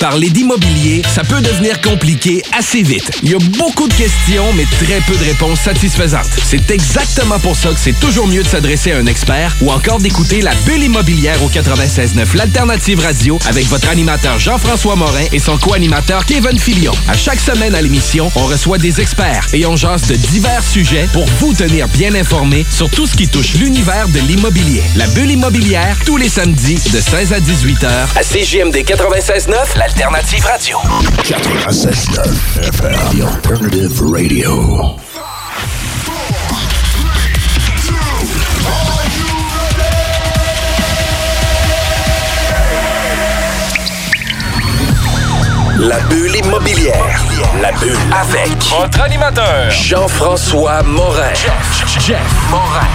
Parler 0.00 0.30
d'immobilier, 0.30 1.02
ça 1.12 1.22
peut 1.24 1.40
devenir 1.40 1.80
compliqué 1.80 2.40
assez 2.56 2.82
vite. 2.82 3.10
Il 3.24 3.30
y 3.30 3.34
a 3.34 3.38
beaucoup 3.58 3.88
de 3.88 3.94
questions, 3.94 4.52
mais 4.54 4.64
très 4.64 5.00
peu 5.00 5.16
de 5.16 5.24
réponses 5.24 5.60
satisfaisantes. 5.60 6.28
C'est 6.44 6.70
exactement 6.70 7.40
pour 7.40 7.56
ça 7.56 7.70
que 7.70 7.80
c'est 7.80 7.98
toujours 7.98 8.28
mieux 8.28 8.44
de 8.44 8.48
s'adresser 8.48 8.92
à 8.92 8.98
un 8.98 9.06
expert 9.06 9.56
ou 9.60 9.72
encore 9.72 9.98
d'écouter 9.98 10.40
la 10.40 10.54
bulle 10.66 10.84
immobilière 10.84 11.42
au 11.42 11.48
96.9, 11.48 12.36
l'alternative 12.36 13.00
radio, 13.00 13.40
avec 13.48 13.66
votre 13.66 13.88
animateur 13.88 14.38
Jean-François 14.38 14.94
Morin 14.94 15.24
et 15.32 15.40
son 15.40 15.58
co-animateur 15.58 16.24
Kevin 16.26 16.58
Filion. 16.58 16.92
À 17.08 17.16
chaque 17.16 17.40
semaine 17.40 17.74
à 17.74 17.82
l'émission, 17.82 18.30
on 18.36 18.44
reçoit 18.44 18.78
des 18.78 19.00
experts 19.00 19.48
et 19.52 19.66
on 19.66 19.74
jase 19.74 20.06
de 20.06 20.14
divers 20.14 20.62
sujets 20.62 21.08
pour 21.12 21.26
vous 21.40 21.54
tenir 21.54 21.88
bien 21.88 22.14
informé 22.14 22.64
sur 22.70 22.88
tout 22.88 23.06
ce 23.06 23.16
qui 23.16 23.26
touche 23.26 23.54
l'univers 23.54 24.08
de 24.08 24.20
l'immobilier. 24.20 24.82
La 24.94 25.08
bulle 25.08 25.32
immobilière, 25.32 25.96
tous 26.06 26.18
les 26.18 26.28
samedis 26.28 26.80
de 26.92 27.00
16 27.00 27.32
à 27.32 27.40
18 27.40 27.84
heures 27.84 28.08
à 28.14 28.22
CGMD 28.22 28.76
96.9, 28.76 29.87
l'alternative 29.88 30.44
radio. 30.44 30.78
96.9 31.24 32.60
FM, 32.60 33.16
The 33.16 33.22
Alternative 33.24 34.02
Radio. 34.02 34.96
La 45.78 46.00
bulle 46.00 46.36
immobilière. 46.36 47.22
La 47.62 47.72
bulle 47.72 47.96
avec 48.12 48.62
Votre 48.68 49.00
animateur, 49.00 49.70
Jean-François 49.70 50.82
Morin. 50.82 51.32
Jeff, 51.34 51.98
Jeff 52.06 52.18
Morin, 52.50 52.86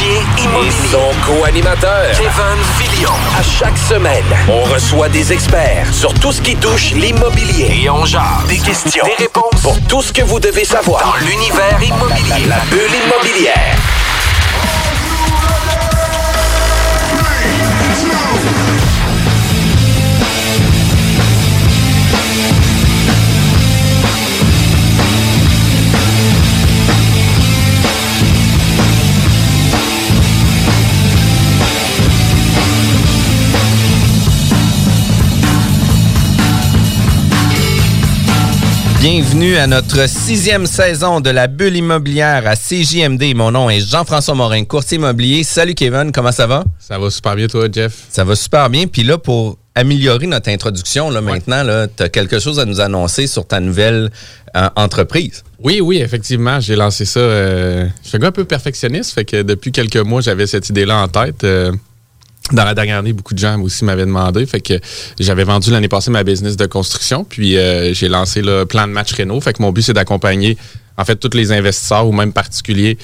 courtier 0.00 0.20
immobilier. 0.38 0.68
Et 0.68 0.88
son 0.90 1.10
co-animateur, 1.26 2.10
Kevin 2.12 2.64
Filion. 2.78 3.10
À 3.38 3.42
chaque 3.42 3.76
semaine, 3.76 4.24
on 4.48 4.62
reçoit 4.64 5.08
des 5.08 5.32
experts 5.32 5.92
sur 5.92 6.12
tout 6.14 6.32
ce 6.32 6.40
qui 6.40 6.56
touche 6.56 6.92
l'immobilier. 6.92 7.82
Et 7.82 7.90
on 7.90 8.04
jase 8.04 8.46
des 8.48 8.58
questions, 8.58 9.04
des 9.04 9.24
réponses 9.24 9.60
pour 9.62 9.78
tout 9.88 10.02
ce 10.02 10.12
que 10.12 10.22
vous 10.22 10.40
devez 10.40 10.64
savoir 10.64 11.04
dans 11.04 11.26
l'univers 11.26 11.80
immobilier. 11.82 12.46
La 12.48 12.60
bulle 12.70 12.94
immobilière. 13.04 13.99
Bienvenue 39.00 39.56
à 39.56 39.66
notre 39.66 40.06
sixième 40.06 40.66
saison 40.66 41.22
de 41.22 41.30
la 41.30 41.46
bulle 41.46 41.74
immobilière 41.74 42.46
à 42.46 42.54
CJMD. 42.54 43.34
Mon 43.34 43.50
nom 43.50 43.70
est 43.70 43.80
Jean-François 43.80 44.34
Morin, 44.34 44.64
courtier 44.64 44.98
immobilier. 44.98 45.42
Salut 45.42 45.72
Kevin, 45.72 46.12
comment 46.12 46.32
ça 46.32 46.46
va? 46.46 46.64
Ça 46.78 46.98
va 46.98 47.08
super 47.08 47.34
bien 47.34 47.46
toi, 47.46 47.66
Jeff. 47.72 47.94
Ça 48.10 48.24
va 48.24 48.36
super 48.36 48.68
bien. 48.68 48.86
Puis 48.86 49.02
là, 49.02 49.16
pour 49.16 49.56
améliorer 49.74 50.26
notre 50.26 50.50
introduction, 50.50 51.08
là, 51.08 51.22
maintenant, 51.22 51.64
tu 51.96 52.02
as 52.02 52.10
quelque 52.10 52.40
chose 52.40 52.60
à 52.60 52.66
nous 52.66 52.80
annoncer 52.80 53.26
sur 53.26 53.46
ta 53.46 53.58
nouvelle 53.58 54.10
euh, 54.54 54.68
entreprise. 54.76 55.44
Oui, 55.60 55.80
oui, 55.80 55.96
effectivement. 56.02 56.60
J'ai 56.60 56.76
lancé 56.76 57.06
ça. 57.06 57.20
Euh, 57.20 57.86
je 58.02 58.08
suis 58.10 58.18
un 58.22 58.32
peu 58.32 58.44
perfectionniste, 58.44 59.12
fait 59.14 59.24
que 59.24 59.40
depuis 59.40 59.72
quelques 59.72 59.96
mois, 59.96 60.20
j'avais 60.20 60.46
cette 60.46 60.68
idée-là 60.68 60.98
en 60.98 61.08
tête. 61.08 61.42
Euh, 61.44 61.72
dans 62.52 62.64
la 62.64 62.74
dernière 62.74 62.98
année, 62.98 63.12
beaucoup 63.12 63.34
de 63.34 63.38
gens 63.38 63.60
aussi 63.60 63.84
m'avaient 63.84 64.06
demandé. 64.06 64.44
Fait 64.46 64.60
que 64.60 64.74
j'avais 65.18 65.44
vendu 65.44 65.70
l'année 65.70 65.88
passée 65.88 66.10
ma 66.10 66.24
business 66.24 66.56
de 66.56 66.66
construction, 66.66 67.24
puis 67.24 67.56
euh, 67.56 67.92
j'ai 67.94 68.08
lancé 68.08 68.42
le 68.42 68.64
plan 68.64 68.86
de 68.86 68.92
match 68.92 69.12
Renault. 69.12 69.40
Fait 69.40 69.52
que 69.52 69.62
mon 69.62 69.72
but, 69.72 69.82
c'est 69.82 69.92
d'accompagner 69.92 70.56
en 70.96 71.04
fait 71.04 71.16
tous 71.16 71.36
les 71.36 71.52
investisseurs 71.52 72.06
ou 72.06 72.12
même 72.12 72.32
particuliers, 72.32 72.98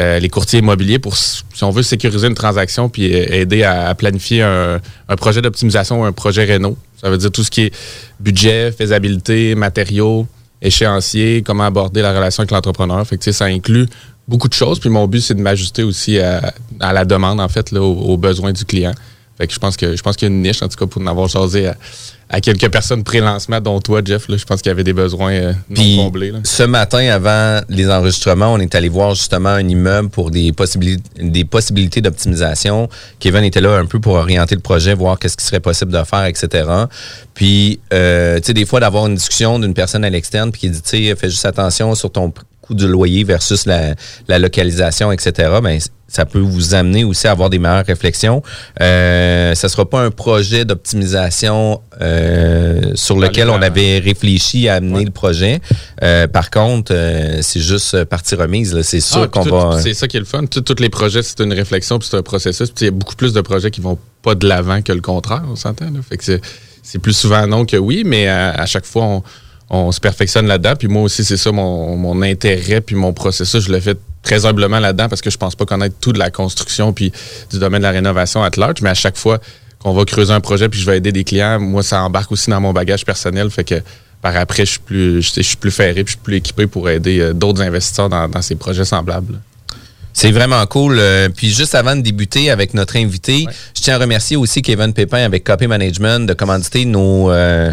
euh, 0.00 0.18
les 0.18 0.28
courtiers 0.28 0.58
immobiliers 0.58 0.98
pour, 0.98 1.16
si 1.16 1.42
on 1.62 1.70
veut, 1.70 1.82
sécuriser 1.82 2.26
une 2.26 2.34
transaction 2.34 2.88
puis 2.88 3.14
euh, 3.14 3.26
aider 3.30 3.62
à, 3.62 3.94
planifier 3.94 4.42
un, 4.42 4.80
projet 5.16 5.40
d'optimisation 5.40 6.02
ou 6.02 6.04
un 6.04 6.12
projet 6.12 6.44
Renault. 6.52 6.76
Ça 7.00 7.10
veut 7.10 7.18
dire 7.18 7.30
tout 7.30 7.44
ce 7.44 7.50
qui 7.50 7.62
est 7.62 7.74
budget, 8.20 8.72
faisabilité, 8.72 9.54
matériaux, 9.54 10.26
échéancier, 10.60 11.42
comment 11.42 11.64
aborder 11.64 12.02
la 12.02 12.12
relation 12.12 12.42
avec 12.42 12.50
l'entrepreneur. 12.50 13.06
Fait 13.06 13.16
que 13.16 13.32
ça 13.32 13.44
inclut 13.46 13.86
beaucoup 14.28 14.48
de 14.48 14.54
choses. 14.54 14.78
Puis 14.78 14.90
mon 14.90 15.08
but, 15.08 15.22
c'est 15.22 15.34
de 15.34 15.40
m'ajuster 15.40 15.82
aussi 15.82 16.18
à, 16.20 16.52
la 16.80 17.04
demande, 17.04 17.40
en 17.40 17.48
fait, 17.48 17.72
là, 17.72 17.80
aux, 17.80 18.16
besoins 18.16 18.52
du 18.52 18.64
client. 18.64 18.92
Fait 19.38 19.46
que 19.46 19.54
je 19.54 19.58
pense 19.60 19.76
que 19.76 19.94
je 19.94 20.02
pense 20.02 20.16
qu'il 20.16 20.28
y 20.28 20.30
a 20.32 20.34
une 20.34 20.42
niche, 20.42 20.62
en 20.62 20.68
tout 20.68 20.76
cas, 20.76 20.86
pour 20.86 21.00
en 21.00 21.06
avoir 21.06 21.28
jasé 21.28 21.70
à, 22.28 22.40
quelques 22.40 22.68
personnes 22.70 23.04
pré-lancement, 23.04 23.60
dont 23.60 23.80
toi, 23.80 24.02
Jeff. 24.04 24.28
Là, 24.28 24.36
je 24.36 24.44
pense 24.44 24.60
qu'il 24.60 24.68
y 24.68 24.72
avait 24.72 24.82
des 24.82 24.92
besoins 24.92 25.32
euh, 25.32 25.52
non 25.70 26.04
comblés. 26.04 26.32
Ce 26.42 26.64
matin, 26.64 27.08
avant 27.08 27.60
les 27.68 27.88
enregistrements, 27.88 28.52
on 28.52 28.58
est 28.58 28.74
allé 28.74 28.88
voir 28.88 29.14
justement 29.14 29.50
un 29.50 29.66
immeuble 29.66 30.08
pour 30.08 30.32
des 30.32 30.52
possibilités 30.52 31.02
des 31.22 31.44
possibilités 31.44 32.00
d'optimisation. 32.00 32.88
Kevin 33.20 33.44
était 33.44 33.60
là 33.60 33.78
un 33.78 33.86
peu 33.86 34.00
pour 34.00 34.14
orienter 34.14 34.56
le 34.56 34.60
projet, 34.60 34.92
voir 34.92 35.20
qu'est-ce 35.20 35.36
qui 35.36 35.44
serait 35.44 35.60
possible 35.60 35.92
de 35.92 36.02
faire, 36.02 36.24
etc. 36.24 36.68
Puis, 37.32 37.78
euh, 37.94 38.40
tu 38.40 38.46
sais, 38.46 38.54
des 38.54 38.66
fois, 38.66 38.80
d'avoir 38.80 39.06
une 39.06 39.14
discussion 39.14 39.60
d'une 39.60 39.72
personne 39.72 40.04
à 40.04 40.10
l'externe 40.10 40.50
puis 40.50 40.62
qui 40.62 40.70
dit, 40.70 40.82
tu 40.82 41.06
sais, 41.06 41.14
fais 41.14 41.30
juste 41.30 41.46
attention 41.46 41.94
sur 41.94 42.10
ton 42.10 42.32
du 42.74 42.86
loyer 42.86 43.24
versus 43.24 43.66
la, 43.66 43.94
localisation, 44.38 45.12
etc., 45.12 45.50
ben, 45.62 45.78
ça 46.08 46.24
peut 46.24 46.38
vous 46.38 46.74
amener 46.74 47.04
aussi 47.04 47.28
à 47.28 47.32
avoir 47.32 47.50
des 47.50 47.58
meilleures 47.58 47.84
réflexions. 47.84 48.42
Euh, 48.80 49.54
ça 49.54 49.66
ne 49.66 49.70
sera 49.70 49.88
pas 49.88 50.00
un 50.00 50.10
projet 50.10 50.64
d'optimisation 50.64 51.82
euh, 52.00 52.92
sur 52.94 53.18
lequel 53.18 53.50
on 53.50 53.60
avait 53.60 53.98
réfléchi 53.98 54.68
à 54.68 54.76
amener 54.76 55.04
le 55.04 55.10
projet. 55.10 55.60
Euh, 56.02 56.26
par 56.26 56.48
contre, 56.50 56.94
c'est 57.42 57.60
juste 57.60 58.04
partie 58.04 58.34
remise. 58.36 58.80
C'est 58.82 59.00
sûr 59.00 59.24
ah, 59.24 59.28
qu'on 59.28 59.42
va... 59.42 59.80
C'est 59.82 59.92
ça 59.92 60.08
qui 60.08 60.16
est 60.16 60.20
le 60.20 60.26
fun. 60.26 60.46
Tous 60.46 60.80
les 60.80 60.88
projets, 60.88 61.22
c'est 61.22 61.40
une 61.40 61.52
réflexion, 61.52 61.98
puis 61.98 62.08
c'est 62.10 62.16
un 62.16 62.22
processus. 62.22 62.72
Il 62.80 62.84
y 62.84 62.88
a 62.88 62.90
beaucoup 62.90 63.14
plus 63.14 63.34
de 63.34 63.42
projets 63.42 63.70
qui 63.70 63.82
vont 63.82 63.98
pas 64.22 64.34
de 64.34 64.48
l'avant 64.48 64.80
que 64.80 64.92
le 64.92 65.02
contraire, 65.02 65.44
on 65.46 65.56
s'entend. 65.56 65.86
Fait 66.08 66.16
que 66.16 66.40
c'est 66.82 66.98
plus 66.98 67.12
souvent 67.12 67.46
non 67.46 67.66
que 67.66 67.76
oui, 67.76 68.02
mais 68.06 68.28
à 68.28 68.64
chaque 68.64 68.86
fois, 68.86 69.04
on 69.04 69.22
on 69.70 69.92
se 69.92 70.00
perfectionne 70.00 70.46
là-dedans. 70.46 70.74
Puis 70.76 70.88
moi 70.88 71.02
aussi, 71.02 71.24
c'est 71.24 71.36
ça 71.36 71.52
mon, 71.52 72.22
intérêt, 72.22 72.80
puis 72.80 72.96
mon 72.96 73.12
processus. 73.12 73.64
Je 73.64 73.72
le 73.72 73.80
fais 73.80 73.96
très 74.22 74.46
humblement 74.46 74.80
là-dedans 74.80 75.08
parce 75.08 75.20
que 75.20 75.30
je 75.30 75.36
pense 75.36 75.54
pas 75.54 75.64
connaître 75.64 75.96
tout 76.00 76.12
de 76.12 76.18
la 76.18 76.30
construction 76.30 76.92
puis 76.92 77.12
du 77.50 77.58
domaine 77.58 77.80
de 77.80 77.86
la 77.86 77.92
rénovation 77.92 78.42
à 78.42 78.50
large. 78.56 78.80
Mais 78.82 78.90
à 78.90 78.94
chaque 78.94 79.16
fois 79.16 79.38
qu'on 79.78 79.92
va 79.92 80.04
creuser 80.04 80.32
un 80.32 80.40
projet 80.40 80.68
puis 80.68 80.80
je 80.80 80.86
vais 80.86 80.96
aider 80.98 81.12
des 81.12 81.24
clients, 81.24 81.60
moi, 81.60 81.82
ça 81.82 82.02
embarque 82.02 82.32
aussi 82.32 82.50
dans 82.50 82.60
mon 82.60 82.72
bagage 82.72 83.04
personnel. 83.04 83.50
Fait 83.50 83.64
que 83.64 83.82
par 84.22 84.36
après, 84.36 84.66
je 84.66 84.72
suis 84.72 84.80
plus, 84.80 85.22
je, 85.22 85.42
suis 85.42 85.56
plus 85.56 85.70
ferré 85.70 86.04
puis 86.04 86.06
je 86.06 86.10
suis 86.12 86.22
plus 86.22 86.36
équipé 86.36 86.66
pour 86.66 86.88
aider 86.88 87.20
euh, 87.20 87.32
d'autres 87.32 87.62
investisseurs 87.62 88.08
dans, 88.08 88.42
ces 88.42 88.56
projets 88.56 88.84
semblables. 88.84 89.40
C'est 90.12 90.32
vraiment 90.32 90.64
cool. 90.66 90.96
Euh, 90.98 91.28
puis 91.28 91.48
juste 91.48 91.76
avant 91.76 91.94
de 91.94 92.00
débuter 92.00 92.50
avec 92.50 92.74
notre 92.74 92.96
invité, 92.96 93.46
je 93.76 93.82
tiens 93.82 93.94
à 93.94 93.98
remercier 93.98 94.36
aussi 94.36 94.62
Kevin 94.62 94.92
Pépin 94.92 95.18
avec 95.18 95.44
Copy 95.44 95.68
Management 95.68 96.26
de 96.26 96.32
commanditer 96.32 96.84
nos, 96.84 97.30
euh, 97.30 97.72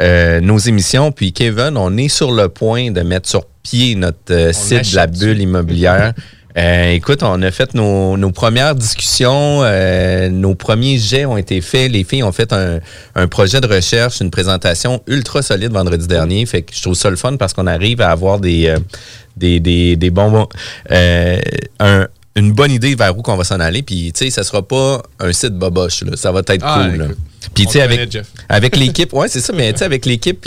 euh, 0.00 0.40
nos 0.40 0.58
émissions. 0.58 1.12
Puis 1.12 1.32
Kevin, 1.32 1.76
on 1.76 1.96
est 1.96 2.08
sur 2.08 2.32
le 2.32 2.48
point 2.48 2.90
de 2.90 3.00
mettre 3.02 3.28
sur 3.28 3.46
pied 3.62 3.94
notre 3.94 4.50
site 4.52 4.90
de 4.90 4.96
la 4.96 5.06
bulle 5.06 5.40
immobilière. 5.40 6.12
écoute, 6.56 7.22
on 7.22 7.42
a 7.42 7.50
fait 7.50 7.74
nos, 7.74 8.30
premières 8.30 8.74
discussions, 8.74 9.62
nos 10.30 10.54
premiers 10.54 10.98
jets 10.98 11.24
ont 11.24 11.36
été 11.36 11.60
faits. 11.60 11.90
Les 11.90 12.04
filles 12.04 12.22
ont 12.22 12.32
fait 12.32 12.52
un, 12.52 12.80
un, 13.14 13.26
projet 13.26 13.60
de 13.60 13.66
recherche, 13.66 14.20
une 14.20 14.30
présentation 14.30 15.02
ultra 15.06 15.42
solide 15.42 15.72
vendredi 15.72 16.06
dernier. 16.06 16.44
Fait 16.46 16.62
que 16.62 16.74
je 16.74 16.82
trouve 16.82 16.94
ça 16.94 17.10
le 17.10 17.16
fun 17.16 17.36
parce 17.36 17.54
qu'on 17.54 17.66
arrive 17.66 18.00
à 18.00 18.10
avoir 18.10 18.38
des, 18.38 18.74
des, 19.36 19.60
des, 19.60 19.96
des 19.96 20.10
bons. 20.10 20.48
Euh, 20.90 21.38
une 22.36 22.52
bonne 22.52 22.72
idée 22.72 22.94
vers 22.94 23.16
où 23.16 23.22
qu'on 23.22 23.36
va 23.36 23.44
s'en 23.44 23.60
aller. 23.60 23.82
Puis, 23.82 24.12
tu 24.12 24.24
sais, 24.24 24.30
ça 24.30 24.42
sera 24.42 24.62
pas 24.62 25.02
un 25.20 25.32
site 25.32 25.54
boboche. 25.54 26.02
Là. 26.02 26.16
Ça 26.16 26.32
va 26.32 26.40
être 26.40 26.62
ah, 26.62 26.88
cool. 26.90 27.16
Puis, 27.54 27.66
tu 27.66 27.72
sais, 27.72 27.82
avec, 27.82 28.16
avec 28.48 28.76
l'équipe, 28.76 29.12
ouais, 29.12 29.28
c'est 29.28 29.40
ça, 29.40 29.52
mais 29.52 29.72
tu 29.72 29.80
sais, 29.80 29.84
avec 29.84 30.06
l'équipe 30.06 30.44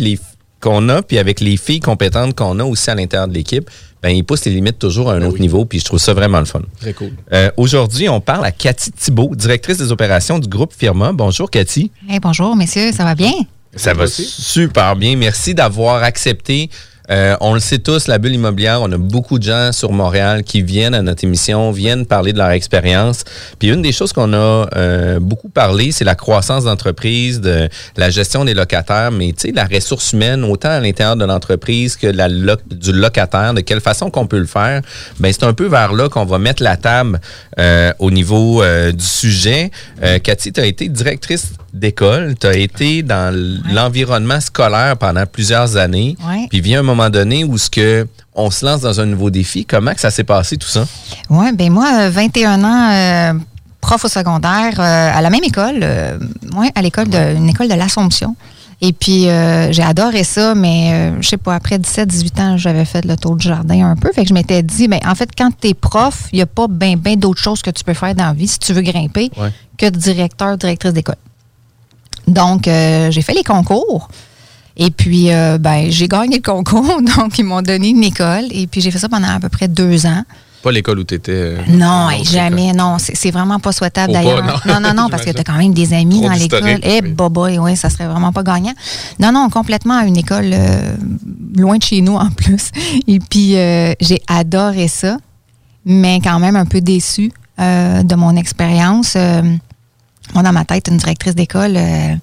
qu'on 0.59 0.89
a, 0.89 1.01
puis 1.01 1.17
avec 1.17 1.39
les 1.39 1.55
filles 1.57 1.79
compétentes 1.79 2.35
qu'on 2.35 2.59
a 2.59 2.63
aussi 2.63 2.89
à 2.89 2.95
l'intérieur 2.95 3.27
de 3.27 3.33
l'équipe, 3.33 3.69
ben, 4.01 4.09
ils 4.09 4.23
poussent 4.23 4.45
les 4.45 4.51
limites 4.51 4.79
toujours 4.79 5.09
à 5.09 5.15
un 5.15 5.19
ben 5.19 5.27
autre 5.27 5.39
niveau, 5.39 5.65
puis 5.65 5.79
je 5.79 5.85
trouve 5.85 5.99
ça 5.99 6.13
vraiment 6.13 6.39
le 6.39 6.45
fun. 6.45 6.61
Très 6.79 6.93
cool. 6.93 7.11
Euh, 7.33 7.49
aujourd'hui, 7.57 8.09
on 8.09 8.21
parle 8.21 8.45
à 8.45 8.51
Cathy 8.51 8.91
Thibault, 8.91 9.35
directrice 9.35 9.77
des 9.77 9.91
opérations 9.91 10.39
du 10.39 10.47
groupe 10.47 10.73
Firma. 10.77 11.11
Bonjour, 11.13 11.49
Cathy. 11.49 11.91
bonjour, 12.21 12.55
messieurs, 12.55 12.91
ça 12.91 13.03
va 13.03 13.15
bien? 13.15 13.33
Ça, 13.75 13.93
va 13.93 14.07
super 14.07 14.95
bien. 14.95 15.15
Merci 15.15 15.53
d'avoir 15.53 16.03
accepté 16.03 16.69
euh, 17.09 17.35
on 17.39 17.53
le 17.53 17.59
sait 17.59 17.79
tous, 17.79 18.07
la 18.07 18.17
bulle 18.17 18.33
immobilière, 18.33 18.81
on 18.81 18.91
a 18.91 18.97
beaucoup 18.97 19.39
de 19.39 19.43
gens 19.43 19.71
sur 19.71 19.91
Montréal 19.91 20.43
qui 20.43 20.61
viennent 20.61 20.93
à 20.93 21.01
notre 21.01 21.23
émission, 21.23 21.71
viennent 21.71 22.05
parler 22.05 22.33
de 22.33 22.37
leur 22.37 22.49
expérience. 22.49 23.23
Puis 23.59 23.69
une 23.69 23.81
des 23.81 23.91
choses 23.91 24.13
qu'on 24.13 24.33
a 24.33 24.67
euh, 24.75 25.19
beaucoup 25.19 25.49
parlé, 25.49 25.91
c'est 25.91 26.03
la 26.03 26.15
croissance 26.15 26.65
d'entreprise, 26.65 27.39
de 27.39 27.69
la 27.95 28.09
gestion 28.09 28.45
des 28.45 28.53
locataires, 28.53 29.11
mais 29.11 29.27
tu 29.27 29.47
sais, 29.47 29.51
la 29.53 29.65
ressource 29.65 30.13
humaine, 30.13 30.43
autant 30.43 30.69
à 30.69 30.79
l'intérieur 30.79 31.15
de 31.15 31.25
l'entreprise 31.25 31.95
que 31.95 32.07
du 32.73 32.91
locataire, 32.91 33.53
de 33.53 33.61
quelle 33.61 33.81
façon 33.81 34.09
qu'on 34.09 34.27
peut 34.27 34.39
le 34.39 34.45
faire. 34.45 34.81
Ben 35.19 35.31
c'est 35.31 35.45
un 35.45 35.53
peu 35.53 35.67
vers 35.67 35.93
là 35.93 36.09
qu'on 36.09 36.25
va 36.25 36.39
mettre 36.39 36.63
la 36.63 36.77
table 36.77 37.19
euh, 37.59 37.93
au 37.99 38.11
niveau 38.11 38.63
du 38.91 39.05
sujet. 39.05 39.71
Cathy, 40.23 40.51
tu 40.51 40.61
as 40.61 40.65
été 40.65 40.89
directrice 40.89 41.53
d'école, 41.73 42.35
tu 42.39 42.47
as 42.47 42.55
été 42.55 43.03
dans 43.03 43.33
l'environnement 43.71 44.39
scolaire 44.39 44.97
pendant 44.97 45.25
plusieurs 45.25 45.77
années. 45.77 46.15
Ouais. 46.27 46.47
Puis 46.49 46.61
vient 46.61 46.79
un 46.79 46.83
moment 46.83 47.09
donné 47.09 47.43
où 47.43 47.57
ce 47.57 47.69
que 47.69 48.07
on 48.35 48.51
se 48.51 48.65
lance 48.65 48.81
dans 48.81 48.99
un 48.99 49.05
nouveau 49.05 49.29
défi. 49.29 49.65
Comment 49.65 49.93
que 49.93 49.99
ça 49.99 50.11
s'est 50.11 50.23
passé 50.23 50.57
tout 50.57 50.67
ça? 50.67 50.85
Oui, 51.29 51.47
ben 51.53 51.71
moi, 51.71 51.87
euh, 52.01 52.09
21 52.09 52.63
ans, 52.63 52.91
euh, 52.91 53.33
prof 53.81 54.05
au 54.05 54.07
secondaire, 54.07 54.79
euh, 54.79 55.11
à 55.17 55.21
la 55.21 55.29
même 55.29 55.43
école, 55.43 55.79
euh, 55.81 56.17
ouais, 56.55 56.71
à 56.75 56.81
l'école 56.81 57.09
de, 57.09 57.35
une 57.35 57.49
école 57.49 57.67
de 57.67 57.73
l'Assomption. 57.73 58.35
Et 58.79 58.93
puis, 58.93 59.27
euh, 59.27 59.71
j'ai 59.71 59.81
adoré 59.81 60.23
ça, 60.23 60.53
mais 60.53 60.91
euh, 60.93 61.17
je 61.19 61.27
sais 61.29 61.37
pas, 61.37 61.55
après 61.55 61.79
17-18 61.79 62.39
ans, 62.41 62.57
j'avais 62.57 62.85
fait 62.85 63.03
le 63.05 63.15
tour 63.17 63.35
du 63.35 63.47
jardin 63.47 63.89
un 63.89 63.95
peu. 63.95 64.11
Fait 64.13 64.21
que 64.21 64.29
je 64.29 64.35
m'étais 64.35 64.61
dit, 64.61 64.87
ben, 64.87 64.99
en 65.03 65.15
fait, 65.15 65.29
quand 65.35 65.49
tu 65.59 65.69
es 65.69 65.73
prof, 65.73 66.25
il 66.31 66.35
n'y 66.35 66.41
a 66.43 66.45
pas 66.45 66.67
bien 66.69 66.95
ben, 66.95 67.15
d'autres 67.15 67.41
choses 67.41 67.63
que 67.63 67.71
tu 67.71 67.83
peux 67.83 67.95
faire 67.95 68.13
dans 68.13 68.25
la 68.27 68.33
vie 68.33 68.47
si 68.47 68.59
tu 68.59 68.73
veux 68.73 68.83
grimper 68.83 69.31
Ouais. 69.35 69.49
que 69.79 69.87
de 69.87 69.97
directeur, 69.97 70.57
directrice 70.59 70.93
d'école. 70.93 71.15
Donc, 72.27 72.67
euh, 72.67 73.09
j'ai 73.11 73.21
fait 73.21 73.33
les 73.33 73.43
concours. 73.43 74.09
Et 74.75 74.91
puis, 74.91 75.31
euh, 75.31 75.57
ben, 75.57 75.89
j'ai 75.89 76.07
gagné 76.07 76.37
le 76.37 76.41
concours. 76.41 77.01
Donc, 77.17 77.37
ils 77.39 77.43
m'ont 77.43 77.61
donné 77.61 77.89
une 77.89 78.03
école. 78.03 78.45
Et 78.51 78.67
puis, 78.67 78.81
j'ai 78.81 78.91
fait 78.91 78.99
ça 78.99 79.09
pendant 79.09 79.29
à 79.29 79.39
peu 79.39 79.49
près 79.49 79.67
deux 79.67 80.05
ans. 80.05 80.23
Pas 80.61 80.71
l'école 80.71 80.99
où 80.99 81.03
tu 81.03 81.15
étais. 81.15 81.55
Non, 81.67 82.09
hey, 82.09 82.25
jamais, 82.25 82.73
non. 82.73 82.97
C'est 82.99 83.31
vraiment 83.31 83.59
pas 83.59 83.71
souhaitable 83.71 84.13
d'ailleurs. 84.13 84.43
non. 84.43 84.73
Non, 84.73 84.79
non, 84.79 84.93
non, 84.93 85.09
parce 85.09 85.23
que 85.23 85.31
tu 85.31 85.39
as 85.39 85.43
quand 85.43 85.57
même 85.57 85.73
des 85.73 85.93
amis 85.93 86.19
Trop 86.19 86.29
dans 86.29 86.35
l'école. 86.35 86.79
Eh, 86.81 86.99
oui. 87.03 87.11
boboy, 87.11 87.59
oui, 87.59 87.75
ça 87.75 87.89
serait 87.89 88.07
vraiment 88.07 88.31
pas 88.31 88.43
gagnant. 88.43 88.73
Non, 89.19 89.31
non, 89.31 89.49
complètement 89.49 89.99
à 89.99 90.05
une 90.05 90.17
école 90.17 90.49
euh, 90.53 90.95
loin 91.55 91.77
de 91.77 91.83
chez 91.83 92.01
nous 92.01 92.15
en 92.15 92.29
plus. 92.31 92.71
Et 93.07 93.19
puis, 93.19 93.55
euh, 93.55 93.93
j'ai 93.99 94.21
adoré 94.27 94.87
ça, 94.87 95.17
mais 95.85 96.19
quand 96.23 96.39
même 96.39 96.55
un 96.55 96.65
peu 96.65 96.81
déçue 96.81 97.31
euh, 97.59 98.01
de 98.01 98.15
mon 98.15 98.35
expérience. 98.35 99.15
Moi, 100.33 100.43
dans 100.43 100.53
ma 100.53 100.65
tête, 100.65 100.87
une 100.89 100.97
directrice 100.97 101.35
d'école, 101.35 101.75
euh, 101.77 102.15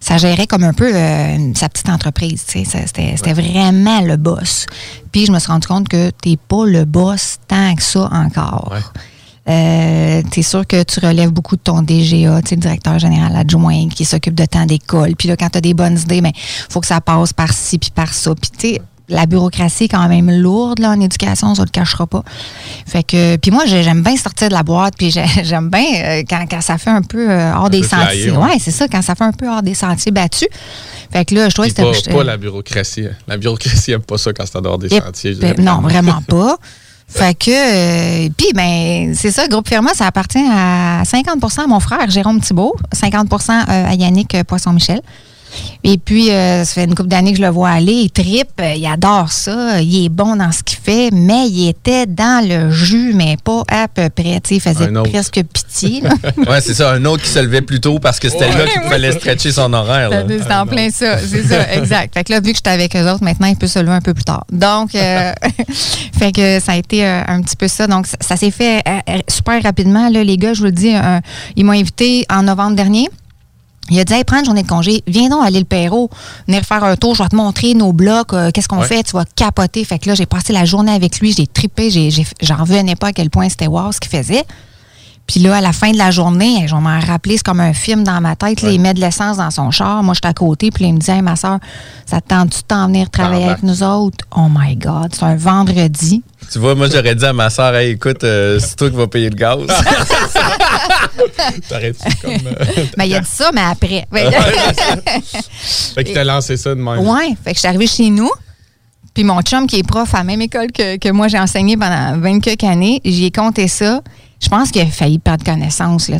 ça 0.00 0.16
gérait 0.16 0.46
comme 0.46 0.64
un 0.64 0.72
peu 0.72 0.94
euh, 0.94 1.54
sa 1.54 1.68
petite 1.68 1.88
entreprise. 1.88 2.44
tu 2.46 2.64
C'était 2.64 3.32
vraiment 3.32 4.00
le 4.00 4.16
boss. 4.16 4.66
Puis 5.12 5.26
je 5.26 5.32
me 5.32 5.38
suis 5.38 5.50
rendu 5.50 5.66
compte 5.66 5.88
que 5.88 6.10
t'es 6.10 6.36
pas 6.36 6.66
le 6.66 6.84
boss 6.84 7.38
tant 7.48 7.74
que 7.74 7.82
ça 7.82 8.08
encore. 8.12 8.72
Ouais. 8.72 9.00
Euh, 9.48 10.22
t'es 10.30 10.42
sûr 10.42 10.66
que 10.66 10.82
tu 10.82 11.00
relèves 11.00 11.30
beaucoup 11.30 11.56
de 11.56 11.62
ton 11.62 11.80
DGA, 11.80 12.42
tu 12.42 12.54
le 12.54 12.60
directeur 12.60 12.98
général 12.98 13.34
adjoint 13.34 13.88
qui 13.88 14.04
s'occupe 14.04 14.34
de 14.34 14.44
temps 14.44 14.66
d'école. 14.66 15.16
Puis 15.16 15.26
là, 15.26 15.36
quand 15.36 15.48
tu 15.48 15.58
as 15.58 15.60
des 15.62 15.72
bonnes 15.72 15.98
idées, 15.98 16.20
il 16.22 16.32
faut 16.68 16.80
que 16.80 16.86
ça 16.86 17.00
passe 17.00 17.32
par 17.32 17.52
ci 17.52 17.78
puis 17.78 17.90
par 17.90 18.12
ça. 18.12 18.34
Puis 18.34 18.50
tu 18.50 18.68
sais, 18.74 18.82
la 19.08 19.26
bureaucratie 19.26 19.84
est 19.84 19.88
quand 19.88 20.06
même 20.08 20.30
lourde 20.30 20.80
là, 20.80 20.90
en 20.90 21.00
éducation, 21.00 21.54
ça 21.54 21.62
ne 21.62 21.66
le 21.66 21.70
cachera 21.70 22.06
pas. 22.06 22.22
Fait 22.86 23.02
que, 23.02 23.36
puis 23.36 23.50
moi, 23.50 23.64
j'ai- 23.66 23.82
j'aime 23.82 24.02
bien 24.02 24.16
sortir 24.16 24.48
de 24.48 24.54
la 24.54 24.62
boîte, 24.62 24.94
puis 24.98 25.10
j'ai- 25.10 25.24
j'aime 25.44 25.70
bien 25.70 25.84
euh, 26.04 26.22
quand, 26.28 26.44
quand 26.50 26.60
ça 26.60 26.76
fait 26.78 26.90
un 26.90 27.02
peu 27.02 27.30
euh, 27.30 27.52
hors 27.54 27.70
des 27.70 27.80
peu 27.80 27.88
flyer, 27.88 28.04
sentiers. 28.06 28.30
ouais. 28.32 28.36
Ouais, 28.38 28.56
c'est 28.60 28.70
ça, 28.70 28.86
quand 28.88 29.02
ça 29.02 29.14
fait 29.14 29.24
un 29.24 29.32
peu 29.32 29.48
hors 29.48 29.62
des 29.62 29.74
sentiers 29.74 30.12
battus. 30.12 30.48
Fait 31.10 31.24
que 31.24 31.34
là, 31.34 31.48
je 31.48 31.54
trouvais 31.54 31.70
que 31.70 31.80
pas, 31.80 31.94
c'était. 31.94 32.12
pas 32.12 32.22
la 32.24 32.36
bureaucratie. 32.36 33.06
La 33.26 33.36
bureaucratie 33.38 33.92
aime 33.92 34.02
pas 34.02 34.18
ça 34.18 34.32
quand 34.32 34.44
c'est 34.46 34.56
en 34.58 34.60
dehors 34.62 34.78
des 34.78 34.88
sentiers. 34.90 35.34
Ben, 35.36 35.54
non, 35.58 35.80
vraiment 35.80 36.20
pas. 36.28 36.56
Fait 37.10 37.32
que, 37.34 37.50
euh, 37.50 38.28
puis, 38.36 38.48
ben, 38.54 39.14
c'est 39.14 39.30
ça, 39.30 39.48
Groupe 39.48 39.66
Firma, 39.66 39.94
ça 39.94 40.06
appartient 40.06 40.36
à 40.52 41.02
50% 41.04 41.62
à 41.62 41.66
mon 41.66 41.80
frère, 41.80 42.10
Jérôme 42.10 42.38
Thibault, 42.42 42.76
50% 42.94 43.50
euh, 43.50 43.86
à 43.88 43.94
Yannick 43.94 44.34
euh, 44.34 44.44
Poisson-Michel. 44.44 45.00
Et 45.84 45.98
puis, 45.98 46.30
euh, 46.30 46.64
ça 46.64 46.74
fait 46.74 46.84
une 46.84 46.94
couple 46.94 47.08
d'années 47.08 47.32
que 47.32 47.38
je 47.38 47.42
le 47.42 47.48
vois 47.48 47.70
aller. 47.70 47.92
Il 47.92 48.10
tripe, 48.10 48.60
euh, 48.60 48.74
il 48.74 48.86
adore 48.86 49.32
ça. 49.32 49.80
Il 49.80 50.04
est 50.04 50.08
bon 50.08 50.36
dans 50.36 50.52
ce 50.52 50.62
qu'il 50.62 50.78
fait, 50.78 51.10
mais 51.12 51.46
il 51.48 51.68
était 51.68 52.06
dans 52.06 52.46
le 52.46 52.70
jus, 52.70 53.12
mais 53.14 53.36
pas 53.42 53.62
à 53.68 53.88
peu 53.88 54.08
près. 54.10 54.40
Il 54.50 54.60
faisait 54.60 54.90
presque 55.10 55.42
pitié. 55.52 56.02
Ouais, 56.48 56.60
c'est 56.60 56.74
ça. 56.74 56.92
Un 56.92 57.04
autre 57.04 57.22
qui 57.22 57.28
se 57.28 57.38
levait 57.38 57.62
plus 57.62 57.80
tôt 57.80 57.98
parce 57.98 58.18
que 58.18 58.28
c'était 58.28 58.48
là 58.48 58.66
qu'il 58.66 58.82
fallait 58.82 59.12
stretcher 59.12 59.52
son 59.52 59.72
horaire. 59.72 60.10
C'est 60.28 60.54
en 60.54 60.66
plein 60.66 60.90
ça, 60.90 61.18
c'est 61.18 61.42
ça, 61.42 61.72
exact. 61.74 62.14
Fait 62.14 62.24
que 62.24 62.32
là, 62.32 62.40
vu 62.40 62.50
que 62.50 62.56
j'étais 62.56 62.70
avec 62.70 62.94
eux 62.96 63.10
autres, 63.10 63.22
maintenant, 63.22 63.46
il 63.48 63.56
peut 63.56 63.66
se 63.66 63.78
lever 63.78 63.92
un 63.92 64.00
peu 64.00 64.14
plus 64.14 64.24
tard. 64.24 64.44
Donc, 64.50 64.94
euh, 64.94 65.32
fait 66.18 66.32
que 66.32 66.60
ça 66.60 66.72
a 66.72 66.76
été 66.76 67.04
euh, 67.04 67.22
un 67.26 67.42
petit 67.42 67.56
peu 67.56 67.68
ça. 67.68 67.86
Donc, 67.86 68.06
ça, 68.06 68.16
ça 68.20 68.36
s'est 68.36 68.50
fait 68.50 68.82
super 69.28 69.62
rapidement. 69.62 70.08
Là, 70.08 70.24
les 70.24 70.36
gars, 70.36 70.54
je 70.54 70.60
vous 70.60 70.66
le 70.66 70.72
dis, 70.72 70.94
ils 71.56 71.64
m'ont 71.64 71.72
invité 71.72 72.24
en 72.30 72.42
novembre 72.42 72.76
dernier. 72.76 73.08
Il 73.90 73.98
a 73.98 74.04
dit, 74.04 74.12
hey, 74.12 74.24
prends 74.24 74.38
une 74.38 74.44
journée 74.44 74.62
de 74.62 74.68
congé, 74.68 75.02
viens 75.06 75.28
donc 75.28 75.44
à 75.44 75.50
l'île 75.50 75.64
Perrault, 75.66 76.10
venir 76.46 76.62
faire 76.62 76.84
un 76.84 76.96
tour, 76.96 77.14
je 77.14 77.22
vais 77.22 77.28
te 77.28 77.36
montrer 77.36 77.74
nos 77.74 77.92
blocs, 77.92 78.32
euh, 78.34 78.50
qu'est-ce 78.52 78.68
qu'on 78.68 78.80
Ouais. 78.80 78.86
fait, 78.86 79.02
tu 79.02 79.12
vas 79.12 79.24
capoter. 79.36 79.84
Fait 79.84 79.98
que 79.98 80.08
là, 80.08 80.14
j'ai 80.14 80.26
passé 80.26 80.52
la 80.52 80.64
journée 80.64 80.92
avec 80.92 81.20
lui, 81.20 81.32
j'ai 81.32 81.46
j'ai- 82.10 82.26
j'en 82.42 82.56
revenais 82.56 82.96
pas 82.96 83.08
à 83.08 83.12
quel 83.12 83.30
point 83.30 83.48
c'était 83.48 83.66
wow 83.66 83.92
ce 83.92 84.00
qu'il 84.00 84.10
faisait. 84.10 84.44
Puis 85.28 85.40
là, 85.40 85.56
à 85.56 85.60
la 85.60 85.74
fin 85.74 85.92
de 85.92 85.98
la 85.98 86.10
journée, 86.10 86.66
je 86.66 86.74
vais 86.74 86.80
m'en 86.80 86.98
rappeler, 87.00 87.36
c'est 87.36 87.42
comme 87.44 87.60
un 87.60 87.74
film 87.74 88.02
dans 88.02 88.18
ma 88.22 88.34
tête. 88.34 88.62
Là, 88.62 88.70
il 88.70 88.80
met 88.80 88.94
de 88.94 89.00
l'essence 89.00 89.36
dans 89.36 89.50
son 89.50 89.70
char. 89.70 90.02
Moi, 90.02 90.14
j'étais 90.14 90.28
à 90.28 90.32
côté. 90.32 90.70
Puis 90.70 90.84
là, 90.84 90.88
il 90.88 90.94
me 90.94 90.98
dit, 90.98 91.10
hey, 91.10 91.20
ma 91.20 91.36
soeur, 91.36 91.58
ça 92.06 92.22
te 92.22 92.28
tente-tu 92.28 92.62
de 92.62 92.66
t'en 92.66 92.86
venir 92.86 93.10
travailler 93.10 93.44
avec 93.44 93.62
nous 93.62 93.82
autres? 93.82 94.24
Oh 94.34 94.46
my 94.50 94.74
God, 94.74 95.14
c'est 95.14 95.24
un 95.24 95.36
vendredi. 95.36 96.22
Tu 96.50 96.58
vois, 96.58 96.74
moi, 96.74 96.88
j'aurais 96.90 97.14
dit 97.14 97.26
à 97.26 97.34
ma 97.34 97.50
soeur, 97.50 97.74
hey, 97.74 97.90
écoute, 97.90 98.24
euh, 98.24 98.58
c'est 98.58 98.74
toi 98.74 98.88
qui 98.88 98.96
vas 98.96 99.06
payer 99.06 99.28
le 99.28 99.36
gaz. 99.36 99.58
T'arrêtes-tu 101.68 102.16
comme. 102.22 102.32
euh, 102.46 102.84
Mais 102.96 103.08
il 103.08 103.14
a 103.14 103.20
dit 103.20 103.28
ça, 103.30 103.50
mais 103.52 103.60
après. 103.60 104.06
fait 105.94 106.04
qu'il 106.04 106.14
t'a 106.14 106.24
lancé 106.24 106.56
ça 106.56 106.70
de 106.70 106.80
même. 106.80 107.06
Ouais, 107.06 107.34
fait 107.44 107.50
que 107.50 107.56
je 107.56 107.60
suis 107.60 107.68
arrivée 107.68 107.86
chez 107.86 108.10
nous. 108.10 108.30
Puis 109.14 109.24
mon 109.24 109.40
chum, 109.42 109.66
qui 109.66 109.78
est 109.78 109.82
prof 109.86 110.14
à 110.14 110.18
la 110.18 110.24
même 110.24 110.40
école 110.40 110.70
que, 110.72 110.96
que 110.96 111.10
moi, 111.10 111.28
j'ai 111.28 111.38
enseigné 111.38 111.76
pendant 111.76 112.18
20 112.18 112.40
quelques 112.40 112.64
années, 112.64 113.00
j'y 113.04 113.26
ai 113.26 113.30
compté 113.30 113.68
ça. 113.68 114.00
Je 114.40 114.48
pense 114.48 114.70
qu'il 114.70 114.82
a 114.82 114.86
failli 114.86 115.18
perdre 115.18 115.44
connaissance. 115.44 116.08
Là. 116.08 116.18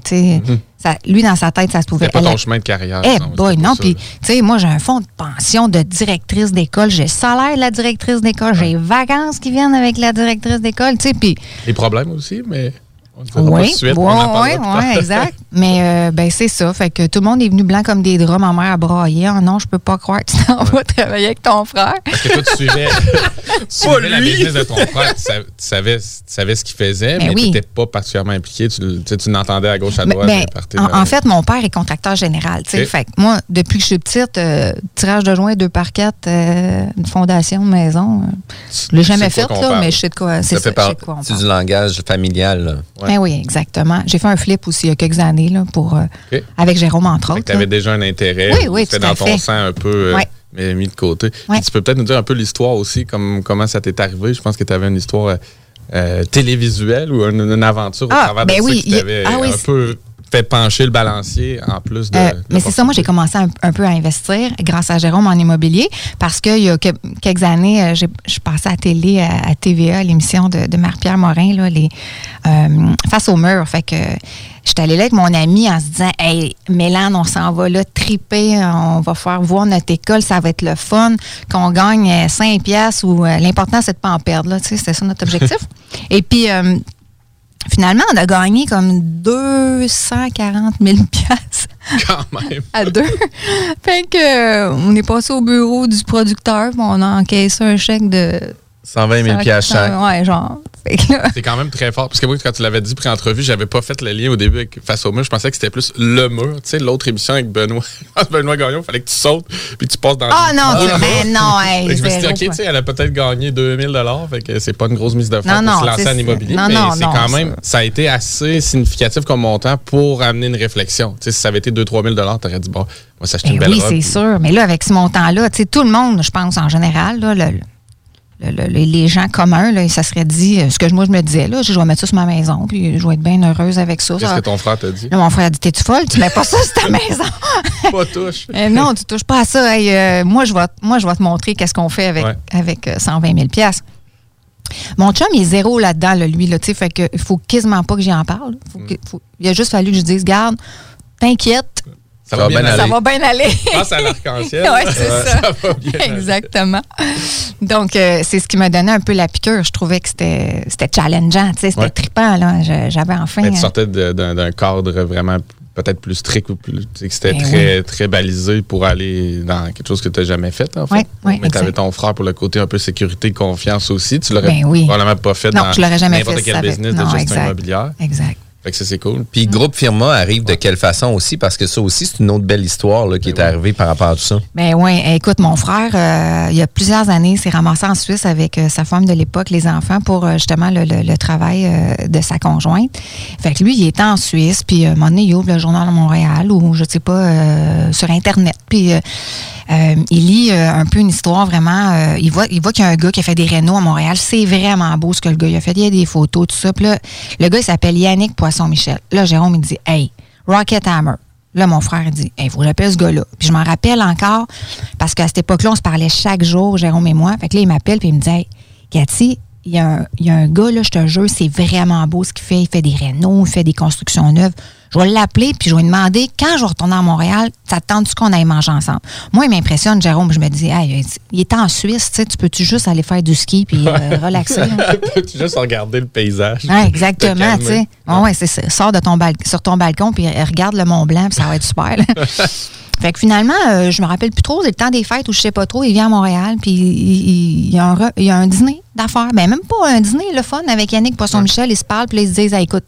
Ça- 0.77 0.97
lui, 1.07 1.23
dans 1.23 1.37
sa 1.37 1.51
tête, 1.53 1.71
ça 1.73 1.83
se 1.83 1.87
pouvait. 1.87 2.07
C'était 2.07 2.19
pas 2.19 2.25
ton 2.25 2.35
a- 2.35 2.37
chemin 2.37 2.59
de 2.59 2.63
carrière. 2.63 3.01
Eh 3.05 3.19
non, 3.19 3.29
boy, 3.37 3.57
non. 3.57 3.75
Puis, 3.77 3.95
tu 3.95 4.03
sais, 4.23 4.43
moi, 4.43 4.59
j'ai 4.59 4.67
un 4.67 4.79
fonds 4.79 5.01
de 5.01 5.07
pension 5.17 5.69
de 5.69 5.83
directrice 5.83 6.53
d'école. 6.53 6.91
J'ai 6.91 7.07
salaire 7.09 7.55
de 7.55 7.61
la 7.61 7.71
directrice 7.71 8.21
d'école. 8.21 8.55
J'ai 8.55 8.75
vacances 8.77 9.39
qui 9.39 9.51
viennent 9.51 9.75
avec 9.75 9.99
la 9.99 10.13
directrice 10.13 10.61
d'école. 10.61 10.97
Tu 10.99 11.09
sais, 11.09 11.15
puis 11.15 11.37
Les 11.67 11.73
problèmes 11.73 12.11
aussi, 12.11 12.43
mais. 12.47 12.73
On 13.17 13.23
ne 13.23 13.27
dira 13.27 13.43
pas 13.43 13.51
oui, 13.51 13.63
tout 13.67 13.73
de 13.73 13.77
suite. 13.77 13.95
oui, 13.97 14.51
oui, 14.61 14.97
exact. 14.99 15.35
Mais 15.51 15.79
euh, 15.81 16.11
ben 16.11 16.31
c'est 16.31 16.49
ça. 16.49 16.73
Fait 16.75 16.91
que 16.91 17.07
tout 17.07 17.21
le 17.21 17.25
monde 17.25 17.41
est 17.43 17.49
venu 17.49 17.63
blanc 17.63 17.83
comme 17.83 18.03
des 18.03 18.19
draps. 18.19 18.39
Ma 18.41 18.53
mère 18.53 18.73
a 18.73 18.77
braillé. 18.77 19.27
Ah 19.27 19.41
non, 19.41 19.59
je 19.59 19.67
peux 19.67 19.79
pas 19.79 19.97
croire 19.97 20.21
que 20.21 20.33
tu 20.33 20.45
t'en 20.45 20.63
vas 20.65 20.85
travailler 20.85 21.27
avec 21.27 21.43
ton 21.43 21.65
frère. 21.65 21.95
Parce 22.05 22.21
que 22.21 22.29
toi, 22.29 22.43
tu 22.43 22.57
suivais, 22.57 22.87
tu 23.61 23.65
suivais 23.69 24.09
la 24.11 24.21
business 24.21 24.53
de 24.53 24.63
ton 24.65 24.77
frère. 24.77 25.15
Tu 25.15 25.23
savais, 25.23 25.45
tu 25.45 25.51
savais, 25.57 25.99
tu 25.99 26.05
savais 26.27 26.55
ce 26.55 26.65
qu'il 26.65 26.77
faisait, 26.77 27.19
Ben 27.19 27.29
mais 27.29 27.35
oui. 27.35 27.41
tu 27.45 27.47
n'étais 27.51 27.67
pas 27.67 27.87
particulièrement 27.87 28.33
impliqué. 28.33 28.69
Tu, 28.69 28.81
tu 28.81 29.03
sais, 29.07 29.17
tu 29.17 29.31
l'entendais 29.31 29.69
à 29.71 29.79
gauche, 29.79 29.99
à 29.99 30.05
Ben, 30.05 30.11
droite. 30.13 30.29
ben, 30.75 30.89
en, 30.93 31.07
fait, 31.07 31.25
mon 31.25 31.43
père 31.43 31.65
est 31.65 31.71
contracteur 31.73 32.15
général. 32.15 32.63
tu 32.65 32.71
sais. 32.73 32.83
Ok. 32.83 32.89
Fait 32.89 33.05
que 33.05 33.11
moi, 33.17 33.39
depuis 33.49 33.79
que 33.79 33.83
je 33.83 33.87
suis 33.87 33.99
petite, 33.99 34.37
euh, 34.37 34.73
tirage 34.97 35.25
de 35.25 35.35
joints, 35.35 35.55
deux 35.55 35.71
par 35.71 35.93
quatre, 35.93 36.27
euh, 36.27 36.85
une 36.97 37.07
fondation, 37.07 37.63
une 37.63 37.71
maison. 37.71 38.21
euh, 38.23 38.27
je 38.91 38.95
l'ai 38.97 39.03
jamais 39.03 39.31
fait, 39.31 39.43
là, 39.43 39.49
parle. 39.49 39.81
mais 39.81 39.91
je 39.91 39.99
sais 39.99 40.09
de 40.11 40.15
quoi, 40.15 40.43
c'est 40.43 40.57
Ça 40.57 40.61
ça, 40.63 40.73
fait 40.73 40.81
je 40.83 40.87
sais 40.89 40.95
de 40.95 41.01
quoi 41.01 41.15
on 41.15 41.17
partie 41.17 41.29
parle. 41.33 41.41
du 41.43 41.47
langage 41.49 42.03
familial. 42.07 42.83
Ouais. 43.01 43.09
Ben 43.09 43.19
oui, 43.19 43.41
exactement. 43.43 44.03
J'ai 44.07 44.19
fait 44.19 44.29
un 44.29 44.37
flip 44.37 44.69
aussi 44.69 44.87
il 44.87 44.91
y 44.91 44.93
a 44.93 44.97
quelques 44.97 45.19
années 45.19 45.38
là, 45.49 45.65
pour, 45.73 45.97
euh, 45.97 46.39
avec 46.57 46.77
Jérôme, 46.77 47.07
entre 47.07 47.33
autres. 47.35 47.45
tu 47.45 47.53
avais 47.53 47.67
déjà 47.67 47.93
un 47.93 48.03
intérêt. 48.03 48.53
Oui, 48.55 48.69
oui, 48.69 48.81
C'était 48.85 48.99
dans 48.99 49.15
ton 49.15 49.27
fait. 49.27 49.39
sang 49.39 49.53
un 49.67 49.73
peu 49.73 50.13
euh, 50.13 50.17
Ouais. 50.17 50.75
mis 50.75 50.89
de 50.89 50.95
côté. 50.95 51.31
Ouais. 51.49 51.61
tu 51.61 51.71
peux 51.71 51.81
peut-être 51.81 51.99
nous 51.99 52.05
dire 52.05 52.17
un 52.17 52.23
peu 52.25 52.35
l'histoire 52.35 52.73
aussi, 52.75 53.07
comme, 53.07 53.43
comment 53.45 53.67
ça 53.67 53.81
t'est 53.81 53.99
arrivé? 54.01 54.35
Je 54.35 54.43
pense 54.43 54.57
que 54.57 54.65
tu 54.65 54.73
avais 54.73 54.89
une 54.89 54.97
histoire 54.97 55.27
euh, 55.29 55.37
euh, 55.95 56.25
télévisuelle 56.25 57.13
ou 57.13 57.25
une, 57.25 57.41
une 57.53 57.63
aventure 57.63 58.09
Ah, 58.11 58.23
au 58.23 58.25
travers 58.35 58.47
ben 58.47 58.59
de 58.59 58.63
oui, 58.63 58.83
ça 58.91 58.97
y 58.99 59.25
ah 59.25 59.39
oui, 59.41 59.49
un 59.53 59.57
peu 59.65 59.97
fait 60.31 60.43
pencher 60.43 60.85
le 60.85 60.91
balancier 60.91 61.61
en 61.67 61.81
plus 61.81 62.11
de. 62.11 62.19
Euh, 62.19 62.31
mais 62.51 62.61
c'est 62.61 62.71
ça, 62.71 62.85
moi 62.85 62.93
j'ai 62.93 63.03
commencé 63.03 63.37
un, 63.39 63.49
un 63.63 63.73
peu 63.73 63.85
à 63.85 63.89
investir 63.91 64.51
grâce 64.61 64.91
à 64.91 64.99
Jérôme 64.99 65.27
en 65.27 65.33
immobilier 65.33 65.89
parce 66.19 66.41
qu'il 66.41 66.59
y 66.59 66.69
a 66.71 66.77
que- 66.79 66.89
quelques 67.23 67.43
années, 67.43 67.83
euh, 67.83 67.95
je 67.95 68.39
passais 68.41 68.69
à 68.69 68.77
télé, 68.77 69.21
à, 69.21 69.49
à 69.51 69.55
TVA, 69.55 69.99
à 69.99 70.03
l'émission 70.03 70.49
de, 70.49 70.67
de 70.67 70.77
Marie-Pierre 70.77 71.19
Morin, 71.19 71.55
là, 71.55 71.71
les, 71.71 71.89
euh, 72.47 72.69
Face 73.11 73.29
au 73.29 73.37
mur. 73.37 73.67
Fait 73.67 73.83
que 73.83 73.97
j'étais 74.65 74.83
allée 74.83 74.97
là 74.97 75.03
avec 75.05 75.13
mon 75.13 75.33
ami 75.33 75.69
en 75.71 75.81
se 75.81 75.87
disant 75.87 76.11
Hey, 76.19 76.55
Mélane, 76.69 77.17
on 77.17 77.25
s'en 77.25 77.51
va 77.53 77.69
là, 77.69 77.83
triper, 77.85 78.59
on 78.59 79.01
va 79.01 79.15
faire 79.15 79.41
voir 79.41 79.65
notre 79.67 79.93
école, 79.93 80.21
ça 80.23 80.41
va 80.41 80.51
être 80.51 80.63
le 80.63 80.75
fun, 80.75 81.15
qu'on 81.51 81.71
gagne 81.71 82.11
euh, 82.11 82.29
5 82.29 82.63
piastres 82.63 83.05
ou 83.05 83.25
l'important 83.25 83.81
c'est 83.83 83.95
de 83.95 83.99
pas 83.99 84.11
en 84.11 84.19
perdre. 84.19 84.51
Là, 84.51 84.61
tu 84.61 84.69
sais, 84.69 84.77
C'était 84.77 84.93
ça 84.95 85.07
notre 85.07 85.23
objectif. 85.23 85.59
Et 86.11 86.21
puis, 86.23 86.51
euh, 86.51 86.77
finalement, 87.71 88.05
on 88.13 88.17
a 88.17 88.27
gagné 88.27 88.67
comme 88.67 89.01
240 89.23 90.75
000 90.81 90.97
piastres 91.11 91.67
Quand 92.07 92.25
même. 92.51 92.63
à 92.73 92.85
deux. 92.85 93.03
fait 93.83 94.03
que 94.11 94.19
euh, 94.19 94.73
on 94.75 94.95
est 94.95 95.03
passé 95.07 95.33
au 95.33 95.41
bureau 95.41 95.87
du 95.87 96.03
producteur, 96.05 96.73
on 96.79 97.01
a 97.03 97.07
encaissé 97.21 97.65
un 97.65 97.77
chèque 97.77 98.09
de 98.09 98.41
120 98.95 99.23
000 99.25 99.39
piastres 99.39 99.73
chaque. 99.75 100.01
Ouais, 100.03 100.25
genre. 100.25 100.59
C'est 101.35 101.43
quand 101.43 101.57
même 101.59 101.69
très 101.69 101.93
fort. 101.93 102.09
Parce 102.09 102.19
que 102.21 102.25
moi, 102.27 102.37
quand 102.43 102.53
tu 102.53 102.63
l'avais 102.63 102.81
dit 102.81 102.95
pré-entrevue, 102.95 103.43
j'avais 103.43 103.67
pas 103.67 103.83
fait 103.83 104.01
le 104.01 104.13
lien 104.13 104.31
au 104.31 104.37
début 104.37 104.59
avec 104.59 104.79
Face 104.83 105.05
au 105.05 105.13
mur. 105.13 105.23
Je 105.23 105.29
pensais 105.29 105.51
que 105.51 105.57
c'était 105.57 105.69
plus 105.69 105.93
le 105.99 106.29
mur. 106.29 106.55
Tu 106.57 106.61
sais, 106.71 106.79
l'autre 106.79 107.07
émission 107.09 107.35
avec 107.35 107.51
Benoît. 107.53 107.83
Benoît 108.31 108.57
Gagnon, 108.57 108.79
il 108.79 108.85
fallait 108.85 109.01
que 109.01 109.09
tu 109.11 109.15
sautes 109.15 109.45
puis 109.77 109.87
tu 109.87 109.99
passes 109.99 110.17
dans 110.17 110.31
Ah 110.31 110.49
le- 110.53 110.57
non, 110.57 110.87
mur. 110.87 110.99
ben 110.99 111.33
non, 111.35 111.61
hey, 111.61 111.95
je 111.95 112.03
me 112.03 112.09
suis 112.09 112.21
dit, 112.21 112.27
OK, 112.27 112.35
tu 112.39 112.53
sais, 112.55 112.65
elle 112.65 112.77
a 112.77 112.83
peut-être 112.83 113.13
gagné 113.13 113.51
2000 113.51 113.93
Fait 114.31 114.41
que 114.41 114.59
c'est 114.59 114.73
pas 114.73 114.87
une 114.87 114.95
grosse 114.95 115.15
mise 115.15 115.29
de 115.29 115.43
fonds 115.43 115.49
Non, 115.51 115.57
pour 115.57 115.65
non, 115.65 115.81
se 115.81 115.87
lancer 115.87 116.09
en 116.09 116.19
immobilier. 116.19 116.55
non, 116.57 116.69
mais 116.69 116.75
non, 116.75 116.91
c'est 116.95 117.05
non, 117.05 117.13
quand 117.13 117.29
ça- 117.29 117.37
même, 117.37 117.57
ça 117.61 117.79
a 117.79 117.85
été 117.85 118.09
assez 118.09 118.63
significatif 118.63 119.25
comme 119.27 119.41
montant 119.41 119.77
pour 119.77 120.23
amener 120.23 120.47
une 120.47 120.57
réflexion. 120.57 121.11
Tu 121.21 121.25
sais, 121.25 121.33
si 121.33 121.41
ça 121.41 121.49
avait 121.49 121.59
été 121.59 121.71
2-3 121.71 122.03
000 122.15 122.39
t'aurais 122.39 122.61
dit, 122.61 122.71
bon, 122.71 122.87
moi, 123.21 123.27
s'acheter 123.27 123.49
Ben 123.49 123.55
une 123.57 123.61
belle 123.61 123.71
oui, 123.73 123.81
robe. 123.81 123.91
c'est 123.91 124.01
sûr. 124.01 124.39
Mais 124.41 124.53
là, 124.53 124.63
avec 124.63 124.83
ce 124.85 124.95
montant-là, 124.95 125.51
tu 125.51 125.59
sais, 125.59 125.67
tout 125.67 125.83
le 125.83 125.91
monde, 125.91 126.23
je 126.23 126.31
pense, 126.31 126.57
en 126.57 126.71
général, 126.71 127.21
là, 127.21 127.35
le- 127.35 127.61
le- 128.41 128.51
le- 128.53 128.67
le- 128.69 128.85
les 128.85 129.09
gens 129.09 129.29
communs, 129.29 129.73
là, 129.73 129.89
ça 129.89 130.03
serait 130.03 130.25
dit, 130.25 130.61
euh, 130.61 130.71
ce 130.71 130.79
que 130.79 130.87
moi, 130.93 131.05
je 131.07 131.11
me 131.11 131.21
disais, 131.21 131.49
là, 131.49 131.63
je 131.63 131.73
vais 131.73 131.85
mettre 131.85 132.01
ça 132.03 132.07
sur 132.07 132.15
ma 132.17 132.25
maison, 132.27 132.67
puis 132.69 132.99
je 132.99 133.07
vais 133.09 133.15
être 133.15 133.21
bien 133.21 133.43
heureuse 133.43 133.79
avec 133.81 134.01
ça. 134.01 134.17
Qu'est-ce 134.19 134.35
que 134.35 134.41
ton 134.41 134.57
frère 134.59 134.79
t'a 134.79 134.91
dit? 134.93 135.09
Là, 135.09 135.17
mon 135.17 135.29
frère 135.31 135.47
a 135.47 135.51
dit, 135.51 135.59
t'es-tu 135.59 135.83
folle? 135.83 136.05
Tu 136.09 136.21
mets 136.21 136.31
pas 136.31 136.45
ça 136.45 136.57
sur 136.63 136.73
ta 136.75 136.89
maison. 136.91 137.25
Pas 137.91 138.05
touche. 138.07 138.47
Euh, 138.55 138.69
non, 138.69 138.95
tu 138.95 139.05
touches 139.05 139.25
pas 139.25 139.41
à 139.41 139.45
ça. 139.45 139.77
Hey, 139.77 139.91
euh, 139.91 140.25
moi, 140.25 140.45
je 140.45 140.55
vais, 140.55 140.67
moi, 140.83 140.99
je 140.99 141.07
vais 141.09 141.17
te 141.17 141.23
montrer 141.23 141.55
qu'est-ce 141.55 141.75
qu'on 141.75 141.89
fait 141.89 142.07
avec, 142.07 142.25
Ouais. 142.25 142.37
avec 142.53 142.87
euh, 142.87 142.95
120 142.99 143.35
000 143.35 143.49
piastres. 143.49 143.85
Mon 144.99 145.13
chum, 145.13 145.27
il 145.35 145.43
est 145.43 145.47
zéro 145.47 145.79
là-dedans, 145.79 146.15
là, 146.15 146.27
lui. 146.27 146.47
Là, 146.47 146.59
fait 146.63 146.93
que 146.93 147.09
faut 147.17 147.39
quasiment 147.39 147.83
pas 147.83 147.97
que 147.97 148.03
j'y 148.03 148.13
en 148.13 148.25
parle. 148.25 148.55
Faut 148.73 148.79
que- 148.81 148.95
faut- 149.09 149.23
il 149.41 149.49
a 149.49 149.53
juste 149.55 149.71
fallu 149.71 149.91
que 149.93 149.97
je 149.97 150.03
dise, 150.03 150.25
garde, 150.25 150.57
t'inquiète, 151.19 151.83
Ça 152.29 152.37
va 152.37 152.49
bien 152.49 152.65
aller. 152.65 152.77
ça 152.77 152.87
va 152.87 153.01
bien 153.01 153.23
aller. 153.23 153.45
Pense 153.73 153.93
à 153.93 154.01
l'arc-en-ciel. 154.01 154.69
Ouais, 154.73 154.85
c'est 154.93 155.09
ça. 155.31 155.41
va 155.63 155.73
bien 155.75 155.93
aller. 156.01 156.13
Exactement. 156.13 156.83
Donc, 157.63 157.97
euh, 157.97 158.21
c'est 158.23 158.39
ce 158.41 158.47
qui 158.49 158.57
m'a 158.57 158.69
donné 158.69 158.93
un 158.93 159.01
peu 159.01 159.13
la 159.15 159.29
piqûre. 159.29 159.63
Je 159.65 159.71
trouvais 159.71 160.01
que 160.01 160.09
c'était 160.09 160.65
c'était 160.69 160.89
challengeant, 160.95 161.53
tu 161.55 161.61
sais, 161.61 161.71
c'était 161.71 161.83
Ouais. 161.83 161.91
trippant. 161.91 162.39
J'avais 162.91 163.15
enfin... 163.15 163.43
Mais 163.43 163.51
tu 163.51 163.57
euh, 163.57 163.61
sortais 163.61 163.87
d'un 163.87 164.53
cadre 164.53 164.93
vraiment 165.03 165.39
peut-être 165.75 166.01
plus 166.01 166.17
strict 166.17 166.51
ou 166.51 166.57
plus. 166.57 166.81
tu 166.81 166.87
sais, 166.97 167.09
que 167.09 167.15
C'était 167.15 167.33
Ben 167.35 167.43
très, 167.43 167.83
très 167.85 168.09
balisé 168.09 168.63
pour 168.63 168.85
aller 168.85 169.43
dans 169.45 169.67
quelque 169.73 169.87
chose 169.87 170.01
que 170.01 170.09
tu 170.09 170.19
n'as 170.21 170.27
jamais 170.27 170.51
fait, 170.51 170.77
en 170.77 170.87
fait. 170.89 170.95
Ouais, 170.95 171.07
ouais, 171.25 171.39
Mais 171.41 171.49
tu 171.51 171.59
avais 171.59 171.73
ton 171.73 171.91
frère 171.93 172.15
pour 172.15 172.25
le 172.25 172.33
côté 172.33 172.59
un 172.59 172.67
peu 172.67 172.79
sécurité, 172.79 173.33
confiance 173.33 173.91
aussi. 173.91 174.19
Tu 174.21 174.33
l'aurais 174.33 174.49
Ben 174.49 174.65
oui. 174.67 174.87
probablement 174.87 175.17
pas 175.17 175.35
fait 175.35 175.53
Non, 175.55 175.63
dans 175.63 175.73
je 175.73 175.81
l'aurais 175.81 175.99
jamais 175.99 176.19
n'importe 176.19 176.43
quel 176.43 176.55
ça 176.57 176.63
business 176.63 176.95
non, 176.95 177.05
de 177.05 177.11
gestion 177.11 177.21
exact. 177.21 177.45
immobilière. 177.47 177.93
Exact. 178.01 178.37
Fait 178.63 178.73
que 178.73 178.77
ça, 178.77 178.85
c'est 178.85 178.99
cool. 178.99 179.25
Puis 179.31 179.47
Groupe 179.47 179.77
Firma 179.77 180.13
arrive 180.15 180.43
de 180.43 180.55
quelle 180.55 180.77
façon 180.77 181.09
aussi? 181.09 181.37
Parce 181.37 181.57
que 181.57 181.67
ça 181.69 181.81
aussi, 181.81 182.07
c'est 182.07 182.19
une 182.19 182.31
autre 182.31 182.45
belle 182.45 182.65
histoire 182.65 183.07
là, 183.07 183.19
qui 183.21 183.29
est 183.29 183.39
arrivée 183.39 183.73
par 183.73 183.87
rapport 183.87 184.09
à 184.09 184.15
tout 184.17 184.21
ça. 184.21 184.41
Ben 184.55 184.75
oui, 184.75 185.01
écoute, 185.15 185.39
mon 185.39 185.55
frère, 185.55 185.91
euh, 185.95 186.51
il 186.51 186.57
y 186.57 186.63
a 186.63 186.67
plusieurs 186.67 187.09
années, 187.09 187.37
s'est 187.37 187.51
ramassé 187.51 187.87
en 187.87 187.95
Suisse 187.95 188.27
avec 188.27 188.59
euh, 188.59 188.69
sa 188.69 188.85
femme 188.85 189.05
de 189.05 189.13
l'époque, 189.13 189.51
les 189.51 189.69
enfants, 189.69 190.01
pour 190.01 190.27
euh, 190.27 190.33
justement 190.35 190.71
le, 190.71 190.85
le- 190.85 191.03
le 191.03 191.17
travail 191.17 191.67
euh, 191.67 192.09
de 192.09 192.21
sa 192.21 192.41
conjointe. 192.41 192.99
Fait 193.41 193.55
que 193.55 193.63
lui, 193.63 193.77
il 193.79 193.87
était 193.87 194.03
en 194.03 194.17
Suisse, 194.17 194.65
puis 194.65 194.85
euh, 194.87 194.89
à 194.89 194.93
un 194.93 194.95
moment 194.97 195.11
donné, 195.11 195.23
il 195.23 195.35
ouvre 195.37 195.53
le 195.53 195.59
journal 195.59 195.87
de 195.87 195.93
Montréal 195.93 196.51
ou 196.51 196.75
je 196.75 196.83
sais 196.87 196.99
pas, 197.01 197.13
euh, 197.13 197.93
sur 197.93 198.11
Internet, 198.11 198.57
puis 198.69 198.93
euh, 199.71 199.97
il 200.11 200.27
lit 200.27 200.51
euh, 200.51 200.73
un 200.73 200.87
peu 200.87 200.99
une 200.99 201.09
histoire 201.09 201.45
vraiment. 201.47 201.93
euh, 201.93 202.17
il 202.19 202.31
voit, 202.31 202.47
il 202.51 202.61
voit 202.63 202.73
qu'il 202.73 202.85
y 202.85 202.89
a 202.89 202.91
un 202.91 202.97
gars 202.97 203.11
qui 203.11 203.21
a 203.21 203.23
fait 203.23 203.35
des 203.35 203.45
rénaux 203.45 203.77
à 203.77 203.81
Montréal. 203.81 204.17
C'est 204.17 204.47
vraiment 204.47 204.97
beau 204.97 205.13
ce 205.13 205.21
que 205.21 205.29
le 205.29 205.37
gars 205.37 205.55
a 205.57 205.61
fait. 205.61 205.73
Il 205.73 205.85
y 205.85 205.87
a 205.87 205.91
des 205.91 206.07
photos, 206.07 206.47
tout 206.47 206.57
ça. 206.57 206.73
Puis 206.73 206.87
là, 206.87 206.99
le 207.39 207.49
gars, 207.49 207.59
il 207.59 207.65
s'appelle 207.65 207.97
Yannick 207.99 208.35
Poisson-Michel. 208.35 208.99
Là, 209.13 209.25
Jérôme, 209.27 209.57
il 209.57 209.61
dit 209.61 209.79
Hey, 209.85 210.11
Rocket 210.47 210.87
Hammer. 210.87 211.15
Là, 211.55 211.67
mon 211.67 211.81
frère 211.81 212.03
il 212.05 212.11
dit 212.11 212.33
Il 212.39 212.51
faut 212.51 212.59
que 212.61 212.65
j'appelle 212.65 212.93
ce 212.93 212.97
gars-là. 212.97 213.25
Puis 213.39 213.49
je 213.49 213.53
m'en 213.53 213.65
rappelle 213.65 214.01
encore 214.01 214.47
parce 214.97 215.15
qu'à 215.15 215.27
cette 215.27 215.39
époque-là, 215.39 215.73
on 215.73 215.77
se 215.77 215.83
parlait 215.83 216.09
chaque 216.09 216.45
jour, 216.45 216.79
Jérôme 216.79 217.07
et 217.07 217.15
moi. 217.15 217.35
Fait 217.39 217.49
que 217.49 217.57
là, 217.57 217.63
il 217.63 217.69
m'appelle 217.69 217.99
puis 217.99 218.09
il 218.09 218.15
me 218.15 218.21
dit 218.21 218.31
Hey, 218.31 218.47
Cathy, 218.91 219.39
il 219.65 219.73
y, 219.73 219.79
a 219.79 219.87
un, 219.87 220.07
il 220.19 220.27
y 220.27 220.31
a 220.31 220.35
un 220.35 220.49
gars, 220.49 220.71
là, 220.71 220.83
je 220.83 220.89
te 220.89 221.07
jure, 221.07 221.29
c'est 221.29 221.49
vraiment 221.49 222.07
beau 222.07 222.25
ce 222.25 222.33
qu'il 222.33 222.45
fait. 222.45 222.63
Il 222.63 222.69
fait 222.69 222.81
des 222.81 222.95
rénaux, 222.95 223.45
il 223.45 223.51
fait 223.51 223.65
des 223.65 223.75
constructions 223.75 224.33
neuves. 224.33 224.53
Je 224.93 224.99
vais 224.99 225.09
l'appeler, 225.09 225.53
puis 225.59 225.71
je 225.71 225.75
vais 225.75 225.83
lui 225.83 225.89
demander, 225.89 226.29
quand 226.39 226.57
je 226.57 226.61
vais 226.61 226.69
retourner 226.69 226.97
à 226.97 227.03
Montréal, 227.03 227.51
ça 227.69 227.81
te 227.81 227.87
tente-tu 227.87 228.15
qu'on 228.15 228.33
aille 228.33 228.45
manger 228.45 228.73
ensemble? 228.73 229.01
Moi, 229.33 229.45
il 229.45 229.51
m'impressionne, 229.51 230.01
Jérôme. 230.01 230.33
Je 230.33 230.41
me 230.41 230.49
dis, 230.49 230.69
hey, 230.69 231.05
il 231.33 231.41
est 231.41 231.53
en 231.53 231.69
Suisse, 231.69 232.11
tu 232.13 232.37
peux-tu 232.37 232.65
juste 232.65 232.89
aller 232.89 233.03
faire 233.03 233.23
du 233.23 233.35
ski 233.35 233.67
puis 233.67 233.87
euh, 233.87 234.19
relaxer? 234.23 234.61
là? 234.61 234.95
tu 235.15 235.39
juste 235.39 235.57
regarder 235.57 236.01
le 236.01 236.07
paysage? 236.07 236.65
Ouais, 236.65 236.87
exactement, 236.87 237.59
tu 237.59 237.67
sais. 237.67 237.89
Ouais, 238.07 238.21
ouais, 238.21 238.35
c'est 238.35 238.47
ça. 238.47 238.69
Sors 238.71 238.93
de 238.93 238.99
ton 239.01 239.19
sur 239.45 239.61
ton 239.61 239.77
balcon 239.77 240.13
puis 240.13 240.27
euh, 240.27 240.45
regarde 240.45 240.75
le 240.75 240.85
Mont 240.85 241.05
Blanc, 241.07 241.27
puis 241.29 241.35
ça 241.35 241.49
va 241.49 241.57
être 241.57 241.65
super. 241.65 241.97
fait 243.01 243.13
que 243.13 243.19
finalement, 243.19 243.53
euh, 243.69 243.91
je 243.91 244.01
me 244.01 244.07
rappelle 244.07 244.31
plus 244.31 244.43
trop, 244.43 244.63
c'est 244.63 244.69
le 244.69 244.75
temps 244.75 244.91
des 244.91 245.05
fêtes 245.05 245.29
ou 245.29 245.33
je 245.33 245.41
sais 245.41 245.53
pas 245.53 245.67
trop, 245.67 245.85
il 245.85 245.93
vient 245.93 246.07
à 246.07 246.09
Montréal 246.09 246.57
puis 246.61 246.71
il, 246.71 247.71
y, 247.71 247.79
a 247.79 247.85
un 247.85 248.43
a 248.43 248.47
dîner 248.47 248.83
d'affaires. 248.95 249.29
Ben 249.35 249.49
même 249.49 249.61
pas 249.61 249.91
un 249.91 250.01
dîner, 250.01 250.25
le 250.35 250.43
fun 250.43 250.63
avec 250.69 250.93
Yannick 250.93 251.17
Poisson-Michel, 251.17 251.71
ils 251.71 251.77
se 251.77 251.85
parlent 251.85 252.07
puis 252.09 252.23
ils 252.23 252.29
se 252.29 252.35
disent, 252.35 252.55
Ah, 252.55 252.61
écoute, 252.61 252.85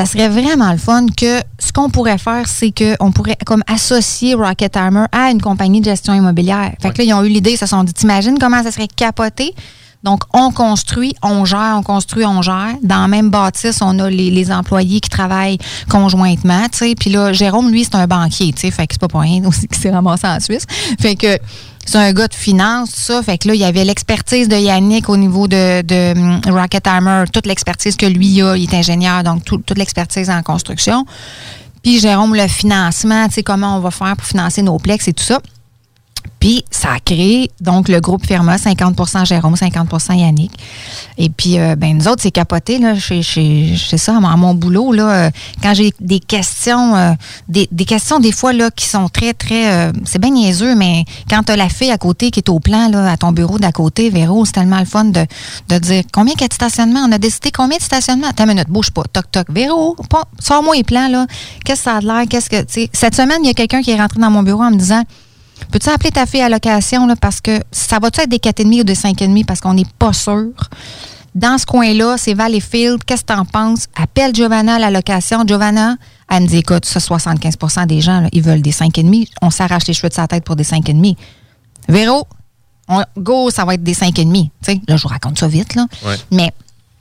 ça 0.00 0.06
serait 0.06 0.28
vraiment 0.30 0.72
le 0.72 0.78
fun 0.78 1.04
que 1.14 1.40
ce 1.58 1.72
qu'on 1.72 1.90
pourrait 1.90 2.16
faire, 2.16 2.48
c'est 2.48 2.72
qu'on 2.72 3.12
pourrait 3.12 3.36
comme 3.44 3.62
associer 3.66 4.32
Rocket 4.32 4.74
Armor 4.74 5.06
à 5.12 5.30
une 5.30 5.42
compagnie 5.42 5.80
de 5.80 5.84
gestion 5.84 6.14
immobilière. 6.14 6.72
Fait 6.80 6.90
que 6.90 6.98
là, 6.98 7.04
ils 7.04 7.12
ont 7.12 7.22
eu 7.22 7.28
l'idée, 7.28 7.52
ils 7.52 7.58
se 7.58 7.66
sont 7.66 7.84
dit, 7.84 7.92
t'imagines 7.92 8.38
comment 8.38 8.62
ça 8.62 8.70
serait 8.70 8.88
capoté? 8.88 9.54
Donc, 10.02 10.22
on 10.32 10.50
construit, 10.52 11.14
on 11.22 11.44
gère, 11.44 11.74
on 11.76 11.82
construit, 11.82 12.24
on 12.24 12.40
gère. 12.40 12.76
Dans 12.82 13.02
la 13.02 13.08
même 13.08 13.28
bâtisse, 13.28 13.80
on 13.82 13.98
a 13.98 14.08
les, 14.08 14.30
les 14.30 14.50
employés 14.50 15.00
qui 15.00 15.10
travaillent 15.10 15.58
conjointement, 15.90 16.62
tu 16.72 16.78
sais. 16.78 16.94
Puis 16.94 17.10
là, 17.10 17.34
Jérôme, 17.34 17.70
lui, 17.70 17.84
c'est 17.84 17.96
un 17.96 18.06
banquier, 18.06 18.54
tu 18.54 18.62
sais. 18.62 18.70
Fait 18.70 18.86
que 18.86 18.94
c'est 18.94 19.00
pas 19.00 19.08
pour 19.08 19.20
rien 19.20 19.44
aussi 19.44 19.68
qu'il 19.68 19.76
s'est 19.76 19.90
ramassé 19.90 20.26
en 20.26 20.40
Suisse. 20.40 20.64
Fait 20.98 21.16
que 21.16 21.38
c'est 21.86 21.98
un 21.98 22.12
gars 22.12 22.28
de 22.28 22.34
finance, 22.34 22.90
ça. 22.90 23.22
Fait 23.22 23.36
que 23.38 23.48
là, 23.48 23.54
il 23.54 23.60
y 23.60 23.64
avait 23.64 23.84
l'expertise 23.84 24.48
de 24.48 24.56
Yannick 24.56 25.08
au 25.08 25.16
niveau 25.16 25.48
de, 25.48 25.82
de 25.82 26.12
hum, 26.18 26.40
Rocket 26.46 26.86
Armor, 26.86 27.24
toute 27.32 27.46
l'expertise 27.46 27.96
que 27.96 28.06
lui 28.06 28.40
a. 28.42 28.56
Il 28.56 28.64
est 28.64 28.74
ingénieur, 28.76 29.22
donc 29.24 29.44
tout- 29.44 29.58
toute 29.58 29.78
l'expertise 29.78 30.30
en 30.30 30.42
construction. 30.42 31.04
Puis 31.82 31.98
Jérôme, 31.98 32.34
le 32.34 32.46
financement, 32.46 33.26
tu 33.28 33.34
sais, 33.34 33.42
comment 33.42 33.76
on 33.76 33.80
va 33.80 33.90
faire 33.90 34.14
pour 34.16 34.26
financer 34.26 34.62
nos 34.62 34.78
plex 34.78 35.08
et 35.08 35.12
tout 35.12 35.24
ça. 35.24 35.40
Puis, 36.38 36.64
ça 36.70 36.92
a 36.92 37.00
créé, 37.00 37.50
donc, 37.60 37.88
le 37.88 38.00
groupe 38.00 38.26
Firma, 38.26 38.56
50% 38.56 39.26
Jérôme, 39.26 39.54
50% 39.54 40.18
Yannick. 40.18 40.52
Et 41.18 41.28
puis, 41.28 41.58
euh, 41.58 41.76
ben, 41.76 41.96
nous 41.96 42.08
autres, 42.08 42.22
c'est 42.22 42.30
capoté, 42.30 42.78
là, 42.78 42.94
chez 42.98 43.22
ça, 43.98 44.16
à 44.16 44.36
mon, 44.36 44.54
boulot, 44.54 44.92
là, 44.92 45.10
euh, 45.10 45.30
quand 45.62 45.74
j'ai 45.74 45.92
des 46.00 46.20
questions, 46.20 46.96
euh, 46.96 47.12
des, 47.48 47.66
questions, 47.84 48.20
des 48.20 48.32
fois, 48.32 48.52
là, 48.52 48.70
qui 48.70 48.86
sont 48.86 49.08
très, 49.08 49.34
très, 49.34 49.72
euh, 49.72 49.92
c'est 50.04 50.18
bien 50.18 50.30
niaiseux, 50.30 50.74
mais 50.74 51.04
quand 51.28 51.42
tu 51.42 51.52
as 51.52 51.56
la 51.56 51.68
fille 51.68 51.90
à 51.90 51.98
côté 51.98 52.30
qui 52.30 52.40
est 52.40 52.48
au 52.48 52.60
plan, 52.60 52.88
là, 52.88 53.10
à 53.10 53.16
ton 53.16 53.32
bureau 53.32 53.58
d'à 53.58 53.72
côté, 53.72 54.10
Véro, 54.10 54.44
c'est 54.44 54.52
tellement 54.52 54.78
le 54.78 54.84
fun 54.84 55.04
de, 55.04 55.26
de 55.68 55.78
dire 55.78 56.04
combien 56.12 56.32
qu'il 56.32 56.42
y 56.42 56.44
a 56.44 56.48
de 56.48 56.54
stationnement. 56.54 57.00
On 57.06 57.12
a 57.12 57.18
décidé 57.18 57.50
combien 57.50 57.78
de 57.78 57.82
stationnement. 57.82 58.28
Attends 58.28 58.44
une 58.44 58.50
minute, 58.50 58.68
bouge 58.68 58.90
pas. 58.90 59.02
Toc, 59.12 59.30
toc. 59.30 59.46
Véro, 59.50 59.96
sors-moi 60.38 60.76
les 60.76 60.84
plans, 60.84 61.08
là. 61.08 61.26
Qu'est-ce 61.64 61.80
que 61.80 61.84
ça 61.84 61.96
a 61.96 62.00
de 62.00 62.06
l'air? 62.06 62.22
Qu'est-ce 62.28 62.50
que, 62.50 62.62
tu 62.62 62.88
cette 62.92 63.14
semaine, 63.14 63.38
il 63.42 63.46
y 63.46 63.50
a 63.50 63.54
quelqu'un 63.54 63.82
qui 63.82 63.90
est 63.90 64.00
rentré 64.00 64.20
dans 64.20 64.30
mon 64.30 64.42
bureau 64.42 64.62
en 64.62 64.70
me 64.70 64.76
disant, 64.76 65.02
Peux-tu 65.70 65.88
appeler 65.88 66.10
ta 66.10 66.26
fille 66.26 66.40
à 66.42 66.48
location 66.48 67.06
là, 67.06 67.16
parce 67.16 67.40
que 67.40 67.60
ça 67.70 67.98
va-tu 67.98 68.20
être 68.20 68.28
des 68.28 68.38
4,5 68.38 68.80
ou 68.80 68.84
des 68.84 68.94
5,5 68.94 69.44
parce 69.44 69.60
qu'on 69.60 69.74
n'est 69.74 69.86
pas 69.98 70.12
sûr? 70.12 70.48
Dans 71.34 71.58
ce 71.58 71.64
coin-là, 71.66 72.16
c'est 72.18 72.34
Valleyfield. 72.34 73.04
Qu'est-ce 73.04 73.22
que 73.22 73.32
tu 73.32 73.38
en 73.38 73.44
penses? 73.44 73.86
Appelle 73.94 74.34
Giovanna 74.34 74.74
à 74.74 74.78
la 74.80 74.90
location. 74.90 75.44
Giovanna, 75.46 75.96
elle 76.28 76.42
me 76.42 76.48
dit 76.48 76.58
écoute, 76.58 76.84
ça, 76.84 76.98
75% 76.98 77.86
des 77.86 78.00
gens, 78.00 78.20
là, 78.22 78.28
ils 78.32 78.42
veulent 78.42 78.62
des 78.62 78.72
5,5. 78.72 79.28
On 79.40 79.50
s'arrache 79.50 79.86
les 79.86 79.94
cheveux 79.94 80.08
de 80.08 80.14
sa 80.14 80.26
tête 80.26 80.42
pour 80.44 80.56
des 80.56 80.64
5,5. 80.64 81.16
Véro, 81.88 82.26
on- 82.88 83.04
go, 83.16 83.50
ça 83.50 83.64
va 83.64 83.74
être 83.74 83.84
des 83.84 83.94
5,5. 83.94 84.50
Tu 84.64 84.72
sais, 84.72 84.80
là, 84.88 84.96
je 84.96 85.02
vous 85.02 85.08
raconte 85.08 85.38
ça 85.38 85.46
vite, 85.46 85.76
là. 85.76 85.86
Ouais. 86.04 86.16
Mais 86.32 86.52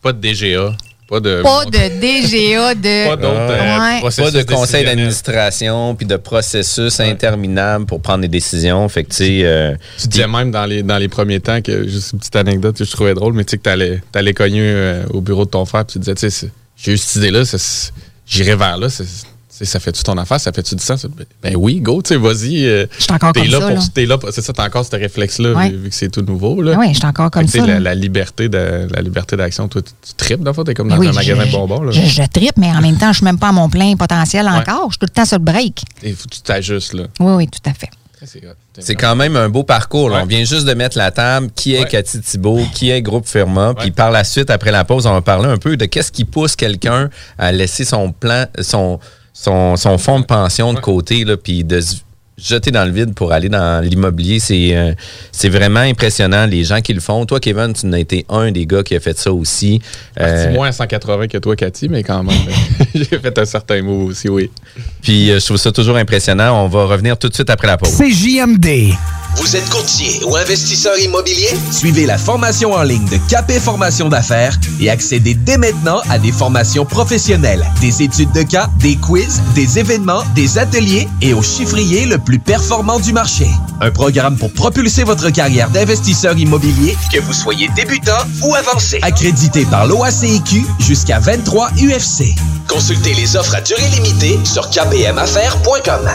Pas 0.03 0.13
de 0.13 0.19
DGA. 0.21 0.73
Pas 1.09 1.19
de. 1.19 1.41
pas 1.41 1.65
de 1.65 1.71
DGA, 1.99 2.75
de. 2.75 3.07
Pas 3.09 3.15
d'autres. 3.15 3.33
euh, 3.35 3.77
Ouais. 3.79 4.01
Pas 4.01 4.31
de 4.31 4.43
conseil 4.43 4.85
d'administration 4.85 5.95
puis 5.95 6.05
de 6.05 6.15
processus 6.17 6.99
interminable 6.99 7.85
pour 7.85 7.99
prendre 8.01 8.21
des 8.21 8.27
décisions. 8.27 8.87
Fait 8.89 9.03
que, 9.03 9.09
tu 9.09 9.15
sais, 9.15 9.39
euh, 9.43 9.73
Tu 9.99 10.07
disais 10.07 10.27
même 10.27 10.51
dans 10.51 10.65
les, 10.65 10.83
dans 10.83 10.97
les 10.97 11.07
premiers 11.07 11.39
temps 11.39 11.61
que, 11.61 11.87
juste 11.87 12.13
une 12.13 12.19
petite 12.19 12.35
anecdote 12.35 12.77
que 12.77 12.85
je 12.85 12.91
trouvais 12.91 13.13
drôle, 13.15 13.33
mais 13.33 13.43
tu 13.43 13.51
sais 13.51 13.57
que 13.57 13.63
t'allais 13.63 14.01
allais 14.13 14.33
cogner 14.33 14.61
euh, 14.61 15.03
au 15.09 15.21
bureau 15.21 15.45
de 15.45 15.49
ton 15.49 15.65
frère 15.65 15.83
puis 15.85 15.93
tu 15.93 15.99
disais, 15.99 16.15
tu 16.15 16.29
sais, 16.29 16.49
j'ai 16.77 16.93
eu 16.93 16.97
cette 16.97 17.15
idée-là, 17.15 17.41
j'irai 18.27 18.55
vers 18.55 18.77
là, 18.77 18.89
c'est- 18.89 19.03
ça 19.65 19.79
fait-tu 19.79 20.03
ton 20.03 20.17
affaire, 20.17 20.39
ça 20.39 20.51
fait-tu 20.51 20.75
du 20.75 20.83
sens? 20.83 21.05
Ben 21.43 21.55
oui, 21.55 21.79
go, 21.81 22.01
tu 22.01 22.09
sais, 22.09 22.15
vas-y. 22.17 22.65
euh, 22.65 22.85
Je 22.97 23.03
suis 23.03 23.11
encore 23.13 23.33
T'es 23.33 23.41
comme 23.41 23.49
là 23.51 23.59
ça. 23.59 23.65
pour. 23.67 23.75
là. 23.75 23.81
T'es 23.93 24.05
là 24.05 24.17
pour- 24.17 24.31
c'est 24.31 24.41
ça, 24.41 24.53
t'as 24.53 24.65
encore 24.65 24.85
ce 24.85 24.95
réflexe-là, 24.95 25.53
Ouais. 25.53 25.69
vu, 25.69 25.89
que 25.89 25.95
c'est 25.95 26.09
tout 26.09 26.21
nouveau. 26.21 26.61
Là. 26.61 26.77
Oui, 26.77 26.89
je 26.93 26.97
suis 26.99 27.05
encore 27.05 27.29
comme 27.31 27.47
Fait 27.47 27.59
ça. 27.59 27.79
la, 27.79 27.95
liberté 27.95 28.49
de 28.49 28.87
la 28.93 29.01
liberté 29.01 29.35
d'action, 29.35 29.67
toi, 29.67 29.81
tu, 29.81 29.91
tu 30.07 30.13
tripes, 30.15 30.41
dans 30.41 30.51
le 30.51 30.55
fond, 30.55 30.63
t'es 30.63 30.73
comme 30.73 30.89
dans 30.89 30.97
Oui, 30.97 31.07
un 31.07 31.13
magasin 31.13 31.45
de 31.45 31.51
bonbons. 31.51 31.81
Là. 31.81 31.91
Je, 31.91 32.01
je 32.01 32.23
trippe, 32.31 32.57
mais 32.57 32.67
en 32.71 32.81
même 32.81 32.97
temps, 32.97 33.11
je 33.11 33.17
suis 33.17 33.25
même 33.25 33.39
pas 33.39 33.49
à 33.49 33.51
mon 33.51 33.69
plein 33.69 33.95
potentiel 33.95 34.47
encore. 34.47 34.85
Je 34.87 34.93
suis 34.93 34.99
tout 34.99 35.05
le 35.05 35.09
temps 35.09 35.25
sur 35.25 35.37
le 35.37 35.43
break. 35.43 35.81
Et 36.03 36.13
faut 36.13 36.27
que 36.29 36.35
tu 36.35 36.41
t'ajustes, 36.41 36.93
là. 36.93 37.03
Oui, 37.19 37.33
oui, 37.33 37.47
tout 37.47 37.69
à 37.69 37.73
fait. 37.73 37.89
C'est 38.79 38.95
quand 38.95 39.15
même 39.15 39.37
un 39.37 39.47
beau 39.47 39.63
parcours. 39.63 40.11
Ouais. 40.11 40.19
On 40.21 40.25
vient 40.25 40.43
juste 40.43 40.65
de 40.65 40.73
mettre 40.73 40.97
la 40.97 41.09
table. 41.09 41.47
Qui 41.55 41.75
est 41.75 41.83
Ouais. 41.83 41.87
Cathy 41.87 42.19
Thibault? 42.19 42.61
Qui 42.73 42.89
est 42.91 43.01
Groupe 43.01 43.25
Firma? 43.27 43.73
Puis 43.77 43.91
par 43.91 44.11
la 44.11 44.25
suite, 44.25 44.49
après 44.49 44.71
la 44.71 44.83
pause, 44.83 45.05
on 45.05 45.13
va 45.13 45.21
parler 45.21 45.47
un 45.47 45.57
peu 45.57 45.77
de 45.77 45.85
qu'est-ce 45.85 46.11
qui 46.11 46.25
pousse 46.25 46.57
quelqu'un 46.57 47.09
à 47.37 47.51
laisser 47.53 47.85
son 47.85 48.11
plan, 48.11 48.45
son, 48.59 48.99
son, 49.41 49.75
son 49.77 49.97
fonds 49.97 50.19
de 50.19 50.25
pension 50.25 50.73
de 50.73 50.79
côté, 50.79 51.23
là, 51.23 51.37
puis 51.37 51.63
de 51.63 51.79
se- 51.79 51.95
jeter 52.37 52.71
dans 52.71 52.85
le 52.85 52.91
vide 52.91 53.13
pour 53.13 53.33
aller 53.33 53.49
dans 53.49 53.83
l'immobilier. 53.83 54.39
C'est 54.39 54.75
euh, 54.75 54.93
c'est 55.31 55.49
vraiment 55.49 55.81
impressionnant, 55.81 56.45
les 56.45 56.63
gens 56.63 56.79
qui 56.81 56.93
le 56.93 57.01
font. 57.01 57.25
Toi, 57.25 57.39
Kevin, 57.41 57.73
tu 57.73 57.85
n'as 57.87 57.99
été 57.99 58.25
un 58.29 58.51
des 58.51 58.65
gars 58.65 58.81
qui 58.81 58.95
a 58.95 58.99
fait 59.01 59.17
ça 59.17 59.31
aussi. 59.33 59.81
C'est 60.15 60.23
Euh, 60.23 60.53
moins 60.53 60.69
à 60.69 60.71
180 60.71 61.27
que 61.27 61.37
toi, 61.37 61.55
Cathy, 61.57 61.89
mais 61.89 62.01
quand 62.03 62.23
même. 62.23 62.37
J'ai 62.95 63.19
fait 63.19 63.37
un 63.37 63.45
certain 63.45 63.81
mot 63.81 64.05
aussi, 64.07 64.29
oui. 64.29 64.49
puis 65.01 65.31
euh, 65.31 65.39
je 65.39 65.45
trouve 65.45 65.57
ça 65.57 65.71
toujours 65.71 65.97
impressionnant. 65.97 66.63
On 66.63 66.67
va 66.67 66.85
revenir 66.85 67.17
tout 67.17 67.29
de 67.29 67.33
suite 67.33 67.49
après 67.49 67.67
la 67.67 67.77
pause. 67.77 67.89
C'est 67.89 68.11
JMD. 68.11 68.93
Vous 69.35 69.55
êtes 69.55 69.69
courtier 69.69 70.19
ou 70.25 70.35
investisseur 70.35 70.97
immobilier? 70.99 71.49
Suivez 71.71 72.05
la 72.05 72.17
formation 72.17 72.73
en 72.73 72.81
ligne 72.81 73.07
de 73.09 73.17
Capé 73.29 73.59
Formation 73.59 74.09
d'affaires 74.09 74.57
et 74.81 74.89
accédez 74.89 75.35
dès 75.35 75.57
maintenant 75.57 76.01
à 76.09 76.17
des 76.17 76.31
formations 76.31 76.85
professionnelles, 76.85 77.65
des 77.79 78.01
études 78.01 78.31
de 78.31 78.41
cas, 78.41 78.69
des 78.79 78.95
quiz, 78.95 79.41
des 79.55 79.79
événements, 79.79 80.23
des 80.35 80.57
ateliers 80.57 81.07
et 81.21 81.33
au 81.33 81.41
chiffrier 81.41 82.05
le 82.05 82.17
plus 82.17 82.39
performant 82.39 82.99
du 82.99 83.13
marché. 83.13 83.47
Un 83.81 83.91
programme 83.91 84.35
pour 84.37 84.51
propulser 84.51 85.03
votre 85.03 85.29
carrière 85.29 85.69
d'investisseur 85.69 86.37
immobilier, 86.37 86.97
Que 87.13 87.19
vous 87.21 87.33
soyez 87.33 87.69
débutant 87.75 88.17
ou 88.43 88.53
avancé. 88.55 88.99
accrédité 89.01 89.65
par 89.65 89.87
l'OACIQ 89.87 90.65
jusqu'à 90.79 91.19
23 91.19 91.69
UFC. 91.81 92.35
Consultez 92.67 93.13
les 93.15 93.35
offres 93.35 93.55
à 93.55 93.61
durée 93.61 93.87
limitée 93.95 94.37
sur 94.43 94.69
kbmaffaires.com. 94.69 96.07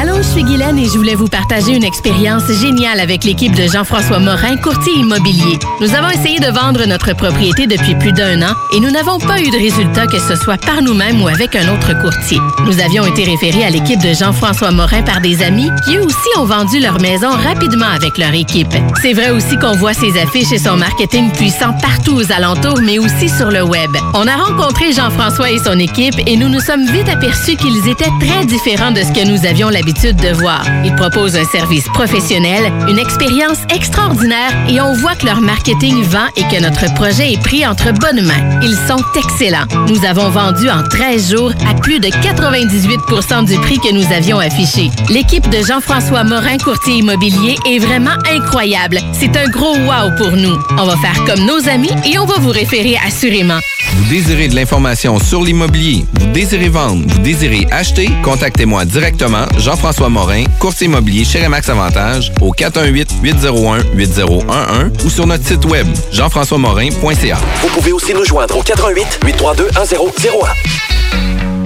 Allô, 0.00 0.16
je 0.18 0.22
suis 0.22 0.42
Guylaine 0.44 0.78
et 0.78 0.86
je 0.86 0.96
voulais 0.96 1.14
vous 1.16 1.26
partager 1.26 1.74
une 1.76 1.84
expérience 1.84 2.44
géniale 2.50 3.00
avec 3.00 3.24
l'équipe 3.24 3.54
de 3.54 3.66
Jean-François 3.66 4.18
Morin, 4.18 4.56
courtier 4.56 4.94
immobilier. 4.94 5.58
Nous 5.82 5.94
avons 5.94 6.08
essayé 6.08 6.38
de 6.38 6.46
vendre 6.50 6.86
notre 6.86 7.12
propriété 7.14 7.66
depuis 7.66 7.94
plus 7.96 8.12
d'un 8.12 8.40
an 8.42 8.54
et 8.74 8.80
nous 8.80 8.90
n'avons 8.90 9.18
pas 9.18 9.40
eu 9.40 9.50
de 9.50 9.58
résultat 9.58 10.06
que 10.06 10.18
ce 10.18 10.34
soit 10.36 10.56
par 10.64 10.80
nous-mêmes 10.82 11.20
ou 11.22 11.28
avec 11.28 11.54
un 11.56 11.68
autre 11.74 11.92
courtier. 12.00 12.38
Nous 12.64 12.80
avions 12.80 13.04
été 13.04 13.24
référés 13.24 13.64
à 13.64 13.70
l'équipe 13.70 14.00
de 14.00 14.14
Jean-François 14.14 14.70
Morin 14.70 15.02
par 15.02 15.20
des 15.20 15.42
amis 15.42 15.68
qui 15.84 15.96
eux 15.96 16.02
aussi 16.04 16.38
ont 16.38 16.44
vendu 16.46 16.78
leur 16.80 16.94
maison 17.00 17.07
rapidement 17.16 17.86
avec 17.86 18.18
leur 18.18 18.34
équipe. 18.34 18.72
C'est 19.00 19.12
vrai 19.12 19.30
aussi 19.30 19.56
qu'on 19.58 19.72
voit 19.72 19.94
ses 19.94 20.18
affiches 20.18 20.52
et 20.52 20.58
son 20.58 20.76
marketing 20.76 21.30
puissant 21.32 21.72
partout 21.80 22.14
aux 22.14 22.32
alentours, 22.32 22.80
mais 22.82 22.98
aussi 22.98 23.28
sur 23.28 23.50
le 23.50 23.62
web. 23.62 23.90
On 24.14 24.26
a 24.26 24.36
rencontré 24.36 24.92
Jean-François 24.92 25.50
et 25.50 25.58
son 25.58 25.78
équipe 25.78 26.14
et 26.26 26.36
nous 26.36 26.48
nous 26.48 26.60
sommes 26.60 26.84
vite 26.86 27.08
aperçus 27.08 27.56
qu'ils 27.56 27.88
étaient 27.88 28.10
très 28.20 28.44
différents 28.44 28.90
de 28.90 29.00
ce 29.00 29.12
que 29.12 29.26
nous 29.26 29.46
avions 29.46 29.70
l'habitude 29.70 30.16
de 30.16 30.32
voir. 30.34 30.62
Ils 30.84 30.94
proposent 30.94 31.36
un 31.36 31.44
service 31.44 31.84
professionnel, 31.94 32.72
une 32.88 32.98
expérience 32.98 33.58
extraordinaire 33.74 34.52
et 34.68 34.80
on 34.80 34.92
voit 34.92 35.14
que 35.14 35.26
leur 35.26 35.40
marketing 35.40 36.02
vend 36.02 36.28
et 36.36 36.42
que 36.42 36.60
notre 36.60 36.92
projet 36.94 37.32
est 37.32 37.42
pris 37.42 37.66
entre 37.66 37.92
bonnes 37.92 38.24
mains. 38.24 38.60
Ils 38.62 38.76
sont 38.86 39.02
excellents. 39.16 39.66
Nous 39.88 40.04
avons 40.04 40.28
vendu 40.28 40.68
en 40.68 40.82
13 40.82 41.32
jours 41.32 41.52
à 41.68 41.74
plus 41.74 42.00
de 42.00 42.08
98% 42.08 43.46
du 43.46 43.58
prix 43.60 43.78
que 43.78 43.92
nous 43.92 44.12
avions 44.12 44.38
affiché. 44.38 44.90
L'équipe 45.08 45.48
de 45.48 45.64
Jean-François 45.64 46.24
Morin, 46.24 46.58
courtier 46.58 46.97
immobilier, 46.98 47.56
est 47.66 47.78
vraiment 47.78 48.16
incroyable. 48.30 48.98
C'est 49.12 49.36
un 49.36 49.48
gros 49.48 49.76
wow 49.76 50.14
pour 50.16 50.32
nous. 50.32 50.56
On 50.78 50.86
va 50.86 50.96
faire 50.96 51.24
comme 51.24 51.44
nos 51.44 51.68
amis 51.68 51.90
et 52.04 52.18
on 52.18 52.26
va 52.26 52.38
vous 52.38 52.50
référer 52.50 52.96
assurément. 53.06 53.58
Vous 53.94 54.04
désirez 54.10 54.48
de 54.48 54.54
l'information 54.54 55.18
sur 55.18 55.42
l'immobilier, 55.42 56.04
vous 56.20 56.26
désirez 56.28 56.68
vendre, 56.68 57.02
vous 57.06 57.18
désirez 57.18 57.66
acheter, 57.70 58.08
contactez-moi 58.22 58.84
directement, 58.84 59.46
Jean-François 59.56 60.08
Morin, 60.08 60.44
courtier 60.60 60.86
immobilier 60.86 61.24
chez 61.24 61.44
Remax 61.44 61.68
Avantage, 61.68 62.30
au 62.40 62.52
418-801-8011 62.52 65.04
ou 65.04 65.10
sur 65.10 65.26
notre 65.26 65.44
site 65.46 65.64
web, 65.64 65.86
jean-françois-morin.ca. 66.12 67.38
Vous 67.62 67.68
pouvez 67.68 67.92
aussi 67.92 68.14
nous 68.14 68.24
joindre 68.24 68.58
au 68.58 68.62
88 68.62 69.20
832 69.24 69.68
1001. 69.74 71.47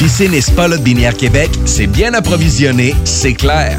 Piscine 0.00 0.32
et 0.32 0.40
Spa 0.40 0.66
Binière 0.78 1.14
Québec, 1.14 1.50
c'est 1.66 1.86
bien 1.86 2.14
approvisionné, 2.14 2.94
c'est 3.04 3.34
clair. 3.34 3.78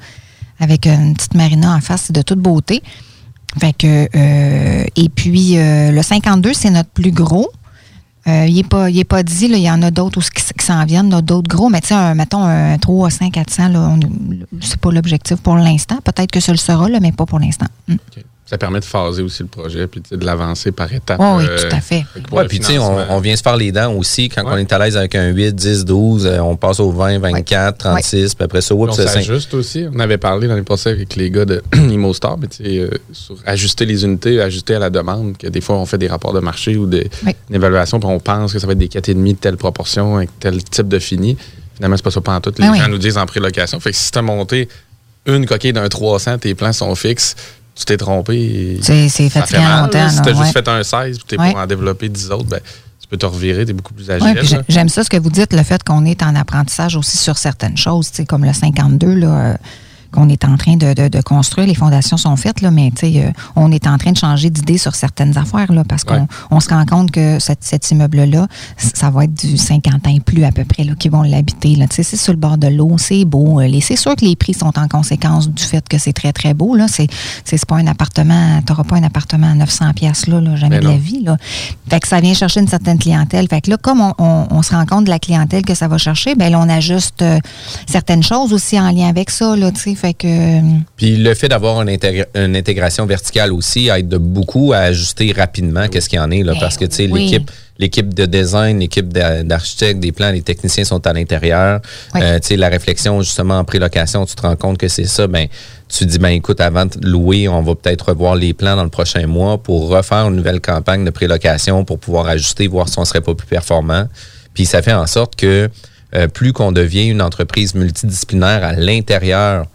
avec 0.59 0.85
une 0.87 1.13
petite 1.13 1.33
marina 1.35 1.75
en 1.75 1.81
face. 1.81 2.03
C'est 2.07 2.13
de 2.15 2.21
toute 2.21 2.39
beauté. 2.39 2.81
Euh, 4.15 4.85
et 4.95 5.09
puis, 5.09 5.57
euh, 5.57 5.91
le 5.91 6.01
52, 6.01 6.53
c'est 6.53 6.69
notre 6.69 6.89
plus 6.89 7.11
gros. 7.11 7.49
Euh, 8.27 8.45
il 8.47 8.55
n'est 8.55 8.63
pas, 8.63 8.87
pas 9.09 9.23
dit, 9.23 9.45
il 9.45 9.57
y 9.57 9.69
en 9.71 9.81
a 9.81 9.89
d'autres 9.89 10.21
qui, 10.21 10.43
qui 10.43 10.65
s'en 10.65 10.85
viennent, 10.85 11.09
d'autres 11.09 11.49
gros, 11.49 11.69
mais 11.69 11.81
tu 11.81 11.93
mettons 12.15 12.43
un 12.43 12.77
3, 12.77 13.09
5, 13.09 13.31
400, 13.33 13.69
là, 13.69 13.79
on- 13.95 13.99
c'est 14.61 14.77
pas 14.79 14.91
l'objectif 14.91 15.37
pour 15.37 15.55
l'instant. 15.55 15.97
Peut-être 16.03 16.29
que 16.31 16.39
ça 16.39 16.51
le 16.51 16.59
sera, 16.59 16.87
mais 17.01 17.11
pas 17.11 17.25
pour 17.25 17.39
l'instant. 17.39 17.65
Mm. 17.87 17.95
Ça 18.51 18.57
permet 18.57 18.81
de 18.81 18.85
phaser 18.85 19.21
aussi 19.21 19.43
le 19.43 19.47
projet 19.47 19.87
puis 19.87 20.01
de 20.11 20.25
l'avancer 20.25 20.73
par 20.73 20.91
étapes. 20.93 21.21
Oh 21.23 21.35
oui, 21.37 21.45
euh, 21.47 21.57
tout 21.69 21.73
à 21.73 21.79
fait. 21.79 22.03
Ouais, 22.33 22.45
puis 22.49 22.59
tu 22.59 22.65
sais, 22.65 22.77
on, 22.79 23.19
vient 23.21 23.33
se 23.37 23.41
faire 23.41 23.55
les 23.55 23.71
dents 23.71 23.93
aussi. 23.93 24.27
Quand 24.27 24.43
Ouais. 24.43 24.51
on 24.55 24.57
est 24.57 24.73
à 24.73 24.77
l'aise 24.77 24.97
avec 24.97 25.15
un 25.15 25.29
8, 25.29 25.55
10, 25.55 25.85
12, 25.85 26.25
euh, 26.25 26.39
on 26.39 26.57
passe 26.57 26.81
au 26.81 26.91
20, 26.91 27.19
24, 27.19 27.77
36, 27.77 28.35
puis 28.35 28.43
après 28.43 28.59
ça, 28.59 28.75
oups, 28.75 28.89
on 28.91 28.93
c'est 28.93 29.03
cinq. 29.07 29.23
s'ajuste 29.23 29.53
aussi. 29.53 29.85
On 29.95 29.99
avait 29.99 30.17
parlé 30.17 30.47
l'année 30.47 30.63
passée 30.63 30.89
avec 30.89 31.15
les 31.15 31.31
gars 31.31 31.45
de 31.45 31.63
ImoStar, 31.73 32.37
mais 32.37 32.47
tu 32.47 32.57
sais, 32.57 32.79
euh, 32.79 32.89
sur 33.13 33.37
ajuster 33.45 33.85
les 33.85 34.03
unités, 34.03 34.41
ajuster 34.41 34.75
à 34.75 34.79
la 34.79 34.89
demande, 34.89 35.37
que 35.37 35.47
des 35.47 35.61
fois 35.61 35.77
on 35.77 35.85
fait 35.85 35.97
des 35.97 36.09
rapports 36.09 36.33
de 36.33 36.41
marché 36.41 36.75
ou 36.75 36.85
des, 36.87 37.09
Oui. 37.25 37.33
une 37.49 37.55
évaluation, 37.55 38.01
puis 38.01 38.09
on 38.09 38.19
pense 38.19 38.51
que 38.51 38.59
ça 38.59 38.67
va 38.67 38.73
être 38.73 38.79
des 38.79 38.89
4,5 38.89 39.31
de 39.35 39.37
telle 39.39 39.55
proportion, 39.55 40.17
avec 40.17 40.29
tel 40.41 40.61
type 40.61 40.89
de 40.89 40.99
fini. 40.99 41.37
Finalement, 41.75 41.95
c'est 41.95 42.03
pas 42.03 42.11
ça 42.11 42.19
pas 42.19 42.35
en 42.35 42.41
tout. 42.41 42.51
Les 42.57 42.65
Ah 42.65 42.73
gens 42.75 42.83
oui. 42.83 42.91
nous 42.91 42.97
disent 42.97 43.17
en 43.17 43.25
prélocation. 43.25 43.79
Fait 43.79 43.91
que 43.91 43.97
si 43.97 44.11
tu 44.11 44.19
as 44.19 44.21
monté 44.21 44.67
une 45.25 45.45
coquille 45.45 45.71
d'un 45.71 45.87
300, 45.87 46.39
tes 46.39 46.53
plans 46.53 46.73
sont 46.73 46.93
fixes, 46.95 47.35
tu 47.81 47.85
t'es 47.85 47.97
trompé. 47.97 48.79
C'est- 48.81 49.09
fatigant 49.29 49.45
fait 49.45 49.57
mal, 49.67 49.81
longtemps, 49.83 49.97
là. 49.99 50.09
Si 50.09 50.21
tu 50.21 50.29
as 50.29 50.31
ouais. 50.33 50.37
juste 50.43 50.53
fait 50.53 50.67
un 50.67 50.83
16 50.83 51.17
puis 51.17 51.25
tu 51.27 51.35
es 51.35 51.39
Ouais. 51.39 51.51
pour 51.51 51.59
en 51.59 51.67
développer 51.67 52.09
10 52.09 52.31
autres, 52.31 52.45
ben, 52.49 52.59
tu 53.01 53.07
peux 53.07 53.17
te 53.17 53.25
revirer, 53.25 53.65
tu 53.65 53.71
es 53.71 53.73
beaucoup 53.73 53.93
plus 53.93 54.09
agile. 54.09 54.25
Ouais, 54.27 54.63
j'aime 54.69 54.89
ça 54.89 55.03
ce 55.03 55.09
que 55.09 55.17
vous 55.17 55.29
dites, 55.29 55.53
le 55.53 55.63
fait 55.63 55.83
qu'on 55.83 56.05
est 56.05 56.23
en 56.23 56.35
apprentissage 56.35 56.95
aussi 56.95 57.17
sur 57.17 57.37
certaines 57.37 57.77
choses, 57.77 58.09
comme 58.27 58.45
le 58.45 58.53
52, 58.53 59.13
là, 59.15 59.27
euh, 59.27 59.53
qu'on 60.11 60.29
est 60.29 60.45
en 60.45 60.57
train 60.57 60.75
de, 60.75 60.93
de- 60.93 61.07
de 61.07 61.21
construire. 61.21 61.67
Les 61.67 61.75
fondations 61.75 62.17
sont 62.17 62.35
faites, 62.35 62.61
là, 62.61 62.71
mais 62.71 62.91
tu 62.91 63.11
sais, 63.11 63.23
euh, 63.25 63.31
on 63.55 63.71
est 63.71 63.87
en 63.87 63.97
train 63.97 64.11
de 64.11 64.17
changer 64.17 64.49
d'idée 64.49 64.77
sur 64.77 64.95
certaines 64.95 65.37
affaires, 65.37 65.71
là, 65.71 65.83
parce 65.83 66.03
qu'on 66.03 66.27
on 66.51 66.59
se 66.59 66.69
rend 66.69 66.85
compte 66.85 67.11
que 67.11 67.39
cet, 67.39 67.63
cet 67.63 67.89
immeuble-là, 67.91 68.47
ça 68.77 69.09
va 69.09 69.23
être 69.25 69.33
du 69.33 69.57
50 69.57 70.07
ans 70.07 70.13
et 70.15 70.19
plus 70.19 70.43
à 70.43 70.51
peu 70.51 70.65
près 70.65 70.83
là, 70.83 70.93
qui 70.97 71.09
vont 71.09 71.21
l'habiter. 71.23 71.75
là. 71.75 71.87
Tu 71.87 71.95
sais, 71.97 72.03
C'est 72.03 72.17
sur 72.17 72.33
le 72.33 72.39
bord 72.39 72.57
de 72.57 72.67
l'eau, 72.67 72.95
c'est 72.97 73.25
beau. 73.25 73.59
euh, 73.61 73.67
les- 73.67 73.81
C'est 73.81 73.95
sûr 73.95 74.15
que 74.15 74.25
les 74.25 74.35
prix 74.35 74.53
sont 74.53 74.77
en 74.77 74.87
conséquence 74.87 75.49
du 75.49 75.63
fait 75.63 75.87
que 75.87 75.97
c'est 75.97 76.13
très, 76.13 76.33
très 76.33 76.53
beau. 76.53 76.75
là. 76.75 76.87
C'est 76.87 77.07
c'est- 77.45 77.57
c'est 77.57 77.65
pas 77.65 77.77
un 77.77 77.87
appartement, 77.87 78.59
tu 78.65 78.71
n'auras 78.71 78.83
pas 78.83 78.95
un 78.97 79.03
appartement 79.03 79.51
à 79.51 79.55
900 79.55 79.93
pièces 79.93 80.27
là, 80.27 80.39
là, 80.41 80.55
jamais 80.55 80.77
Mais 80.77 80.81
de 80.81 80.87
la 80.87 80.97
vie. 80.97 81.23
Là. 81.23 81.37
Fait 81.89 81.99
que 81.99 82.07
ça 82.07 82.19
vient 82.19 82.33
chercher 82.33 82.59
une 82.59 82.67
certaine 82.67 82.97
clientèle. 82.99 83.47
Fait 83.49 83.61
que 83.61 83.69
là, 83.69 83.77
comme 83.77 84.01
on, 84.01 84.13
on- 84.17 84.47
on 84.51 84.61
se 84.61 84.71
rend 84.73 84.85
compte 84.85 85.05
de 85.05 85.09
la 85.09 85.19
clientèle 85.19 85.63
que 85.63 85.73
ça 85.75 85.87
va 85.87 85.97
chercher, 85.97 86.35
ben 86.35 86.51
là, 86.51 86.59
on 86.59 86.69
ajuste 86.69 87.21
euh, 87.21 87.39
certaines 87.87 88.23
choses 88.23 88.53
aussi 88.53 88.79
en 88.79 88.91
lien 88.91 89.07
avec 89.07 89.29
ça. 89.29 89.55
Là, 89.55 89.71
tu 89.71 89.79
sais. 89.81 89.95
Fait 90.01 90.13
que, 90.13 90.27
euh, 90.27 90.61
Puis 90.97 91.15
le 91.17 91.33
fait 91.35 91.47
d'avoir 91.47 91.81
une, 91.81 91.89
intégra- 91.89 92.25
une 92.35 92.55
intégration 92.55 93.05
verticale 93.05 93.53
aussi 93.53 93.89
aide 93.89 94.07
de 94.09 94.17
beaucoup 94.17 94.73
à 94.73 94.79
ajuster 94.79 95.31
rapidement 95.31 95.87
qu'est-ce 95.87 96.09
qu'il 96.09 96.17
y 96.17 96.19
en 96.21 96.31
est. 96.31 96.43
Là, 96.43 96.53
Ben 96.53 96.59
parce 96.59 96.77
que 96.77 96.85
tu 96.85 96.95
sais, 96.95 97.07
oui. 97.11 97.25
l'équipe 97.29 97.51
l'équipe 97.77 98.13
de 98.13 98.25
design, 98.27 98.79
l'équipe 98.79 99.11
d'a- 99.11 99.41
d'architectes, 99.43 99.99
des 99.99 100.11
plans, 100.11 100.29
les 100.31 100.43
techniciens 100.43 100.83
sont 100.83 101.05
à 101.07 101.13
l'intérieur. 101.13 101.81
Oui. 102.13 102.21
Euh, 102.23 102.39
tu 102.39 102.49
sais, 102.49 102.55
la 102.55 102.69
réflexion 102.69 103.21
justement 103.21 103.57
en 103.57 103.63
prélocation, 103.63 104.23
tu 104.25 104.35
te 104.35 104.41
rends 104.43 104.55
compte 104.55 104.77
que 104.77 104.87
c'est 104.87 105.05
ça. 105.07 105.25
Ben, 105.27 105.47
tu 105.89 106.05
dis, 106.05 106.19
ben 106.19 106.29
écoute, 106.29 106.61
avant 106.61 106.85
de 106.85 106.91
louer, 107.01 107.47
on 107.47 107.61
va 107.63 107.73
peut-être 107.75 108.09
revoir 108.09 108.35
les 108.35 108.53
plans 108.53 108.75
dans 108.75 108.83
le 108.83 108.89
prochain 108.89 109.25
mois 109.25 109.57
pour 109.57 109.87
refaire 109.89 110.27
une 110.27 110.35
nouvelle 110.35 110.61
campagne 110.61 111.03
de 111.03 111.09
prélocation 111.09 111.83
pour 111.83 111.97
pouvoir 111.99 112.27
ajuster, 112.27 112.67
voir 112.67 112.87
si 112.87 112.99
on 112.99 113.05
serait 113.05 113.21
pas 113.21 113.33
plus 113.33 113.47
performant. 113.47 114.07
Puis 114.53 114.65
ça 114.65 114.81
fait 114.83 114.93
en 114.93 115.07
sorte 115.07 115.35
que 115.35 115.69
euh, 116.13 116.27
plus 116.27 116.53
qu'on 116.53 116.71
devient 116.73 117.07
une 117.07 117.21
entreprise 117.21 117.73
multidisciplinaire 117.73 118.63
à 118.63 118.73
l'intérieur 118.73 119.65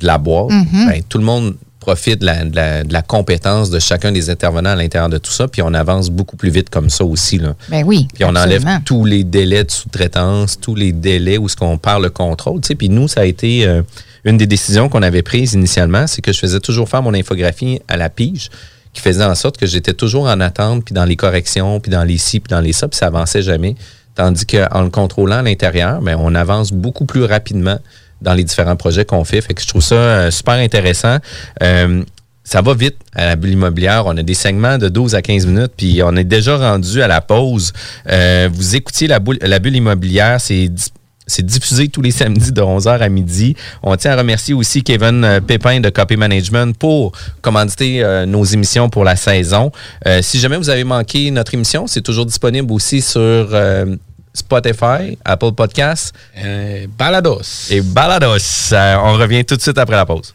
de 0.00 0.06
la 0.06 0.18
boîte, 0.18 0.50
Mhm. 0.50 0.86
ben, 0.88 1.02
tout 1.08 1.18
le 1.18 1.24
monde 1.24 1.54
profite 1.78 2.20
de 2.20 2.26
la, 2.26 2.44
de 2.44 2.54
la- 2.54 2.84
de 2.84 2.92
la 2.92 3.00
compétence 3.02 3.70
de 3.70 3.78
chacun 3.78 4.12
des 4.12 4.28
intervenants 4.28 4.70
à 4.70 4.76
l'intérieur 4.76 5.08
de 5.08 5.16
tout 5.16 5.30
ça, 5.32 5.48
puis 5.48 5.62
on 5.62 5.72
avance 5.72 6.10
beaucoup 6.10 6.36
plus 6.36 6.50
vite 6.50 6.68
comme 6.68 6.90
ça 6.90 7.04
aussi. 7.04 7.38
Là. 7.38 7.54
ben 7.70 7.84
oui. 7.86 8.06
Puis 8.14 8.24
on 8.24 8.36
enlève 8.36 8.64
tous 8.84 9.04
les 9.06 9.24
délais 9.24 9.64
de 9.64 9.70
sous-traitance, 9.70 10.60
tous 10.60 10.74
les 10.74 10.92
délais 10.92 11.38
où 11.38 11.48
ce 11.48 11.56
qu'on 11.56 11.78
perd 11.78 12.02
le 12.02 12.10
contrôle. 12.10 12.60
tu 12.60 12.68
sais. 12.68 12.74
Puis 12.74 12.90
nous, 12.90 13.08
ça 13.08 13.22
a 13.22 13.24
été 13.24 13.66
euh, 13.66 13.82
une 14.24 14.36
des 14.36 14.46
décisions 14.46 14.90
qu'on 14.90 15.02
avait 15.02 15.22
prises 15.22 15.54
initialement, 15.54 16.06
c'est 16.06 16.20
que 16.20 16.32
je 16.34 16.38
faisais 16.38 16.60
toujours 16.60 16.86
faire 16.88 17.02
mon 17.02 17.14
infographie 17.14 17.80
à 17.88 17.96
la 17.96 18.10
pige, 18.10 18.50
qui 18.92 19.00
faisait 19.00 19.24
en 19.24 19.34
sorte 19.34 19.56
que 19.56 19.66
j'étais 19.66 19.94
toujours 19.94 20.24
en 20.26 20.38
attente, 20.40 20.84
puis 20.84 20.92
dans 20.94 21.06
les 21.06 21.16
corrections, 21.16 21.80
puis 21.80 21.90
dans 21.90 22.04
les 22.04 22.18
ci, 22.18 22.40
puis 22.40 22.50
dans 22.50 22.60
les 22.60 22.74
ça, 22.74 22.88
puis 22.88 22.98
ça 22.98 23.06
avançait 23.06 23.40
jamais. 23.42 23.74
Tandis 24.14 24.44
qu'en 24.44 24.82
le 24.82 24.90
contrôlant 24.90 25.36
à 25.38 25.42
l'intérieur, 25.42 26.02
ben, 26.02 26.16
on 26.20 26.34
avance 26.34 26.72
beaucoup 26.72 27.06
plus 27.06 27.24
rapidement 27.24 27.78
dans 28.22 28.34
les 28.34 28.44
différents 28.44 28.76
projets 28.76 29.04
qu'on 29.04 29.24
fait. 29.24 29.40
Fait 29.40 29.54
que 29.54 29.62
je 29.62 29.68
trouve 29.68 29.82
ça 29.82 29.94
euh, 29.94 30.30
super 30.30 30.54
intéressant. 30.54 31.18
Euh, 31.62 32.02
ça 32.44 32.62
va 32.62 32.74
vite 32.74 32.96
à 33.14 33.26
la 33.26 33.36
bulle 33.36 33.52
immobilière. 33.52 34.04
On 34.06 34.16
a 34.16 34.22
des 34.22 34.34
segments 34.34 34.76
de 34.78 34.88
12 34.88 35.14
à 35.14 35.22
15 35.22 35.46
minutes, 35.46 35.72
puis 35.76 36.00
on 36.02 36.16
est 36.16 36.24
déjà 36.24 36.56
rendu 36.56 37.00
à 37.00 37.06
la 37.06 37.20
pause. 37.20 37.72
Euh, 38.08 38.48
vous 38.52 38.74
écoutiez 38.76 39.06
la, 39.06 39.20
boule- 39.20 39.38
la 39.40 39.58
bulle 39.58 39.76
immobilière, 39.76 40.40
c'est 40.40 40.70
c'est 41.28 41.46
diffusé 41.46 41.86
tous 41.86 42.02
les 42.02 42.10
samedis 42.20 42.50
de 42.50 42.60
11h 42.60 42.98
à 42.98 43.08
midi. 43.08 43.54
On 43.84 43.94
tient 43.94 44.10
à 44.10 44.16
remercier 44.16 44.52
aussi 44.52 44.82
Kevin 44.82 45.22
euh, 45.22 45.40
Pépin 45.40 45.78
de 45.78 45.88
Copy 45.88 46.16
Management 46.16 46.76
pour 46.76 47.12
commanditer 47.40 48.02
euh, 48.02 48.26
nos 48.26 48.42
émissions 48.42 48.88
pour 48.88 49.04
la 49.04 49.14
saison. 49.14 49.70
Euh, 50.08 50.22
si 50.22 50.40
jamais 50.40 50.56
vous 50.56 50.70
avez 50.70 50.82
manqué 50.82 51.30
notre 51.30 51.54
émission, 51.54 51.86
c'est 51.86 52.00
toujours 52.00 52.26
disponible 52.26 52.72
aussi 52.72 53.00
sur 53.00 53.20
euh, 53.20 53.94
Spotify, 54.34 55.16
Apple 55.24 55.52
Podcasts. 55.52 56.12
Balados. 56.98 57.68
Et 57.70 57.80
Balados. 57.80 58.72
Euh, 58.72 58.96
on 59.02 59.14
revient 59.14 59.44
tout 59.44 59.56
de 59.56 59.60
suite 59.60 59.78
après 59.78 59.96
la 59.96 60.06
pause. 60.06 60.34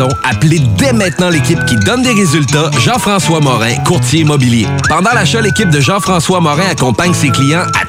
Appelez 0.23 0.59
dès 0.77 0.93
maintenant 0.93 1.29
l'équipe 1.29 1.63
qui 1.65 1.75
donne 1.77 2.01
des 2.01 2.13
résultats, 2.13 2.71
Jean-François 2.79 3.39
Morin, 3.39 3.75
courtier 3.85 4.21
immobilier. 4.21 4.67
Pendant 4.87 5.11
l'achat, 5.13 5.41
l'équipe 5.41 5.69
de 5.69 5.79
Jean-François 5.79 6.39
Morin 6.39 6.67
accompagne 6.69 7.13
ses 7.13 7.29
clients 7.29 7.65
à 7.79 7.85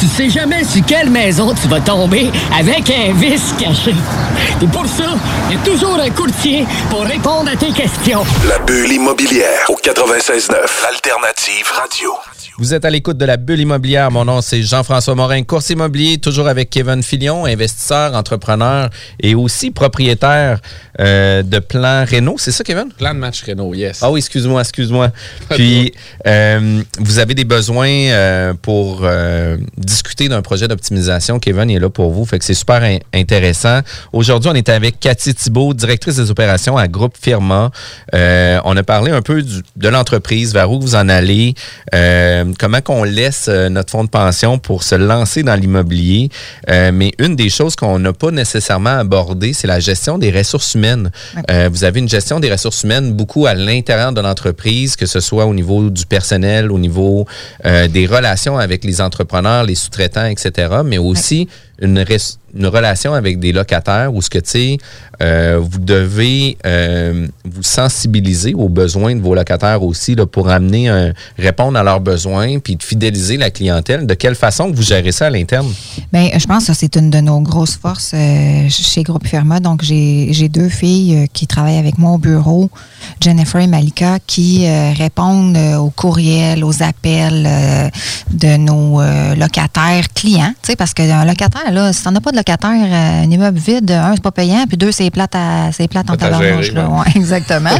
Tu 0.00 0.06
sais 0.06 0.30
jamais 0.30 0.64
sur 0.64 0.82
quelle 0.86 1.10
maison 1.10 1.54
tu 1.54 1.68
vas 1.68 1.80
tomber 1.80 2.30
avec 2.58 2.90
un 2.90 3.12
vice 3.12 3.54
caché. 3.58 3.94
Et 4.62 4.66
pour 4.66 4.86
ça, 4.86 5.14
il 5.50 5.56
y 5.56 5.60
a 5.60 5.62
toujours 5.62 5.98
un 5.98 6.08
courtier 6.08 6.66
pour 6.88 7.02
répondre 7.04 7.50
à 7.50 7.56
tes 7.56 7.70
questions. 7.70 8.24
La 8.48 8.58
bulle 8.60 8.92
immobilière 8.92 9.68
au 9.68 9.76
96.9, 9.76 10.54
Alternative 10.88 11.70
Radio. 11.74 12.12
Vous 12.60 12.74
êtes 12.74 12.84
à 12.84 12.90
l'écoute 12.90 13.16
de 13.16 13.24
la 13.24 13.38
bulle 13.38 13.60
immobilière. 13.60 14.10
Mon 14.10 14.26
nom, 14.26 14.42
c'est 14.42 14.62
Jean-François 14.62 15.14
Morin, 15.14 15.42
course 15.44 15.70
immobilier, 15.70 16.18
toujours 16.18 16.46
avec 16.46 16.68
Kevin 16.68 17.02
Filion, 17.02 17.46
investisseur, 17.46 18.14
entrepreneur 18.14 18.90
et 19.18 19.34
aussi 19.34 19.70
propriétaire 19.70 20.60
euh, 21.00 21.42
de 21.42 21.58
Plan 21.58 22.04
Renault. 22.04 22.34
C'est 22.36 22.50
ça, 22.52 22.62
Kevin? 22.62 22.90
Plan 22.98 23.14
de 23.14 23.18
match 23.18 23.42
Renault, 23.48 23.72
yes. 23.72 24.00
Ah 24.02 24.10
oui, 24.10 24.18
excuse-moi, 24.18 24.60
excuse-moi. 24.60 25.10
Puis, 25.48 25.94
euh, 26.26 26.82
vous 26.98 27.18
avez 27.18 27.32
des 27.32 27.46
besoins 27.46 27.88
euh, 27.88 28.52
pour 28.60 29.06
discuter 29.78 30.28
d'un 30.28 30.42
projet 30.42 30.68
d'optimisation. 30.68 31.38
Kevin 31.38 31.70
est 31.70 31.78
là 31.78 31.88
pour 31.88 32.10
vous, 32.10 32.26
fait 32.26 32.38
que 32.38 32.44
c'est 32.44 32.52
super 32.52 32.82
in- 32.82 32.98
intéressant. 33.14 33.80
Aujourd'hui, 34.12 34.50
on 34.52 34.54
est 34.54 34.68
avec 34.68 35.00
Cathy 35.00 35.32
Thibault, 35.34 35.72
directrice 35.72 36.16
des 36.16 36.30
opérations 36.30 36.76
à 36.76 36.88
Groupe 36.88 37.16
Firma. 37.18 37.70
On 38.12 38.76
a 38.76 38.82
parlé 38.82 39.12
un 39.12 39.22
peu 39.22 39.40
du- 39.40 39.62
de 39.76 39.88
l'entreprise, 39.88 40.52
vers 40.52 40.70
où 40.70 40.78
vous 40.78 40.94
en 40.94 41.08
allez, 41.08 41.54
euh, 41.94 42.44
comment 42.58 42.80
qu'on 42.80 43.04
laisse 43.04 43.46
euh, 43.48 43.68
notre 43.68 43.90
fonds 43.90 44.04
de 44.04 44.08
pension 44.08 44.58
pour 44.58 44.82
se 44.82 44.94
lancer 44.94 45.42
dans 45.42 45.54
l'immobilier? 45.54 46.28
Euh, 46.70 46.90
mais 46.92 47.12
une 47.18 47.36
des 47.36 47.48
choses 47.48 47.76
qu'on 47.76 47.98
n'a 47.98 48.12
pas 48.12 48.30
nécessairement 48.30 48.98
abordées, 48.98 49.52
c'est 49.52 49.66
la 49.66 49.80
gestion 49.80 50.18
des 50.18 50.30
ressources 50.30 50.74
humaines. 50.74 51.10
Euh, 51.50 51.68
vous 51.72 51.84
avez 51.84 52.00
une 52.00 52.08
gestion 52.08 52.40
des 52.40 52.50
ressources 52.50 52.82
humaines 52.82 53.12
beaucoup 53.12 53.46
à 53.46 53.54
l'intérieur 53.54 54.12
de 54.12 54.20
l'entreprise, 54.20 54.96
que 54.96 55.06
ce 55.06 55.20
soit 55.20 55.46
au 55.46 55.54
niveau 55.54 55.90
du 55.90 56.06
personnel, 56.06 56.70
au 56.70 56.78
niveau 56.78 57.26
euh, 57.64 57.88
des 57.88 58.06
relations 58.06 58.58
avec 58.58 58.84
les 58.84 59.00
entrepreneurs, 59.00 59.64
les 59.64 59.74
sous-traitants, 59.74 60.26
etc., 60.26 60.68
mais 60.84 60.98
aussi 60.98 61.48
une, 61.80 62.04
une 62.54 62.66
relation 62.66 63.14
avec 63.14 63.38
des 63.38 63.52
locataires 63.52 64.12
où 64.14 64.22
ce 64.22 64.30
que 64.30 64.38
tu 64.38 64.50
sais, 64.50 64.78
euh, 65.22 65.58
vous 65.60 65.78
devez 65.78 66.56
euh, 66.66 67.26
vous 67.44 67.62
sensibiliser 67.62 68.54
aux 68.54 68.68
besoins 68.68 69.14
de 69.14 69.20
vos 69.20 69.34
locataires 69.34 69.82
aussi 69.82 70.14
là, 70.14 70.26
pour 70.26 70.48
amener 70.50 71.12
répondre 71.38 71.78
à 71.78 71.82
leurs 71.82 72.00
besoins 72.00 72.58
puis 72.58 72.76
de 72.76 72.82
fidéliser 72.82 73.36
la 73.36 73.50
clientèle. 73.50 74.06
De 74.06 74.14
quelle 74.14 74.34
façon 74.34 74.70
vous 74.70 74.82
gérez 74.82 75.12
ça 75.12 75.26
à 75.26 75.30
l'interne? 75.30 75.68
Bien, 76.12 76.30
je 76.36 76.46
pense 76.46 76.66
que 76.66 76.74
c'est 76.74 76.96
une 76.96 77.10
de 77.10 77.20
nos 77.20 77.40
grosses 77.40 77.76
forces 77.76 78.12
euh, 78.14 78.68
chez 78.68 79.02
Groupe 79.02 79.26
Firma. 79.26 79.60
Donc, 79.60 79.82
j'ai 79.82 80.28
j'ai 80.32 80.48
deux 80.48 80.68
filles 80.68 81.16
euh, 81.16 81.26
qui 81.32 81.46
travaillent 81.46 81.78
avec 81.78 81.98
moi 81.98 82.12
au 82.12 82.18
bureau, 82.18 82.70
Jennifer 83.20 83.60
et 83.60 83.66
Malika, 83.66 84.18
qui 84.26 84.66
euh, 84.66 84.92
répondent 84.96 85.56
euh, 85.56 85.76
aux 85.76 85.90
courriels, 85.90 86.64
aux 86.64 86.82
appels 86.82 87.44
euh, 87.46 87.88
de 88.30 88.56
nos 88.56 89.00
locataires 89.36 90.06
clients. 90.14 90.52
Tu 90.62 90.70
sais, 90.70 90.76
parce 90.76 90.94
qu'un 90.94 91.24
locataire, 91.24 91.70
là, 91.72 91.92
si 91.92 92.02
t'en 92.02 92.14
as 92.14 92.20
pas 92.20 92.30
de 92.30 92.36
locataire, 92.36 92.70
un 92.70 93.30
immeuble 93.30 93.58
vide, 93.58 93.90
un, 93.90 94.14
c'est 94.14 94.22
pas 94.22 94.30
payant, 94.30 94.64
puis 94.68 94.76
deux, 94.76 94.92
c'est 94.92 95.10
plate, 95.10 95.34
à, 95.34 95.72
c'est 95.72 95.88
plate 95.88 96.10
en 96.10 96.16
tabarnouche. 96.16 96.72
ouais. 96.72 97.12
Exactement. 97.14 97.70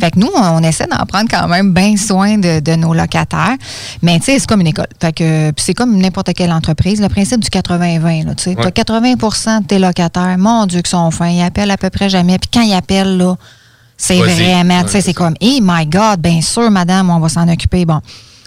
fait 0.00 0.10
que 0.10 0.18
nous, 0.18 0.30
on 0.34 0.62
essaie 0.62 0.86
d'en 0.86 1.04
prendre 1.06 1.28
quand 1.30 1.48
même 1.48 1.72
bien 1.72 1.96
soin 1.96 2.38
de, 2.38 2.60
de 2.60 2.74
nos 2.76 2.94
locataires. 2.94 3.56
Mais 4.02 4.18
tu 4.18 4.26
sais, 4.26 4.38
c'est 4.38 4.46
comme 4.46 4.60
une 4.60 4.68
école. 4.68 4.86
Fait 5.00 5.12
que 5.12 5.52
c'est 5.56 5.74
comme 5.74 5.96
n'importe 5.96 6.32
quelle 6.34 6.52
entreprise. 6.52 7.00
Le 7.00 7.08
principe 7.08 7.40
du 7.40 7.48
80-20, 7.48 8.26
là, 8.26 8.34
tu 8.34 8.44
sais. 8.44 8.50
Ouais. 8.50 8.62
T'as 8.62 8.70
80 8.70 9.14
de 9.60 9.66
tes 9.66 9.78
locataires, 9.78 10.36
mon 10.38 10.66
Dieu, 10.66 10.82
qui 10.82 10.90
sont 10.90 11.10
fins. 11.10 11.28
Ils 11.28 11.42
appellent 11.42 11.70
à 11.70 11.76
peu 11.76 11.90
près 11.90 12.08
jamais. 12.08 12.38
Puis 12.38 12.50
quand 12.52 12.62
ils 12.62 12.74
appellent, 12.74 13.16
là, 13.16 13.36
c'est 13.98 14.18
vraiment, 14.20 14.84
tu 14.84 14.90
sais, 14.90 15.00
c'est 15.00 15.12
comme, 15.12 15.34
hey 15.40 15.60
my 15.62 15.84
God, 15.84 16.20
bien 16.20 16.40
sûr, 16.40 16.70
madame, 16.70 17.10
on 17.10 17.18
va 17.18 17.28
s'en 17.28 17.48
occuper. 17.48 17.84
Bon. 17.84 18.00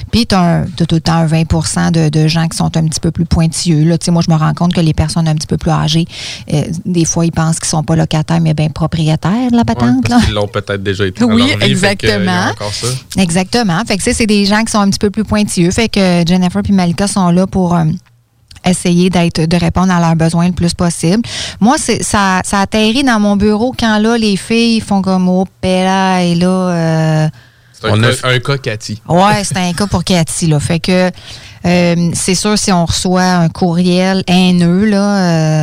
Puis, 0.09 0.25
tu 0.25 0.33
as, 0.33 0.65
tout 0.75 0.85
le 0.91 0.99
temps 0.99 1.13
un 1.13 1.25
20 1.25 1.91
de, 1.91 2.09
de 2.09 2.27
gens 2.27 2.47
qui 2.47 2.57
sont 2.57 2.75
un 2.75 2.85
petit 2.87 2.99
peu 2.99 3.11
plus 3.11 3.25
pointilleux. 3.25 3.83
Là. 3.83 3.97
Tu 3.97 4.05
sais, 4.05 4.11
Moi, 4.11 4.23
je 4.25 4.33
me 4.33 4.37
rends 4.37 4.53
compte 4.53 4.73
que 4.73 4.81
les 4.81 4.93
personnes 4.93 5.27
un 5.27 5.35
petit 5.35 5.47
peu 5.47 5.57
plus 5.57 5.71
âgées, 5.71 6.05
euh, 6.53 6.63
des 6.85 7.05
fois, 7.05 7.25
ils 7.25 7.31
pensent 7.31 7.59
qu'ils 7.59 7.69
sont 7.69 7.83
pas 7.83 7.95
locataires, 7.95 8.41
mais 8.41 8.53
bien 8.53 8.69
propriétaires 8.69 9.51
de 9.51 9.55
la 9.55 9.63
patente. 9.63 10.09
là. 10.09 10.19
Qu'ils 10.25 10.33
l'ont 10.33 10.47
peut-être 10.47 10.81
déjà 10.81 11.05
été. 11.05 11.23
Oui, 11.23 11.49
leur 11.49 11.57
vie, 11.59 11.75
fait 11.75 11.95
que, 11.95 12.07
exactement. 12.07 12.31
a 12.31 12.51
encore 12.51 12.73
ça. 12.73 12.87
Exactement. 13.17 13.81
Fait 13.85 13.97
que, 13.97 14.13
c'est 14.13 14.25
des 14.25 14.45
gens 14.45 14.63
qui 14.63 14.71
sont 14.71 14.79
un 14.79 14.89
petit 14.89 14.99
peu 14.99 15.11
plus 15.11 15.23
pointilleux. 15.23 15.71
Fait 15.71 15.89
que 15.89 16.23
Jennifer 16.25 16.61
et 16.67 16.71
Malika 16.71 17.07
sont 17.07 17.29
là 17.29 17.45
pour 17.45 17.75
euh, 17.75 17.83
essayer 18.65 19.09
d'être 19.09 19.41
de 19.45 19.57
répondre 19.57 19.91
à 19.93 19.99
leurs 19.99 20.15
besoins 20.15 20.47
le 20.47 20.53
plus 20.53 20.73
possible. 20.73 21.23
Moi, 21.59 21.75
c'est 21.79 22.03
ça, 22.03 22.41
ça 22.43 22.61
atterrit 22.61 23.03
dans 23.03 23.19
mon 23.19 23.35
bureau 23.35 23.73
quand 23.77 23.97
là, 23.99 24.17
les 24.17 24.37
filles 24.37 24.79
font 24.81 25.01
comme 25.01 25.27
oh, 25.29 25.45
là, 25.63 26.21
et 26.21 26.35
là. 26.35 26.47
euh, 26.47 27.27
C'est 27.73 27.89
un, 27.89 27.99
cas- 27.99 28.27
un 28.29 28.39
cas 28.39 28.57
Cathy. 28.57 29.01
Ouais, 29.07 29.43
c'est 29.43 29.57
un 29.57 29.73
cas 29.73 29.87
pour 29.87 30.03
Cathy. 30.03 30.47
Là. 30.47 30.59
Fait 30.59 30.79
que 30.79 31.09
euh, 31.65 32.09
c'est 32.13 32.33
sûr, 32.35 32.57
si 32.57 32.71
on 32.71 32.85
reçoit 32.85 33.23
un 33.23 33.49
courriel 33.49 34.23
haineux, 34.27 34.85
là, 34.85 35.17